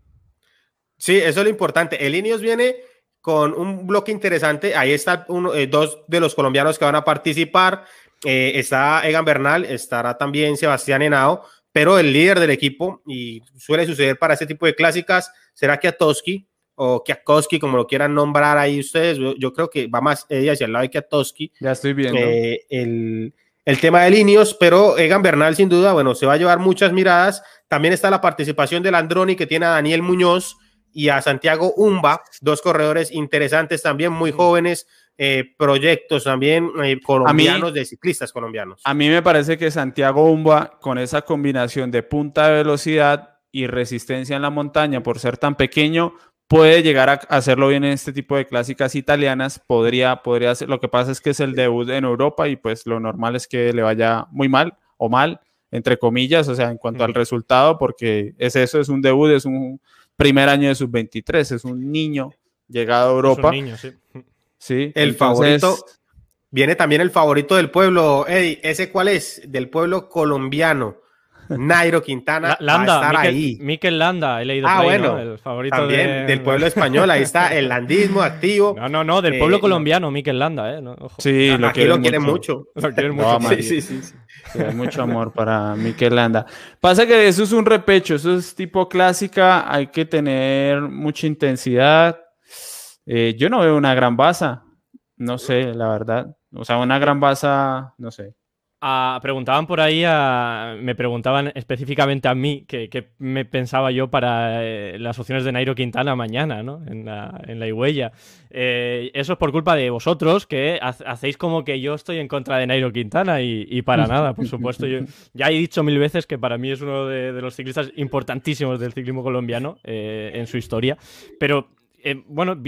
[0.96, 2.06] Sí, eso es lo importante.
[2.06, 2.76] El Ineos viene
[3.22, 4.74] con un bloque interesante.
[4.74, 7.84] Ahí está uno, eh, dos de los colombianos que van a participar.
[8.24, 13.86] Eh, está Egan Bernal, estará también Sebastián Henao, pero el líder del equipo, y suele
[13.86, 18.80] suceder para este tipo de clásicas, será Kiatowski o Kiakowski, como lo quieran nombrar ahí
[18.80, 19.18] ustedes.
[19.38, 21.52] Yo, creo que va más ella hacia el lado de Kiatowski.
[21.60, 22.18] Ya estoy viendo.
[22.18, 23.34] Eh, el,
[23.64, 26.92] el tema de líneas, pero Egan Bernal sin duda, bueno, se va a llevar muchas
[26.92, 27.42] miradas.
[27.68, 30.56] También está la participación del Androni que tiene a Daniel Muñoz,
[30.92, 34.86] y a Santiago Umba, dos corredores interesantes también, muy jóvenes,
[35.18, 38.80] eh, proyectos también eh, colombianos, de ciclistas colombianos.
[38.84, 43.66] A mí me parece que Santiago Umba, con esa combinación de punta de velocidad y
[43.66, 46.14] resistencia en la montaña, por ser tan pequeño,
[46.48, 50.80] puede llegar a hacerlo bien en este tipo de clásicas italianas, podría, podría hacer, lo
[50.80, 53.72] que pasa es que es el debut en Europa y pues lo normal es que
[53.72, 55.40] le vaya muy mal o mal,
[55.70, 59.44] entre comillas, o sea, en cuanto al resultado, porque es eso, es un debut, es
[59.44, 59.80] un
[60.22, 62.30] primer año de sub-23, es un niño
[62.68, 63.50] llegado a Europa.
[63.50, 63.92] niño, sí.
[64.58, 64.92] sí.
[64.94, 65.84] El favorito.
[66.50, 68.60] Viene también el favorito del pueblo, Eddie.
[68.62, 69.42] ¿Ese cuál es?
[69.46, 70.96] Del pueblo colombiano.
[71.48, 73.58] Nairo Quintana Landa, va a estar ahí.
[73.60, 77.68] Mikel Landa, he leído ah, bueno, el favorito también del pueblo español, ahí está el
[77.68, 78.74] landismo activo.
[78.78, 80.82] No, no, no, del pueblo eh, colombiano, Mikel Landa, eh,
[81.18, 82.68] Sí, lo aquí lo quieren mucho.
[82.74, 83.40] Lo quieren mucho.
[83.56, 84.14] sí, sí, sí,
[84.54, 86.46] hay mucho amor para Mikel Landa.
[86.80, 92.20] Pasa que eso es un repecho, eso es tipo clásica, hay que tener mucha intensidad.
[93.06, 94.64] Eh, yo no veo una gran baza,
[95.16, 96.36] no sé, la verdad.
[96.54, 98.34] O sea, una gran baza, no sé.
[99.22, 100.02] Preguntaban por ahí,
[100.80, 105.76] me preguntaban específicamente a mí qué me pensaba yo para eh, las opciones de Nairo
[105.76, 106.82] Quintana mañana, ¿no?
[106.88, 107.66] En la, en la
[108.50, 112.58] eh, eso es por culpa de vosotros, que hacéis como que yo estoy en contra
[112.58, 114.86] de Nairo Quintana y, para nada, por supuesto.
[114.86, 115.00] Yo
[115.32, 118.92] ya he dicho mil veces que para mí es uno de, los ciclistas importantísimos del
[118.92, 120.98] ciclismo colombiano eh, en su historia,
[121.38, 121.68] pero
[122.04, 122.60] eh, bueno,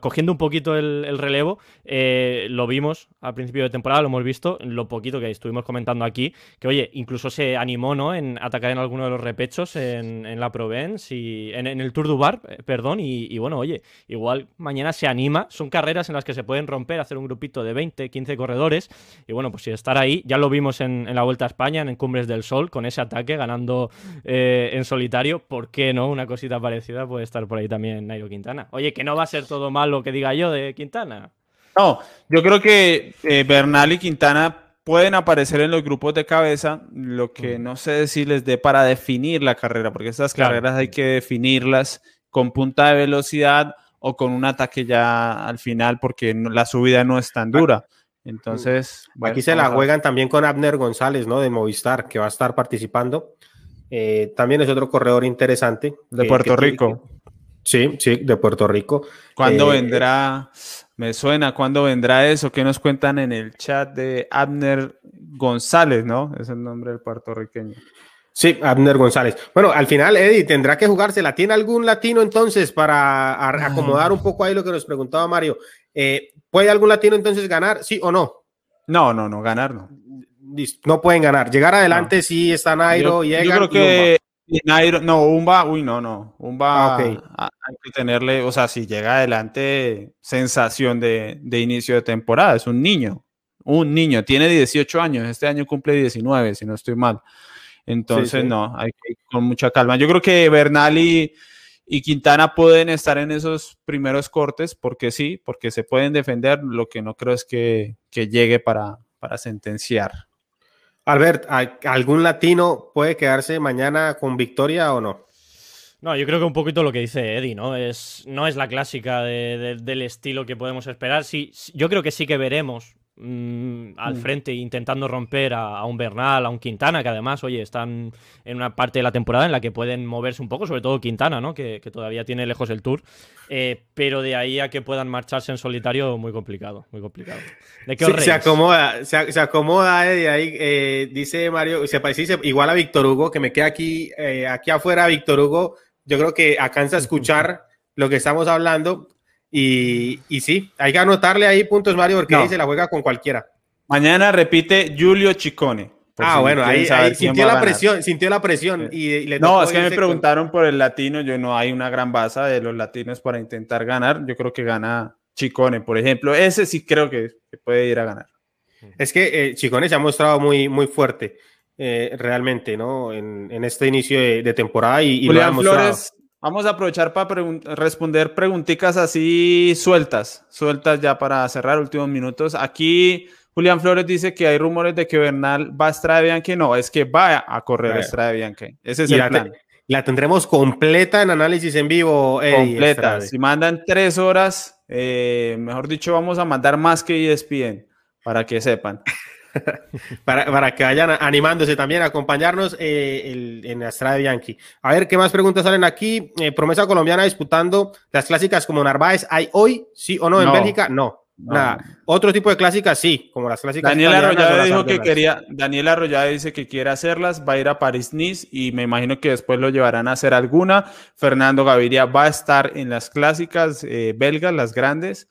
[0.00, 4.58] cogiendo un poquito el, relevo, eh, lo vimos al principio de temporada, lo hemos visto,
[4.60, 8.14] lo poquito que estuvimos comentando aquí, que oye, incluso se animó ¿no?
[8.14, 12.18] en atacar en alguno de los repechos en, la Provence y en, el Tour du
[12.18, 16.34] Bar, eh, perdón, y, bueno, oye, igual mañana se anima, son carreras en las que
[16.34, 18.90] se pueden romper, hacer un grupito de 20, 15 corredores,
[19.28, 21.94] y bueno, pues si estar ahí, ya lo vimos en, la Vuelta a España, en
[21.96, 23.90] Cumbres del Sol, con ese ataque, ganando
[24.24, 26.08] en solitario, ¿por qué no?
[26.08, 28.68] Una cosita parecida puede estar por ahí también Nairo Quintana.
[28.72, 31.30] Oye, que no va a ser todo mal lo que diga yo de Quintana.
[31.76, 32.00] No,
[32.30, 37.34] yo creo que eh, Bernal y Quintana pueden aparecer en los grupos de cabeza, lo
[37.34, 41.04] que no sé si les dé para definir la carrera, porque estas carreras hay que
[41.04, 47.04] definirlas con punta de velocidad o con un ataque ya al final, porque la subida
[47.04, 47.84] no es tan dura.
[48.24, 51.40] Entonces, aquí se la juegan también con Abner González, ¿no?
[51.40, 53.34] De Movistar, que va a estar participando.
[53.90, 55.94] Eh, también es otro corredor interesante.
[56.10, 57.11] De Puerto Rico.
[57.64, 59.06] Sí, sí, de Puerto Rico.
[59.34, 60.50] ¿Cuándo eh, vendrá?
[60.96, 62.52] Me suena, ¿cuándo vendrá eso?
[62.52, 66.32] ¿Qué nos cuentan en el chat de Abner González, no?
[66.38, 67.74] Es el nombre del puertorriqueño.
[68.32, 69.36] Sí, Abner González.
[69.54, 71.34] Bueno, al final, Eddie, tendrá que jugársela.
[71.34, 75.58] ¿Tiene algún latino entonces para acomodar un poco ahí lo que nos preguntaba Mario?
[75.94, 78.44] Eh, ¿Puede algún latino entonces ganar, sí o no?
[78.86, 79.88] No, no, no, ganar no.
[80.84, 81.50] No pueden ganar.
[81.50, 84.18] Llegar adelante sí está Nairo, yo, yo creo que
[85.02, 86.34] no, Umba, uy, no, no.
[86.38, 92.56] Umba ah, hay que tenerle, o sea, si llega adelante, sensación de, inicio de temporada.
[92.56, 93.24] Es un niño,
[93.64, 97.20] un niño, tiene 18 años, este año cumple 19, si no estoy mal.
[97.86, 99.96] Entonces, no, hay que ir con mucha calma.
[99.96, 101.32] Yo creo que Bernal y,
[102.02, 106.60] Quintana pueden estar en esos primeros cortes, porque sí, porque se pueden defender.
[106.62, 110.31] Lo que no creo es que, llegue para, para sentenciar.
[111.04, 111.46] Albert,
[111.84, 115.26] ¿algún latino puede quedarse mañana con victoria o no?
[116.00, 117.76] No, yo creo que un poquito lo que dice Eddie, ¿no?
[117.76, 121.24] Es, no es la clásica del estilo que podemos esperar.
[121.24, 124.16] Sí, yo creo que sí que veremos Mm, al mm.
[124.16, 128.10] frente intentando romper a, un Bernal, a un Quintana, que además, oye, están
[128.42, 130.98] en una parte de la temporada en la que pueden moverse un poco, sobre todo
[130.98, 131.52] Quintana, ¿no?
[131.52, 133.02] Que, todavía tiene lejos el Tour.
[133.50, 137.38] Eh, pero de ahí a que puedan marcharse en solitario, muy complicado, muy complicado.
[137.86, 142.70] ¿De qué se acomoda, se, acomoda eh, de ahí, eh, dice Mario, se parece igual
[142.70, 144.10] a Víctor Hugo, que me queda aquí,
[144.48, 145.76] aquí afuera, Víctor Hugo,
[146.06, 149.08] yo creo que alcanza a escuchar lo que estamos hablando
[149.54, 153.02] y, y sí, hay que anotarle ahí puntos, Mario, porque ahí se la juega con
[153.02, 153.46] cualquiera.
[153.86, 155.90] Mañana repite Julio Chicone.
[156.16, 160.50] Ah, bueno, ahí, sintió, la presión, sintió la presión, y, No, es que me preguntaron
[160.50, 164.24] por el latino, yo no hay una gran base de los latinos para intentar ganar,
[164.26, 167.30] yo creo que gana Chicone, por ejemplo, ese sí creo que,
[167.64, 168.26] puede ir a ganar.
[168.98, 171.38] Es que eh, Chicone se ha mostrado muy, muy fuerte,
[171.76, 173.12] eh, realmente, ¿no?
[173.12, 175.52] En, este inicio de, temporada y, lo ha.
[176.42, 177.40] Vamos a aprovechar para
[177.76, 182.56] responder preguntitas así sueltas, sueltas ya para cerrar últimos minutos.
[182.56, 186.56] Aquí Julián Flores dice que hay rumores de que Bernal va a Estrada Bianchi.
[186.56, 188.76] No, es que va a correr Estrada Bianchi.
[188.82, 189.52] Ese es el plan.
[189.86, 192.40] la tendremos completa en análisis en vivo.
[192.40, 193.20] completa.
[193.20, 197.86] Si mandan tres horas, eh, mejor dicho, vamos a mandar más que ESPN
[198.24, 199.00] para que sepan.
[200.24, 204.56] para, que vayan animándose también a acompañarnos eh, en Estrada Bianchi.
[204.82, 206.32] A ver, ¿qué más preguntas salen aquí?
[206.40, 209.26] Eh, promesa colombiana disputando las clásicas como Narváez.
[209.30, 210.88] ¿Hay hoy, sí o no, en Bélgica?
[210.88, 211.18] No.
[211.44, 211.78] Nada.
[212.04, 213.90] Otro tipo de clásicas, sí, como las clásicas.
[213.90, 217.78] Daniel Arroyave dijo que quería, Daniel Arroyave dice que quiere hacerlas, va a ir a
[217.78, 220.84] París-Nice y me imagino que después lo llevarán a hacer alguna.
[221.16, 225.28] Fernando Gaviria va a estar en las clásicas eh, belgas, las grandes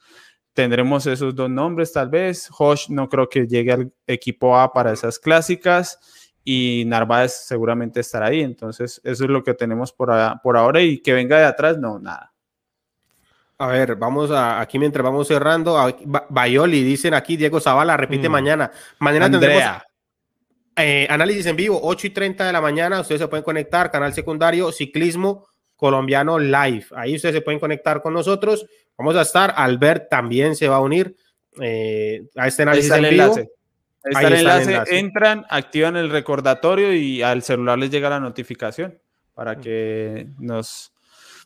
[0.54, 2.50] tendremos esos dos nombres tal vez.
[2.58, 6.00] Hosh no creo que llegue al equipo A para esas clásicas
[6.44, 8.42] y Narváez seguramente estará ahí.
[8.42, 10.12] Entonces, eso es lo que tenemos por,
[10.42, 12.34] por ahora y que venga de atrás, no, nada.
[13.58, 15.78] A ver, vamos a, aquí mientras vamos cerrando,
[16.30, 18.32] Bayoli, dicen aquí, Diego Zavala, repite mm.
[18.32, 18.72] mañana.
[18.98, 19.64] Mañana tendremos
[20.76, 24.14] eh, análisis en vivo, 8 y 30 de la mañana, ustedes se pueden conectar, canal
[24.14, 25.48] secundario, ciclismo
[25.82, 26.86] colombiano live.
[26.96, 28.68] Ahí ustedes se pueden conectar con nosotros.
[28.96, 31.16] Vamos a estar, Albert también se va a unir
[31.60, 33.36] eh, a este análisis en vivo.
[34.04, 35.00] Ahí está el enlace.
[35.00, 39.00] Entran, activan el recordatorio y al celular les llega la notificación
[39.34, 40.94] para que nos,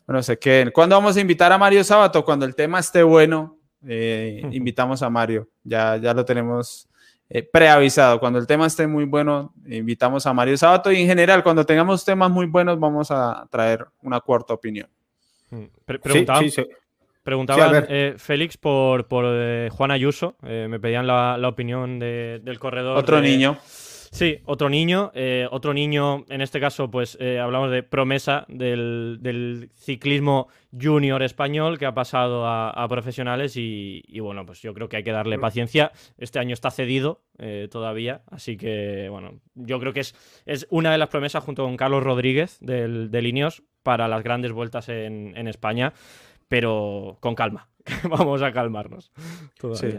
[0.06, 0.70] bueno, se queden.
[0.70, 2.22] ¿Cuándo vamos a invitar a Mario Sábato?
[2.22, 3.58] Cuando el tema esté bueno,
[3.88, 5.48] eh, invitamos a Mario.
[5.64, 6.90] Ya, ya lo tenemos
[7.28, 8.20] eh, preavisado.
[8.20, 12.04] Cuando el tema esté muy bueno, invitamos a Mario Sábato y en general, cuando tengamos
[12.04, 14.88] temas muy buenos, vamos a traer una cuarta opinión.
[15.50, 15.64] Mm,
[17.22, 19.24] preguntaban, eh, Félix por, por
[19.70, 20.36] Juan Ayuso.
[20.42, 22.96] me pedían la, opinión del corredor.
[22.96, 23.58] Otro niño.
[24.10, 29.70] Sí, otro niño, eh, otro niño, en este caso, pues eh, hablamos de promesa del,
[29.74, 35.02] ciclismo junior español que ha pasado a, profesionales y, bueno, pues yo creo que hay
[35.02, 35.40] que darle mm.
[35.40, 35.92] paciencia.
[36.18, 40.14] Este año está cedido eh, todavía, así que bueno, yo creo que es,
[40.46, 44.52] es una de las promesas junto con Carlos Rodríguez del, de Ineos para las grandes
[44.52, 45.92] vueltas en, España,
[46.48, 47.68] pero con calma,
[48.08, 49.12] vamos a calmarnos.
[49.74, 49.98] Sí.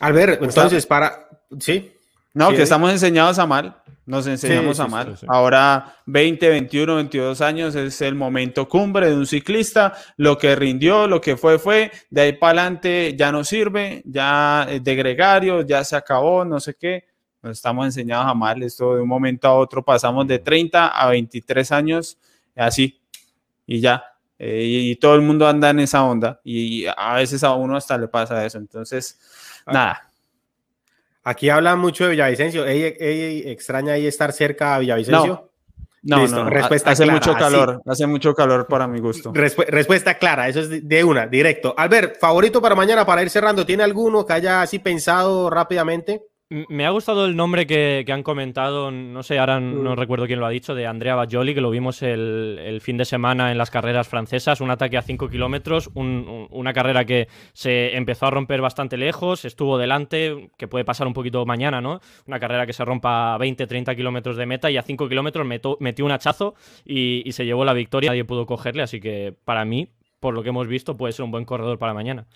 [0.00, 1.28] Albert, entonces para...
[1.58, 1.92] Sí.
[2.32, 3.76] No, que estamos enseñados a mal.
[4.06, 5.16] Nos enseñamos a mal.
[5.28, 9.94] Ahora 20, 21, 22 años es el momento cumbre de un ciclista.
[10.16, 11.90] Lo que rindió, lo que fue, fue.
[12.08, 16.74] De ahí para adelante ya no sirve, ya de gregario, ya se acabó, no sé
[16.74, 17.04] qué.
[17.42, 18.62] Nos estamos enseñados a mal.
[18.62, 22.18] Esto de un momento a otro pasamos de 30 a 23 años,
[22.56, 23.00] así.
[23.66, 24.04] Y ya.
[24.38, 26.40] Eh, y, todo el mundo anda en esa onda.
[26.42, 28.58] Y a veces a uno hasta le pasa eso.
[28.58, 29.18] Entonces,
[29.66, 29.72] ah.
[29.72, 30.09] nada
[31.22, 32.66] Aquí habla mucho de Villavicencio.
[32.66, 32.88] ¿Ella,
[33.50, 35.50] extraña ahí estar cerca de Villavicencio?
[36.02, 39.32] No, no, respuesta hace mucho calor, hace mucho calor para mi gusto.
[39.34, 41.74] respuesta clara, eso es de una, directo.
[41.76, 46.22] Albert, favorito para mañana para ir cerrando, ¿tiene alguno que haya así pensado rápidamente?
[46.52, 49.96] Me ha gustado el nombre que, han comentado, no sé, ahora no mm.
[49.96, 53.52] recuerdo quién lo ha dicho, de Andrea Bajoli, que lo vimos el, fin de semana
[53.52, 58.32] en las carreras francesas, un ataque a 5 kilómetros, una carrera que se empezó a
[58.32, 62.00] romper bastante lejos, estuvo delante, que puede pasar un poquito mañana, ¿no?
[62.26, 65.46] Una carrera que se rompa a 20, 30 kilómetros de meta y a 5 kilómetros
[65.46, 69.64] metió un hachazo y, y se llevó la victoria, nadie pudo cogerle, así que para
[69.64, 72.26] mí, por lo que hemos visto, puede ser un buen corredor para mañana.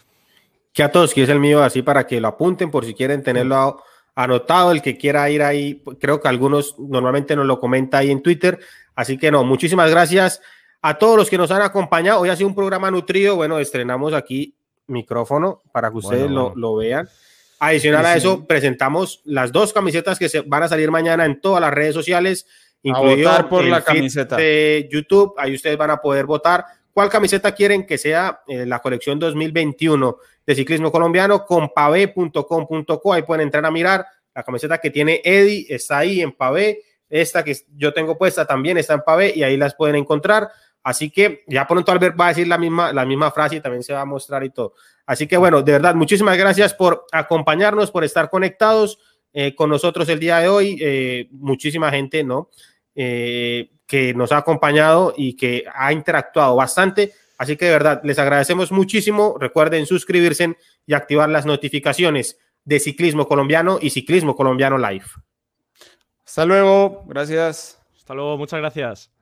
[0.73, 3.24] Que a todos, que es el mío, así para que lo apunten por si quieren
[3.24, 3.77] tenerlo a
[4.15, 8.23] anotado, el que quiera ir ahí, creo que algunos normalmente nos lo comenta ahí en
[8.23, 8.59] Twitter,
[8.95, 10.41] así que no, muchísimas gracias
[10.82, 14.12] a todos los que nos han acompañado, hoy ha sido un programa nutrido, bueno, estrenamos
[14.12, 14.55] aquí
[14.86, 17.09] micrófono para que ustedes Lo, vean.
[17.59, 21.61] Adicional a eso, presentamos las dos camisetas que se van a salir mañana en todas
[21.61, 22.47] las redes sociales,
[22.82, 24.36] incluido por la camiseta.
[24.36, 25.35] de YouTube.
[25.39, 26.65] Ahí ustedes van a poder votar.
[26.93, 33.12] Cuál camiseta quieren que sea eh, la colección 2021 de ciclismo colombiano con pavé.com.co.
[33.12, 36.82] Ahí pueden entrar a mirar la camiseta que tiene Eddie, está ahí en pavé.
[37.08, 40.50] Esta que yo tengo puesta también está en pavé y ahí las pueden encontrar.
[40.82, 43.82] Así que ya pronto Albert va a decir la misma, la misma frase y también
[43.82, 44.74] se va a mostrar y todo.
[45.06, 48.98] Así que bueno, de verdad, muchísimas gracias por acompañarnos, por estar conectados
[49.32, 50.76] eh, con nosotros el día de hoy.
[50.80, 52.50] Eh, muchísima gente, ¿no?
[52.94, 57.12] Eh, que nos ha acompañado y que ha interactuado bastante.
[57.44, 59.36] Así que de verdad, les agradecemos muchísimo.
[59.38, 60.56] Recuerden suscribirse
[60.86, 65.04] y activar las notificaciones de Ciclismo Colombiano y Ciclismo Colombiano Live.
[66.24, 67.78] Hasta luego, gracias.
[67.94, 69.14] Hasta luego, muchas gracias.